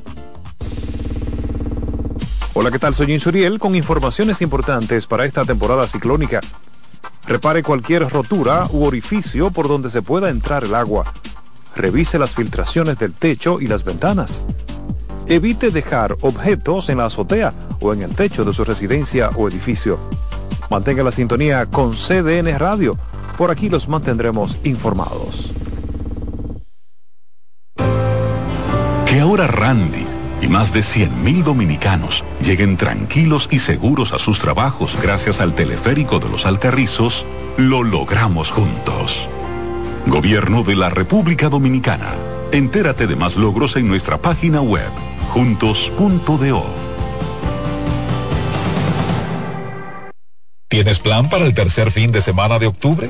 Hola, 2.53 2.69
¿qué 2.69 2.79
tal? 2.79 2.93
Soy 2.93 3.13
Insuriel 3.13 3.59
con 3.59 3.75
informaciones 3.75 4.41
importantes 4.41 5.07
para 5.07 5.23
esta 5.23 5.45
temporada 5.45 5.87
ciclónica. 5.87 6.41
Repare 7.25 7.63
cualquier 7.63 8.09
rotura 8.09 8.67
u 8.71 8.83
orificio 8.83 9.51
por 9.51 9.69
donde 9.69 9.89
se 9.89 10.01
pueda 10.01 10.29
entrar 10.29 10.65
el 10.65 10.75
agua. 10.75 11.05
Revise 11.77 12.19
las 12.19 12.35
filtraciones 12.35 12.99
del 12.99 13.13
techo 13.13 13.61
y 13.61 13.67
las 13.67 13.85
ventanas. 13.85 14.41
Evite 15.27 15.71
dejar 15.71 16.17
objetos 16.19 16.89
en 16.89 16.97
la 16.97 17.05
azotea 17.05 17.53
o 17.79 17.93
en 17.93 18.01
el 18.01 18.13
techo 18.13 18.43
de 18.43 18.51
su 18.51 18.65
residencia 18.65 19.29
o 19.37 19.47
edificio. 19.47 19.97
Mantenga 20.69 21.03
la 21.03 21.11
sintonía 21.11 21.67
con 21.67 21.93
CDN 21.93 22.59
Radio. 22.59 22.97
Por 23.37 23.49
aquí 23.49 23.69
los 23.69 23.87
mantendremos 23.87 24.57
informados. 24.65 25.53
Que 29.05 29.19
ahora 29.21 29.47
Randy 29.47 30.10
más 30.51 30.73
de 30.73 30.81
100.000 30.81 31.43
dominicanos 31.43 32.25
lleguen 32.41 32.75
tranquilos 32.75 33.47
y 33.49 33.59
seguros 33.59 34.11
a 34.11 34.19
sus 34.19 34.39
trabajos 34.39 34.97
gracias 35.01 35.39
al 35.39 35.55
teleférico 35.55 36.19
de 36.19 36.29
los 36.29 36.45
Alcarrizos, 36.45 37.25
lo 37.57 37.83
logramos 37.83 38.51
juntos. 38.51 39.29
Gobierno 40.07 40.63
de 40.63 40.75
la 40.75 40.89
República 40.89 41.47
Dominicana. 41.47 42.09
Entérate 42.51 43.07
de 43.07 43.15
más 43.15 43.37
logros 43.37 43.77
en 43.77 43.87
nuestra 43.87 44.17
página 44.17 44.61
web, 44.61 44.91
juntos.do. 45.29 46.65
¿Tienes 50.67 50.99
plan 50.99 51.29
para 51.29 51.45
el 51.45 51.53
tercer 51.53 51.91
fin 51.91 52.11
de 52.11 52.19
semana 52.19 52.59
de 52.59 52.67
octubre? 52.67 53.09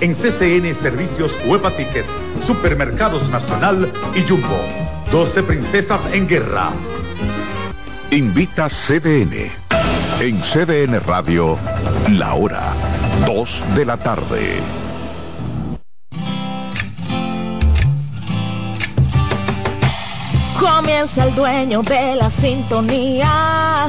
en 0.00 0.14
CCN 0.14 0.74
Servicios 0.74 1.36
Huepa 1.46 1.70
Ticket, 1.70 2.06
Supermercados 2.42 3.28
Nacional 3.30 3.92
y 4.14 4.22
Jumbo. 4.22 4.60
12 5.10 5.42
Princesas 5.42 6.00
en 6.12 6.26
Guerra. 6.26 6.70
Invita 8.10 8.68
CDN. 8.68 9.50
En 10.20 10.40
CDN 10.40 11.00
Radio, 11.00 11.58
la 12.10 12.34
hora 12.34 12.62
2 13.26 13.64
de 13.76 13.84
la 13.84 13.96
tarde. 13.96 14.60
Comienza 20.58 21.24
el 21.24 21.34
dueño 21.34 21.82
de 21.82 22.16
la 22.16 22.30
sintonía. 22.30 23.88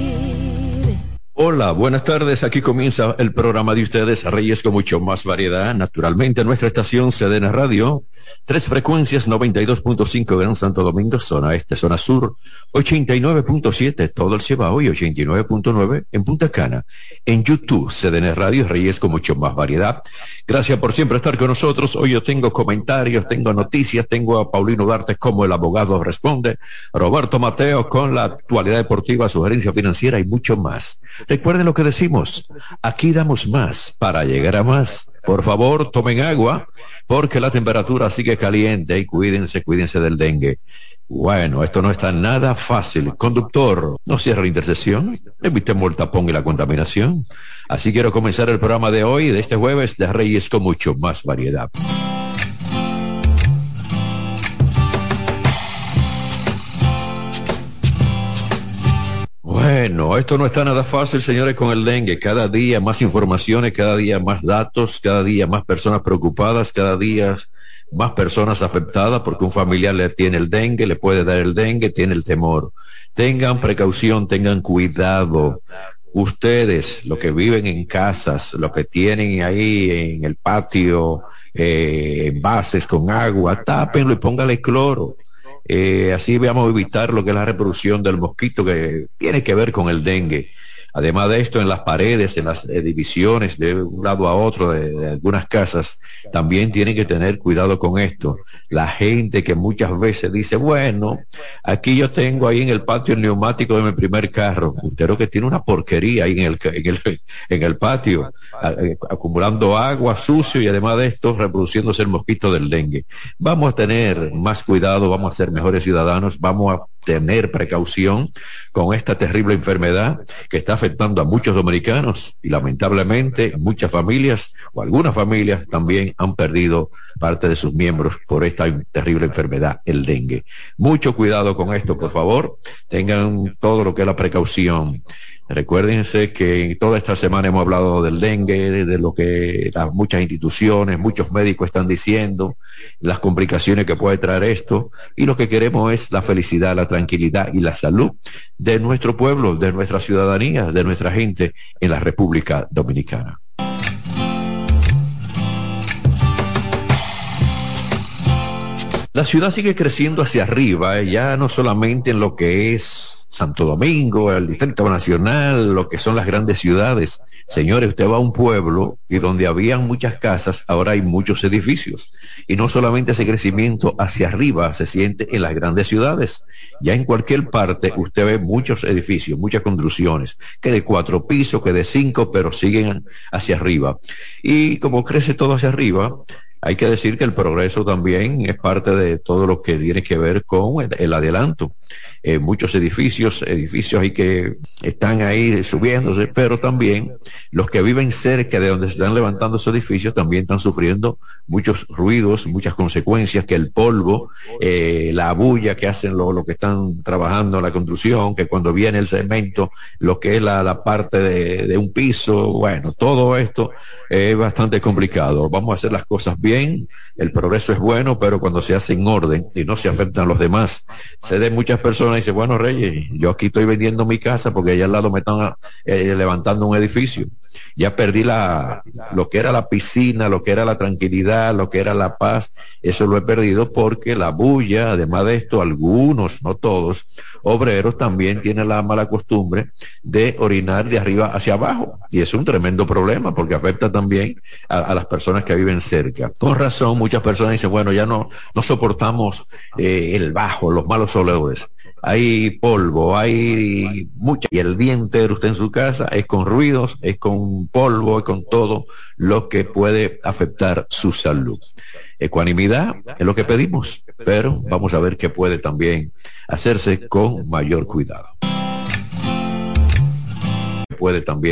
Hola, 1.43 1.71
buenas 1.71 2.03
tardes. 2.03 2.43
Aquí 2.43 2.61
comienza 2.61 3.15
el 3.17 3.33
programa 3.33 3.73
de 3.73 3.81
ustedes, 3.81 4.25
Reyes 4.25 4.61
con 4.61 4.73
mucho 4.73 4.99
más 4.99 5.23
variedad. 5.23 5.73
Naturalmente, 5.73 6.43
nuestra 6.43 6.67
estación 6.67 7.11
Sedena 7.11 7.51
Radio, 7.51 8.03
tres 8.45 8.65
frecuencias, 8.65 9.27
92.5 9.27 10.37
Gran 10.37 10.55
Santo 10.55 10.83
Domingo, 10.83 11.19
zona 11.19 11.55
este, 11.55 11.75
zona 11.75 11.97
sur, 11.97 12.35
89.7 12.73 14.13
todo 14.13 14.35
el 14.35 14.41
Cibao 14.41 14.83
y 14.83 14.89
89.9 14.89 16.05
en 16.11 16.23
Punta 16.23 16.49
Cana. 16.49 16.85
En 17.25 17.43
YouTube, 17.43 17.91
Sedena 17.91 18.35
Radio, 18.35 18.67
Reyes 18.67 18.99
con 18.99 19.09
mucho 19.09 19.33
más 19.33 19.55
variedad. 19.55 20.03
Gracias 20.47 20.77
por 20.77 20.93
siempre 20.93 21.17
estar 21.17 21.39
con 21.39 21.47
nosotros. 21.47 21.95
Hoy 21.95 22.11
yo 22.11 22.21
tengo 22.21 22.53
comentarios, 22.53 23.27
tengo 23.27 23.51
noticias, 23.51 24.07
tengo 24.07 24.37
a 24.37 24.51
Paulino 24.51 24.85
Darte 24.85 25.15
como 25.15 25.43
el 25.43 25.51
abogado 25.51 26.03
responde, 26.03 26.59
Roberto 26.93 27.39
Mateo 27.39 27.89
con 27.89 28.13
la 28.13 28.25
actualidad 28.25 28.77
deportiva, 28.77 29.27
sugerencia 29.27 29.73
financiera 29.73 30.19
y 30.19 30.23
mucho 30.23 30.55
más. 30.55 30.99
Recuerden 31.31 31.65
lo 31.65 31.73
que 31.73 31.85
decimos, 31.85 32.45
aquí 32.81 33.13
damos 33.13 33.47
más 33.47 33.95
para 33.97 34.25
llegar 34.25 34.57
a 34.57 34.65
más. 34.65 35.09
Por 35.23 35.43
favor, 35.43 35.89
tomen 35.89 36.19
agua 36.19 36.67
porque 37.07 37.39
la 37.39 37.49
temperatura 37.49 38.09
sigue 38.09 38.35
caliente 38.35 38.99
y 38.99 39.05
cuídense, 39.05 39.63
cuídense 39.63 40.01
del 40.01 40.17
dengue. 40.17 40.57
Bueno, 41.07 41.63
esto 41.63 41.81
no 41.81 41.89
está 41.89 42.11
nada 42.11 42.53
fácil. 42.53 43.15
Conductor, 43.15 43.95
no 44.05 44.17
cierre 44.17 44.41
la 44.41 44.47
intersección, 44.47 45.17
evitemos 45.41 45.91
el 45.91 45.95
tapón 45.95 46.27
y 46.27 46.33
la 46.33 46.43
contaminación. 46.43 47.25
Así 47.69 47.93
quiero 47.93 48.11
comenzar 48.11 48.49
el 48.49 48.59
programa 48.59 48.91
de 48.91 49.05
hoy, 49.05 49.29
de 49.29 49.39
este 49.39 49.55
jueves, 49.55 49.95
de 49.95 50.11
Reyes 50.11 50.49
con 50.49 50.61
mucho 50.63 50.95
más 50.95 51.23
variedad. 51.23 51.69
Bueno, 59.73 60.17
esto 60.17 60.37
no 60.37 60.45
está 60.45 60.65
nada 60.65 60.83
fácil, 60.83 61.21
señores, 61.21 61.55
con 61.55 61.71
el 61.71 61.85
dengue. 61.85 62.19
Cada 62.19 62.49
día 62.49 62.81
más 62.81 63.01
informaciones, 63.01 63.71
cada 63.71 63.95
día 63.95 64.19
más 64.19 64.41
datos, 64.41 64.99
cada 64.99 65.23
día 65.23 65.47
más 65.47 65.63
personas 65.63 66.01
preocupadas, 66.01 66.73
cada 66.73 66.97
día 66.97 67.37
más 67.89 68.11
personas 68.11 68.61
afectadas 68.61 69.21
porque 69.21 69.45
un 69.45 69.51
familiar 69.51 69.95
le 69.95 70.09
tiene 70.09 70.35
el 70.35 70.49
dengue, 70.49 70.85
le 70.85 70.97
puede 70.97 71.23
dar 71.23 71.39
el 71.39 71.53
dengue, 71.53 71.89
tiene 71.89 72.13
el 72.13 72.25
temor. 72.25 72.73
Tengan 73.13 73.61
precaución, 73.61 74.27
tengan 74.27 74.59
cuidado. 74.59 75.61
Ustedes, 76.11 77.05
los 77.05 77.17
que 77.17 77.31
viven 77.31 77.65
en 77.65 77.85
casas, 77.85 78.53
los 78.55 78.73
que 78.73 78.83
tienen 78.83 79.41
ahí 79.41 79.89
en 79.89 80.25
el 80.25 80.35
patio 80.35 81.23
eh, 81.53 82.29
envases 82.35 82.85
con 82.85 83.09
agua, 83.09 83.63
tápenlo 83.63 84.11
y 84.11 84.17
póngale 84.17 84.59
cloro. 84.59 85.15
Eh, 85.63 86.11
así 86.13 86.37
vamos 86.37 86.67
a 86.67 86.69
evitar 86.71 87.13
lo 87.13 87.23
que 87.23 87.29
es 87.31 87.35
la 87.35 87.45
reproducción 87.45 88.03
del 88.03 88.17
mosquito 88.17 88.65
que 88.65 89.07
tiene 89.17 89.43
que 89.43 89.55
ver 89.55 89.71
con 89.71 89.89
el 89.89 90.03
dengue. 90.03 90.51
Además 90.93 91.29
de 91.29 91.41
esto, 91.41 91.61
en 91.61 91.69
las 91.69 91.81
paredes, 91.81 92.37
en 92.37 92.45
las 92.45 92.67
divisiones 92.67 93.57
de 93.57 93.75
un 93.75 94.03
lado 94.03 94.27
a 94.27 94.35
otro 94.35 94.71
de, 94.71 95.09
algunas 95.11 95.47
casas, 95.47 95.99
también 96.31 96.71
tienen 96.71 96.95
que 96.95 97.05
tener 97.05 97.37
cuidado 97.37 97.77
con 97.77 97.99
esto. 97.99 98.37
La 98.69 98.87
gente 98.87 99.43
que 99.43 99.55
muchas 99.55 99.97
veces 99.99 100.31
dice, 100.31 100.55
bueno, 100.55 101.19
aquí 101.63 101.95
yo 101.95 102.09
tengo 102.09 102.47
ahí 102.47 102.61
en 102.61 102.69
el 102.69 102.83
patio 102.83 103.13
el 103.13 103.21
neumático 103.21 103.77
de 103.77 103.83
mi 103.83 103.91
primer 103.91 104.31
carro. 104.31 104.75
Usted 104.81 105.11
que 105.17 105.27
tiene 105.27 105.47
una 105.47 105.63
porquería 105.63 106.25
ahí 106.25 106.33
en 106.39 106.45
el, 106.45 106.59
en 106.63 106.87
el, 106.87 107.21
en 107.49 107.63
el 107.63 107.77
patio, 107.77 108.31
eh, 108.63 108.97
acumulando 109.09 109.77
agua 109.77 110.15
sucio 110.15 110.61
y 110.61 110.67
además 110.67 110.97
de 110.97 111.07
esto, 111.07 111.35
reproduciéndose 111.35 112.01
el 112.01 112.07
mosquito 112.07 112.51
del 112.51 112.69
dengue. 112.69 113.05
Vamos 113.37 113.73
a 113.73 113.75
tener 113.75 114.31
más 114.33 114.63
cuidado, 114.63 115.09
vamos 115.09 115.33
a 115.33 115.37
ser 115.37 115.51
mejores 115.51 115.83
ciudadanos, 115.83 116.39
vamos 116.39 116.73
a 116.73 116.85
tener 117.03 117.51
precaución 117.51 118.29
con 118.71 118.93
esta 118.93 119.17
terrible 119.17 119.53
enfermedad 119.53 120.21
que 120.49 120.57
está 120.57 120.73
afectando 120.73 121.21
a 121.21 121.25
muchos 121.25 121.55
dominicanos 121.55 122.37
y 122.41 122.49
lamentablemente 122.49 123.53
muchas 123.57 123.91
familias 123.91 124.53
o 124.73 124.81
algunas 124.81 125.13
familias 125.13 125.67
también 125.67 126.13
han 126.17 126.35
perdido 126.35 126.91
parte 127.19 127.49
de 127.49 127.55
sus 127.55 127.73
miembros 127.73 128.17
por 128.27 128.43
esta 128.43 128.65
terrible 128.91 129.25
enfermedad, 129.25 129.81
el 129.85 130.05
dengue. 130.05 130.45
Mucho 130.77 131.15
cuidado 131.15 131.55
con 131.55 131.73
esto, 131.73 131.97
por 131.97 132.11
favor. 132.11 132.57
Tengan 132.87 133.55
todo 133.59 133.83
lo 133.83 133.93
que 133.93 134.01
es 134.03 134.07
la 134.07 134.15
precaución. 134.15 135.03
Recuérdense 135.53 136.31
que 136.31 136.77
toda 136.79 136.97
esta 136.97 137.15
semana 137.15 137.49
hemos 137.49 137.61
hablado 137.61 138.01
del 138.01 138.19
dengue, 138.19 138.71
de, 138.71 138.97
lo 138.97 139.13
que 139.13 139.69
las 139.73 139.91
muchas 139.93 140.21
instituciones, 140.21 140.97
muchos 140.97 141.31
médicos 141.31 141.65
están 141.65 141.87
diciendo, 141.87 142.57
las 142.99 143.19
complicaciones 143.19 143.85
que 143.85 143.95
puede 143.97 144.17
traer 144.17 144.43
esto, 144.43 144.91
y 145.15 145.25
lo 145.25 145.35
que 145.35 145.49
queremos 145.49 145.91
es 145.93 146.11
la 146.11 146.21
felicidad, 146.21 146.75
la 146.75 146.87
tranquilidad 146.87 147.53
y 147.53 147.59
la 147.59 147.73
salud 147.73 148.11
de 148.57 148.79
nuestro 148.79 149.17
pueblo, 149.17 149.55
de 149.55 149.73
nuestra 149.73 149.99
ciudadanía, 149.99 150.71
de 150.71 150.83
nuestra 150.83 151.11
gente 151.11 151.53
en 151.79 151.91
la 151.91 151.99
República 151.99 152.67
Dominicana. 152.71 153.41
La 159.13 159.25
ciudad 159.25 159.51
sigue 159.51 159.75
creciendo 159.75 160.21
hacia 160.21 160.43
arriba, 160.43 161.01
ya 161.01 161.35
no 161.35 161.49
solamente 161.49 162.11
en 162.11 162.21
lo 162.21 162.37
que 162.37 162.73
es 162.73 163.10
Santo 163.31 163.63
Domingo, 163.65 164.33
el 164.33 164.45
Distrito 164.45 164.87
Nacional, 164.89 165.73
lo 165.73 165.87
que 165.87 165.97
son 165.97 166.17
las 166.17 166.25
grandes 166.25 166.59
ciudades. 166.59 167.21
Señores, 167.47 167.89
usted 167.89 168.05
va 168.05 168.17
a 168.17 168.19
un 168.19 168.33
pueblo 168.33 168.99
y 169.07 169.19
donde 169.19 169.47
habían 169.47 169.87
muchas 169.87 170.19
casas, 170.19 170.65
ahora 170.67 170.91
hay 170.91 171.01
muchos 171.01 171.41
edificios. 171.45 172.11
Y 172.45 172.57
no 172.57 172.67
solamente 172.67 173.13
ese 173.13 173.25
crecimiento 173.25 173.95
hacia 173.97 174.27
arriba 174.27 174.73
se 174.73 174.85
siente 174.85 175.33
en 175.33 175.41
las 175.41 175.55
grandes 175.55 175.87
ciudades. 175.87 176.43
Ya 176.81 176.93
en 176.93 177.05
cualquier 177.05 177.49
parte 177.49 177.93
usted 177.95 178.25
ve 178.25 178.37
muchos 178.37 178.83
edificios, 178.83 179.39
muchas 179.39 179.61
construcciones, 179.61 180.37
que 180.59 180.71
de 180.71 180.83
cuatro 180.83 181.25
pisos, 181.25 181.63
que 181.63 181.71
de 181.71 181.85
cinco, 181.85 182.31
pero 182.31 182.51
siguen 182.51 183.05
hacia 183.31 183.55
arriba. 183.55 183.97
Y 184.43 184.77
como 184.77 185.05
crece 185.05 185.33
todo 185.33 185.53
hacia 185.53 185.69
arriba, 185.69 186.17
hay 186.61 186.75
que 186.75 186.87
decir 186.87 187.17
que 187.17 187.23
el 187.23 187.33
progreso 187.33 187.83
también 187.83 188.47
es 188.49 188.55
parte 188.55 188.95
de 188.95 189.17
todo 189.17 189.47
lo 189.47 189.61
que 189.61 189.77
tiene 189.77 190.03
que 190.03 190.17
ver 190.17 190.43
con 190.45 190.83
el, 190.83 190.95
el 190.99 191.13
adelanto. 191.13 191.73
Eh, 192.23 192.37
muchos 192.37 192.75
edificios, 192.75 193.41
edificios 193.41 193.99
hay 193.99 194.11
que 194.11 194.57
están 194.83 195.23
ahí 195.23 195.63
subiéndose, 195.63 196.27
pero 196.27 196.59
también 196.59 197.13
los 197.49 197.67
que 197.67 197.81
viven 197.81 198.11
cerca 198.11 198.59
de 198.59 198.67
donde 198.67 198.85
se 198.85 198.93
están 198.93 199.15
levantando 199.15 199.57
esos 199.57 199.73
edificios 199.73 200.13
también 200.13 200.43
están 200.43 200.59
sufriendo 200.59 201.17
muchos 201.47 201.87
ruidos, 201.89 202.45
muchas 202.45 202.75
consecuencias, 202.75 203.45
que 203.45 203.55
el 203.55 203.71
polvo, 203.71 204.29
eh, 204.59 205.09
la 205.15 205.33
bulla 205.33 205.75
que 205.75 205.87
hacen 205.87 206.15
lo, 206.15 206.31
lo, 206.31 206.45
que 206.45 206.51
están 206.51 207.01
trabajando 207.01 207.57
en 207.57 207.63
la 207.63 207.73
construcción, 207.73 208.35
que 208.35 208.45
cuando 208.45 208.71
viene 208.71 208.99
el 208.99 209.07
cemento, 209.07 209.71
lo 209.97 210.19
que 210.19 210.35
es 210.35 210.43
la, 210.43 210.61
la 210.61 210.83
parte 210.83 211.17
de, 211.17 211.65
de, 211.65 211.77
un 211.77 211.91
piso, 211.91 212.51
bueno, 212.51 212.93
todo 212.93 213.35
esto 213.35 213.71
es 214.11 214.37
bastante 214.37 214.79
complicado. 214.79 215.49
Vamos 215.49 215.71
a 215.71 215.73
hacer 215.73 215.91
las 215.91 216.05
cosas 216.05 216.39
bien, 216.39 216.50
el 216.51 217.31
progreso 217.31 217.73
es 217.73 217.79
bueno, 217.79 218.19
pero 218.19 218.39
cuando 218.39 218.61
se 218.61 218.75
hace 218.75 218.93
en 218.93 219.07
orden 219.07 219.47
y 219.55 219.63
no 219.63 219.77
se 219.77 219.89
afectan 219.89 220.25
a 220.25 220.27
los 220.27 220.39
demás, 220.39 220.85
se 221.21 221.39
den 221.39 221.55
muchas 221.55 221.79
personas 221.79 222.15
y 222.15 222.17
dice, 222.17 222.31
bueno, 222.31 222.57
Reyes, 222.57 223.07
yo 223.11 223.29
aquí 223.29 223.47
estoy 223.47 223.65
vendiendo 223.65 224.05
mi 224.05 224.19
casa 224.19 224.53
porque 224.53 224.71
allá 224.71 224.85
al 224.85 224.91
lado 224.91 225.11
me 225.11 225.19
están 225.19 225.53
eh, 225.85 226.15
levantando 226.15 226.67
un 226.67 226.77
edificio. 226.77 227.27
Ya 227.75 227.95
perdí 227.95 228.23
la, 228.23 228.83
lo 229.13 229.29
que 229.29 229.39
era 229.39 229.51
la 229.51 229.69
piscina, 229.69 230.29
lo 230.29 230.43
que 230.43 230.51
era 230.51 230.65
la 230.65 230.77
tranquilidad, 230.77 231.55
lo 231.55 231.69
que 231.69 231.79
era 231.79 231.93
la 231.93 232.17
paz, 232.17 232.51
eso 232.81 233.05
lo 233.07 233.17
he 233.17 233.21
perdido 233.21 233.71
porque 233.71 234.15
la 234.15 234.29
bulla, 234.29 234.91
además 234.91 235.25
de 235.25 235.35
esto, 235.35 235.61
algunos, 235.61 236.43
no 236.43 236.55
todos, 236.55 237.05
obreros 237.43 237.97
también 237.97 238.41
tienen 238.41 238.67
la 238.67 238.81
mala 238.81 239.07
costumbre 239.07 239.71
de 240.03 240.35
orinar 240.39 240.89
de 240.89 240.99
arriba 240.99 241.27
hacia 241.27 241.53
abajo. 241.53 241.99
Y 242.09 242.21
es 242.21 242.33
un 242.33 242.45
tremendo 242.45 242.85
problema 242.87 243.33
porque 243.33 243.55
afecta 243.55 243.91
también 243.91 244.41
a, 244.69 244.93
las 244.93 245.05
personas 245.05 245.43
que 245.43 245.55
viven 245.55 245.81
cerca. 245.81 246.31
Con 246.37 246.57
razón, 246.57 246.97
muchas 246.97 247.21
personas 247.21 247.53
dicen, 247.53 247.69
bueno, 247.69 247.91
ya 247.91 248.05
no, 248.05 248.29
no 248.53 248.63
soportamos 248.63 249.45
eh, 249.77 250.11
el 250.15 250.33
bajo, 250.33 250.71
los 250.71 250.85
malos 250.85 251.15
olores 251.15 251.67
hay 252.01 252.51
polvo, 252.51 253.17
hay 253.17 254.09
mucha, 254.15 254.47
y 254.49 254.59
el 254.59 254.77
día 254.77 254.93
entero 254.93 255.35
usted 255.35 255.49
en 255.49 255.55
su 255.55 255.71
casa 255.71 256.05
es 256.05 256.25
con 256.25 256.45
ruidos, 256.45 256.97
es 257.01 257.17
con 257.17 257.67
polvo, 257.67 258.19
es 258.19 258.25
con 258.25 258.43
todo 258.49 258.85
lo 259.17 259.49
que 259.49 259.65
puede 259.65 260.19
afectar 260.23 260.87
su 260.89 261.11
salud. 261.11 261.59
Ecuanimidad 262.17 262.95
es 263.17 263.25
lo 263.25 263.35
que 263.35 263.43
pedimos, 263.43 264.03
pero 264.25 264.61
vamos 264.63 264.93
a 264.93 264.99
ver 264.99 265.17
qué 265.17 265.29
puede 265.29 265.59
también 265.59 266.11
hacerse 266.47 267.07
con 267.07 267.47
mayor 267.49 267.85
cuidado. 267.85 268.27
Puede 270.97 271.21
también 271.21 271.41